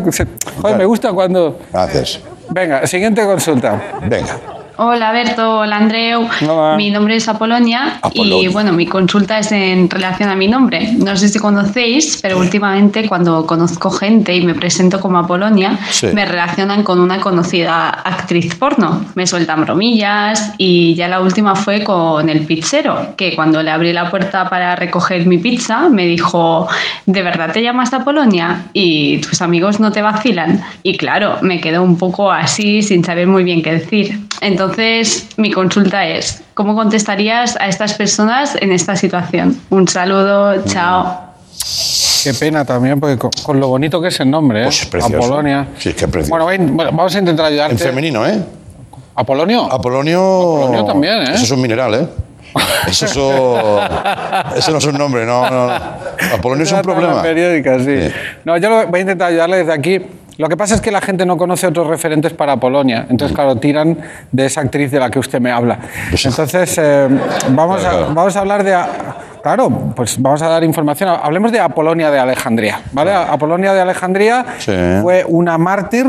joder, 0.62 0.78
me 0.78 0.86
gusta 0.86 1.12
cuando... 1.14 1.60
Gracias. 1.72 2.22
Venga, 2.50 2.88
siguiente 2.88 3.24
consulta. 3.24 3.80
Venga. 4.04 4.36
Hola 4.80 5.12
Berto, 5.12 5.62
hola 5.62 5.78
Andreu. 5.78 6.28
Hola. 6.48 6.78
Mi 6.78 6.92
nombre 6.92 7.16
es 7.16 7.28
Apolonia, 7.28 8.00
y 8.14 8.48
bueno, 8.50 8.74
mi 8.74 8.86
consulta 8.86 9.40
es 9.40 9.52
en 9.52 9.90
relación 9.90 10.30
a 10.30 10.36
mi 10.36 10.48
nombre. 10.48 10.94
No 11.00 11.18
sé 11.18 11.30
si 11.30 11.40
conocéis, 11.40 12.20
pero 12.22 12.38
últimamente 12.38 13.08
cuando 13.08 13.48
conozco 13.48 13.90
gente 13.90 14.36
y 14.36 14.46
me 14.46 14.54
presento 14.54 15.02
como 15.02 15.18
Apolonia, 15.18 15.80
Sí. 15.90 16.08
me 16.14 16.26
relacionan 16.26 16.84
con 16.84 17.00
una 17.00 17.20
conocida 17.20 17.90
actriz 17.90 18.54
porno. 18.54 19.04
Me 19.16 19.26
sueltan 19.26 19.62
bromillas 19.66 20.54
y 20.60 20.94
ya 20.94 21.08
la 21.08 21.22
última 21.22 21.56
fue 21.56 21.84
con 21.84 22.30
el 22.30 22.46
pizzero, 22.46 23.16
que 23.18 23.36
cuando 23.36 23.64
le 23.64 23.72
abrí 23.72 23.94
la 23.94 24.12
puerta 24.12 24.48
para 24.48 24.76
recoger 24.76 25.26
mi 25.26 25.40
pizza 25.40 25.90
me 25.90 26.06
dijo, 26.06 26.68
¿de 27.08 27.24
verdad 27.24 27.52
te 27.52 27.64
llamas 27.64 27.94
Apolonia? 27.94 28.66
Y 28.74 29.18
tus 29.22 29.42
amigos 29.42 29.80
no 29.80 29.92
te 29.92 30.04
vacilan. 30.04 30.62
Y 30.84 30.98
claro, 30.98 31.38
me 31.42 31.60
quedé 31.60 31.80
un 31.80 31.98
poco 31.98 32.32
así 32.32 32.84
sin 32.84 33.04
saber 33.04 33.26
muy 33.26 33.44
bien 33.44 33.64
qué 33.64 33.72
decir. 33.72 34.20
Entonces 34.40 34.67
Entonces, 34.72 35.30
mi 35.38 35.52
consulta 35.52 36.06
es, 36.06 36.44
¿cómo 36.54 36.76
contestarías 36.76 37.56
a 37.60 37.68
estas 37.68 37.94
personas 37.94 38.56
en 38.60 38.72
esta 38.72 38.96
situación? 38.96 39.58
Un 39.70 39.88
saludo, 39.88 40.64
chao. 40.66 41.22
Qué 42.24 42.34
pena 42.34 42.66
también, 42.66 43.00
porque 43.00 43.18
con, 43.18 43.32
con 43.44 43.60
lo 43.60 43.70
bonito 43.70 44.02
que 44.02 44.10
es 44.10 44.20
el 44.20 44.30
nombre, 44.30 44.68
¿eh? 44.68 44.70
Pues. 44.92 45.04
Apolonia. 45.04 45.68
Sí, 45.78 45.90
es 45.90 45.96
que 45.96 46.06
es 46.06 46.12
precioso. 46.12 46.30
Bueno, 46.32 46.46
ven, 46.46 46.76
bueno, 46.76 46.92
vamos 46.92 47.16
a 47.16 47.20
intentar 47.20 47.46
ayudarte. 47.46 47.74
En 47.74 47.80
femenino, 47.80 48.28
¿eh? 48.28 48.44
¿Apolonio? 49.16 49.72
Apolonio. 49.72 50.20
Apolonio 50.58 50.86
también, 50.86 51.14
¿eh? 51.22 51.32
Eso 51.34 51.44
es 51.46 51.52
un 51.52 51.62
mineral, 51.62 51.94
¿eh? 51.94 52.08
Eso, 52.88 53.06
eso, 53.06 53.80
eso 54.56 54.72
no 54.72 54.78
es 54.78 54.86
un 54.86 54.98
nombre, 54.98 55.26
no, 55.26 55.50
no. 55.50 55.72
Apolonio 56.34 56.64
es 56.66 56.72
un 56.72 56.82
problema. 56.82 57.22
periódica, 57.22 57.80
sí. 57.80 58.12
No, 58.46 58.58
yo 58.58 58.70
lo- 58.70 58.88
voy 58.88 59.00
a 59.00 59.02
intentar 59.02 59.30
ayudarle 59.30 59.58
desde 59.58 59.74
aquí. 59.74 60.02
Lo 60.38 60.48
que 60.50 60.56
pasa 60.58 60.76
es 60.76 60.82
que 60.82 60.92
la 60.92 61.02
gente 61.02 61.26
no 61.26 61.36
conoce 61.38 61.66
otros 61.68 61.88
referentes 61.88 62.34
para 62.34 62.58
Polonia. 62.58 63.08
Entonces, 63.10 63.36
claro, 63.36 63.56
tiran 63.56 63.98
de 64.32 64.46
esa 64.46 64.62
actriz 64.62 64.92
de 64.92 65.00
la 65.00 65.10
que 65.10 65.20
usted 65.20 65.40
me 65.42 65.52
habla. 65.52 65.80
Entonces, 66.12 66.78
eh, 66.78 67.08
vamos, 67.50 67.84
a, 67.84 67.92
vamos 68.14 68.36
a 68.36 68.40
hablar 68.40 68.64
de... 68.64 68.78
Claro, 69.42 69.70
pues 69.96 70.22
vamos 70.22 70.42
a 70.42 70.48
dar 70.50 70.64
información. 70.64 71.10
Hablemos 71.22 71.52
de 71.52 71.60
Apolonia 71.60 72.12
de 72.12 72.20
Alejandría. 72.20 72.82
¿vale? 72.92 73.14
Apolonia 73.14 73.74
de 73.74 73.82
Alejandría 73.82 74.46
Sí. 74.60 74.74
fue 75.02 75.24
una 75.26 75.58
mártir 75.58 76.06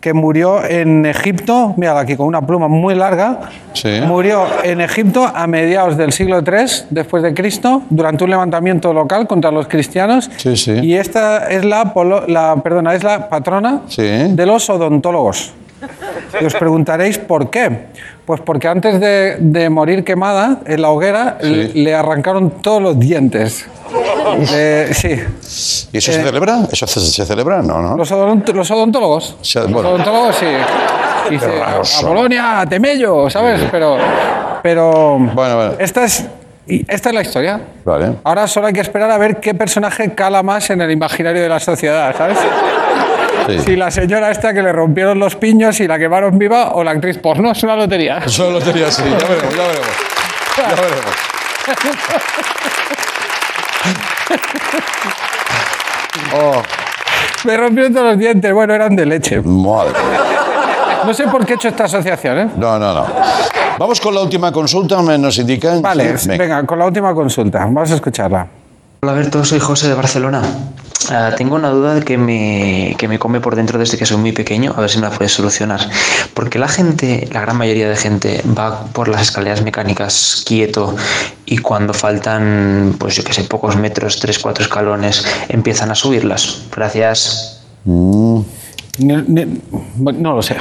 que 0.00 0.12
murió 0.12 0.64
en 0.64 1.04
Egipto, 1.06 1.74
mira 1.76 1.98
aquí 1.98 2.16
con 2.16 2.26
una 2.26 2.40
pluma 2.46 2.68
muy 2.68 2.94
larga, 2.94 3.40
Sí. 3.72 4.00
murió 4.06 4.46
en 4.62 4.80
Egipto 4.80 5.24
a 5.32 5.46
mediados 5.46 5.96
del 5.96 6.12
siglo 6.12 6.38
III 6.38 6.86
después 6.90 7.22
de 7.22 7.34
Cristo 7.34 7.82
durante 7.90 8.24
un 8.24 8.30
levantamiento 8.30 8.92
local 8.92 9.26
contra 9.26 9.50
los 9.50 9.66
cristianos 9.66 10.30
Sí, 10.36 10.56
sí. 10.56 10.72
y 10.82 10.94
esta 10.94 11.48
es 11.48 11.64
la, 11.64 11.92
la 12.28 12.56
perdona 12.62 12.94
es 12.94 13.02
la 13.02 13.28
patrona 13.28 13.80
Sí. 13.88 14.02
de 14.06 14.46
los 14.46 14.68
odontólogos. 14.70 15.52
Y 16.40 16.44
os 16.44 16.54
preguntaréis 16.54 17.18
por 17.18 17.50
qué. 17.50 17.86
Pues 18.28 18.42
porque 18.42 18.68
antes 18.68 19.00
de, 19.00 19.38
de 19.40 19.70
morir 19.70 20.04
quemada 20.04 20.58
en 20.66 20.82
la 20.82 20.90
hoguera 20.90 21.38
le, 21.40 21.68
le 21.72 21.94
arrancaron 21.94 22.50
todos 22.60 22.82
los 22.82 22.98
dientes. 22.98 23.64
Eh, 24.52 24.90
sí. 24.92 25.88
¿Y 25.94 25.96
eso 25.96 26.12
se 26.12 26.22
celebra? 26.22 26.58
¿Eso 26.70 26.86
se, 26.86 27.00
se 27.00 27.24
celebra? 27.24 27.62
No, 27.62 27.80
no. 27.80 27.96
Los, 27.96 28.12
odont- 28.12 28.52
los 28.52 28.70
odontólogos. 28.70 29.34
Se- 29.40 29.66
Los 29.66 29.82
odontólogos 29.82 30.36
sí. 30.36 30.44
A 30.46 31.82
son. 31.82 32.08
Polonia, 32.10 32.60
a 32.60 32.66
Temello, 32.66 33.30
¿sabes? 33.30 33.62
Pero, 33.70 33.96
pero 34.62 35.18
Bueno, 35.18 35.56
bueno. 35.56 35.72
esta 35.78 36.04
es 36.04 36.26
y 36.66 36.84
esta 36.86 37.08
es 37.08 37.14
la 37.14 37.22
historia. 37.22 37.58
Vale. 37.82 38.12
Ahora 38.24 38.46
solo 38.46 38.66
hay 38.66 38.74
que 38.74 38.82
esperar 38.82 39.10
a 39.10 39.16
ver 39.16 39.38
qué 39.40 39.54
personaje 39.54 40.12
cala 40.14 40.42
más 40.42 40.68
en 40.68 40.82
el 40.82 40.90
imaginario 40.90 41.40
de 41.40 41.48
la 41.48 41.60
sociedad, 41.60 42.14
¿sabes? 42.14 42.36
Sí. 43.48 43.58
Si 43.60 43.76
la 43.76 43.90
señora 43.90 44.30
esta 44.30 44.52
que 44.52 44.62
le 44.62 44.72
rompieron 44.72 45.18
los 45.18 45.34
piños 45.36 45.80
y 45.80 45.88
la 45.88 45.98
quemaron 45.98 46.38
viva 46.38 46.72
o 46.74 46.84
la 46.84 46.90
actriz 46.92 47.18
porno, 47.18 47.50
es 47.52 47.62
una 47.62 47.76
lotería. 47.76 48.18
Eso 48.18 48.50
lo 48.50 48.60
tenía 48.60 48.88
así. 48.88 49.02
Ya 49.04 49.26
veremos, 49.26 49.54
ya 49.54 49.66
veremos. 49.66 49.88
Ya 50.56 50.74
veremos. 50.74 51.14
Oh, 56.34 56.62
Me 57.44 57.56
rompieron 57.56 57.92
todos 57.94 58.06
los 58.08 58.18
dientes, 58.18 58.52
bueno, 58.52 58.74
eran 58.74 58.94
de 58.94 59.06
leche. 59.06 59.40
madre. 59.40 59.92
No 61.06 61.14
sé 61.14 61.24
por 61.28 61.46
qué 61.46 61.52
he 61.54 61.56
hecho 61.56 61.68
esta 61.68 61.84
asociación, 61.84 62.38
¿eh? 62.38 62.48
No, 62.56 62.78
no, 62.78 62.92
no. 62.92 63.06
Vamos 63.78 64.00
con 64.00 64.14
la 64.14 64.20
última 64.22 64.50
consulta, 64.52 65.00
me 65.00 65.16
nos 65.16 65.38
indican. 65.38 65.80
Vale, 65.80 66.18
Sí, 66.18 66.28
venga, 66.36 66.64
con 66.66 66.78
la 66.78 66.86
última 66.86 67.14
consulta, 67.14 67.60
vamos 67.60 67.90
a 67.90 67.94
escucharla. 67.94 68.46
Hola 69.00 69.12
Berto, 69.12 69.44
soy 69.44 69.60
José 69.60 69.88
de 69.88 69.94
Barcelona. 69.94 70.42
Ah, 71.10 71.32
tengo 71.36 71.56
una 71.56 71.70
duda 71.70 72.00
que 72.00 72.18
me, 72.18 72.94
que 72.98 73.08
me 73.08 73.18
come 73.18 73.40
por 73.40 73.56
dentro 73.56 73.78
desde 73.78 73.96
que 73.96 74.04
soy 74.04 74.18
muy 74.18 74.32
pequeño, 74.32 74.74
a 74.76 74.80
ver 74.80 74.90
si 74.90 74.98
me 74.98 75.08
la 75.08 75.10
puedes 75.10 75.32
solucionar. 75.32 75.80
Porque 76.34 76.58
la 76.58 76.68
gente, 76.68 77.28
la 77.32 77.40
gran 77.40 77.56
mayoría 77.56 77.88
de 77.88 77.96
gente, 77.96 78.42
va 78.56 78.84
por 78.86 79.08
las 79.08 79.22
escaleras 79.22 79.62
mecánicas 79.62 80.44
quieto 80.46 80.94
y 81.46 81.58
cuando 81.58 81.94
faltan, 81.94 82.96
pues 82.98 83.16
yo 83.16 83.24
que 83.24 83.32
sé, 83.32 83.44
pocos 83.44 83.76
metros, 83.76 84.20
tres, 84.20 84.38
cuatro 84.38 84.62
escalones, 84.62 85.24
empiezan 85.48 85.90
a 85.90 85.94
subirlas. 85.94 86.64
Gracias. 86.74 87.62
Mm, 87.84 88.40
no 88.98 90.34
lo 90.34 90.42
sé. 90.42 90.56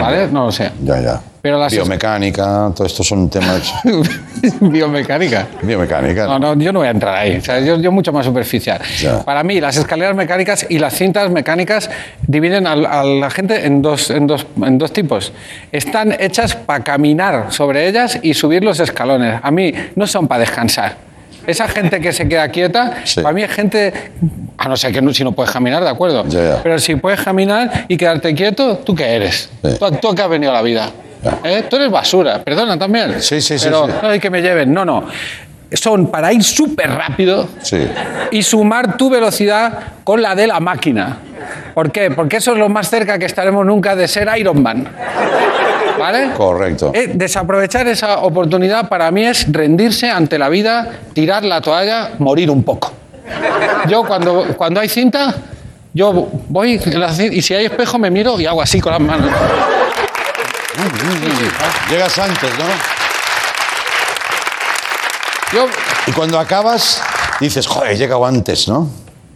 ¿Vale? 0.00 0.28
No 0.28 0.46
lo 0.46 0.52
sé. 0.52 0.70
ya, 0.82 1.00
ya. 1.00 1.20
Pero 1.42 1.58
las 1.58 1.72
Biomecánica, 1.72 2.70
todo 2.74 2.86
esto 2.86 3.02
son 3.02 3.30
temas. 3.30 3.72
biomecánica. 4.60 5.46
Biomecánica. 5.62 6.26
No, 6.26 6.38
no, 6.38 6.54
yo 6.54 6.70
no 6.72 6.80
voy 6.80 6.88
a 6.88 6.90
entrar 6.90 7.14
ahí. 7.14 7.36
O 7.36 7.40
sea, 7.40 7.60
yo, 7.60 7.78
yo 7.78 7.90
mucho 7.90 8.12
más 8.12 8.26
superficial. 8.26 8.80
Ya. 9.00 9.22
Para 9.24 9.42
mí, 9.42 9.58
las 9.58 9.76
escaleras 9.78 10.14
mecánicas 10.14 10.66
y 10.68 10.78
las 10.78 10.94
cintas 10.94 11.30
mecánicas 11.30 11.90
dividen 12.26 12.66
a, 12.66 12.76
la 12.76 13.30
gente 13.30 13.64
en 13.64 13.80
dos, 13.80 14.10
en, 14.10 14.26
dos, 14.26 14.46
en 14.62 14.76
dos 14.76 14.92
tipos. 14.92 15.32
Están 15.72 16.14
hechas 16.20 16.54
para 16.56 16.84
caminar 16.84 17.46
sobre 17.50 17.88
ellas 17.88 18.18
y 18.20 18.34
subir 18.34 18.62
los 18.62 18.78
escalones. 18.78 19.40
A 19.42 19.50
mí 19.50 19.72
no 19.96 20.06
son 20.06 20.28
para 20.28 20.40
descansar. 20.40 21.10
Esa 21.46 21.68
gente 21.68 22.00
que 22.00 22.12
se 22.12 22.28
queda 22.28 22.48
quieta, 22.48 22.98
para 23.16 23.32
mí 23.32 23.42
es 23.42 23.50
gente, 23.50 23.92
a 24.58 24.68
no 24.68 24.76
ser 24.76 24.92
que 24.92 25.00
no, 25.00 25.14
si 25.14 25.24
no 25.24 25.32
puedes 25.32 25.50
caminar, 25.50 25.82
de 25.82 25.88
acuerdo. 25.88 26.24
Pero 26.62 26.78
si 26.78 26.96
puedes 26.96 27.22
caminar 27.22 27.86
y 27.88 27.96
quedarte 27.96 28.34
quieto, 28.34 28.76
¿tú 28.76 28.94
qué 28.94 29.06
eres? 29.06 29.48
¿Tú, 29.62 29.90
tú 30.02 30.08
a 30.10 30.14
qué 30.14 30.22
has 30.22 30.28
venido 30.28 30.52
a 30.52 30.54
la 30.54 30.62
vida? 30.62 30.90
¿Eh? 31.44 31.64
Tú 31.68 31.76
eres 31.76 31.90
basura, 31.90 32.42
perdona 32.42 32.78
también. 32.78 33.20
Sí, 33.20 33.40
sí, 33.40 33.58
sí, 33.58 33.64
Pero 33.66 33.86
sí. 33.86 33.92
no 34.02 34.08
hay 34.08 34.20
que 34.20 34.30
me 34.30 34.40
lleven, 34.40 34.72
no, 34.72 34.84
no. 34.84 35.04
Son 35.72 36.08
para 36.10 36.32
ir 36.32 36.42
súper 36.42 36.90
rápido 36.90 37.48
Sí. 37.62 37.86
y 38.32 38.42
sumar 38.42 38.96
tu 38.96 39.08
velocidad 39.08 39.72
con 40.02 40.20
la 40.20 40.34
de 40.34 40.46
la 40.46 40.58
máquina. 40.60 41.18
¿Por 41.74 41.92
qué? 41.92 42.10
Porque 42.10 42.38
eso 42.38 42.52
es 42.52 42.58
lo 42.58 42.68
más 42.68 42.90
cerca 42.90 43.18
que 43.18 43.26
estaremos 43.26 43.64
nunca 43.64 43.94
de 43.94 44.08
ser 44.08 44.28
Iron 44.36 44.62
Man. 44.62 44.88
¿Vale? 45.98 46.30
Correcto. 46.36 46.92
Eh, 46.94 47.10
desaprovechar 47.14 47.86
esa 47.86 48.20
oportunidad 48.20 48.88
para 48.88 49.10
mí 49.10 49.24
es 49.24 49.46
rendirse 49.52 50.10
ante 50.10 50.38
la 50.38 50.48
vida, 50.48 50.88
tirar 51.12 51.44
la 51.44 51.60
toalla, 51.60 52.12
morir 52.18 52.50
un 52.50 52.64
poco. 52.64 52.92
Yo 53.88 54.02
cuando, 54.04 54.46
cuando 54.56 54.80
hay 54.80 54.88
cinta, 54.88 55.34
yo 55.92 56.28
voy 56.48 56.80
y 57.32 57.42
si 57.42 57.54
hay 57.54 57.66
espejo 57.66 57.98
me 57.98 58.10
miro 58.10 58.40
y 58.40 58.46
hago 58.46 58.62
así 58.62 58.80
con 58.80 58.92
las 58.92 59.00
manos. 59.00 59.30
Llegas 61.90 62.18
antes, 62.18 62.50
¿no? 62.58 62.64
Yo 65.52 65.66
Y 66.06 66.12
cuando 66.12 66.38
acabas, 66.38 67.02
dices, 67.40 67.66
joder, 67.66 67.92
he 67.92 67.96
llegado 67.96 68.24
antes, 68.24 68.68
¿no? 68.68 68.88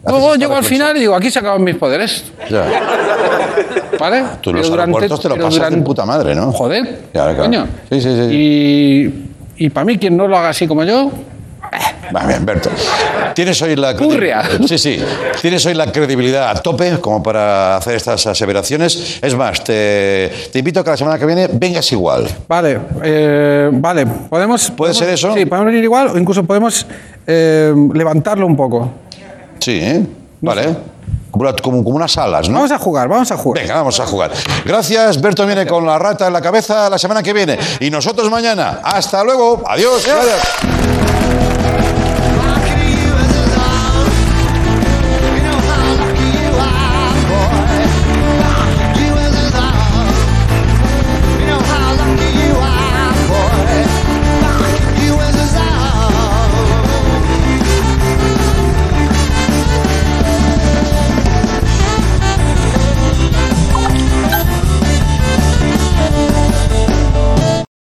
luego 0.07 0.35
llego 0.35 0.55
al 0.55 0.63
final 0.63 0.95
y 0.97 0.99
digo, 1.01 1.15
aquí 1.15 1.31
se 1.31 1.39
acaban 1.39 1.63
mis 1.63 1.75
poderes. 1.75 2.25
Ya. 2.49 2.65
¿Vale? 3.99 4.23
Tú 4.41 4.53
los 4.53 4.67
durante- 4.69 4.91
aeropuertos 4.91 5.19
te 5.21 5.29
lo 5.29 5.35
pasas 5.35 5.53
de 5.53 5.57
durante- 5.59 5.81
puta 5.81 6.05
madre, 6.05 6.35
¿no? 6.35 6.51
Joder, 6.51 7.05
claro. 7.11 7.35
coño. 7.37 7.67
Sí, 7.89 7.99
sí, 8.01 8.09
sí. 8.15 8.35
Y, 9.57 9.65
y 9.65 9.69
para 9.71 9.85
mí, 9.85 9.97
quien 9.97 10.15
no 10.15 10.27
lo 10.27 10.37
haga 10.37 10.49
así 10.49 10.67
como 10.67 10.83
yo, 10.83 11.11
Va 12.15 12.25
bien, 12.25 12.45
Berto. 12.45 12.69
Tienes 13.33 13.61
hoy 13.61 13.75
la 13.75 13.95
Purria. 13.95 14.43
Sí, 14.67 14.77
sí. 14.77 15.03
Tienes 15.41 15.65
hoy 15.65 15.73
la 15.73 15.91
credibilidad 15.91 16.49
a 16.49 16.55
tope 16.55 16.99
como 16.99 17.21
para 17.23 17.77
hacer 17.77 17.95
estas 17.95 18.25
aseveraciones. 18.27 19.19
Es 19.21 19.35
más, 19.35 19.63
te, 19.63 20.31
te 20.51 20.59
invito 20.59 20.79
a 20.79 20.83
que 20.83 20.91
la 20.91 20.97
semana 20.97 21.17
que 21.19 21.25
viene 21.25 21.47
vengas 21.51 21.91
igual. 21.91 22.27
Vale, 22.47 22.79
eh, 23.03 23.69
vale, 23.73 24.05
podemos... 24.05 24.71
¿Puede 24.71 24.93
ser 24.93 25.09
eso? 25.09 25.33
Sí, 25.33 25.45
podemos 25.45 25.67
venir 25.67 25.83
igual 25.83 26.07
o 26.09 26.17
incluso 26.17 26.43
podemos 26.43 26.85
eh, 27.27 27.73
levantarlo 27.93 28.45
un 28.45 28.55
poco. 28.55 28.89
Sí, 29.59 29.79
¿eh? 29.81 30.05
Vale. 30.41 30.75
Como, 31.31 31.43
una- 31.49 31.53
como- 31.57 31.83
como 31.83 31.95
unas 31.97 32.17
alas, 32.17 32.47
¿no? 32.47 32.55
Vamos 32.55 32.71
a 32.71 32.77
jugar, 32.77 33.07
vamos 33.09 33.31
a 33.31 33.37
jugar. 33.37 33.61
Venga, 33.61 33.75
vamos 33.75 33.99
a 33.99 34.05
jugar. 34.05 34.31
Gracias, 34.63 35.19
Berto 35.21 35.45
viene 35.45 35.65
con 35.67 35.85
la 35.85 35.99
rata 35.99 36.27
en 36.27 36.33
la 36.33 36.41
cabeza 36.41 36.89
la 36.89 36.97
semana 36.97 37.21
que 37.21 37.33
viene. 37.33 37.57
Y 37.81 37.89
nosotros 37.89 38.29
mañana. 38.31 38.79
Hasta 38.83 39.23
luego. 39.23 39.61
Adiós. 39.67 40.05
Gracias. 40.05 41.14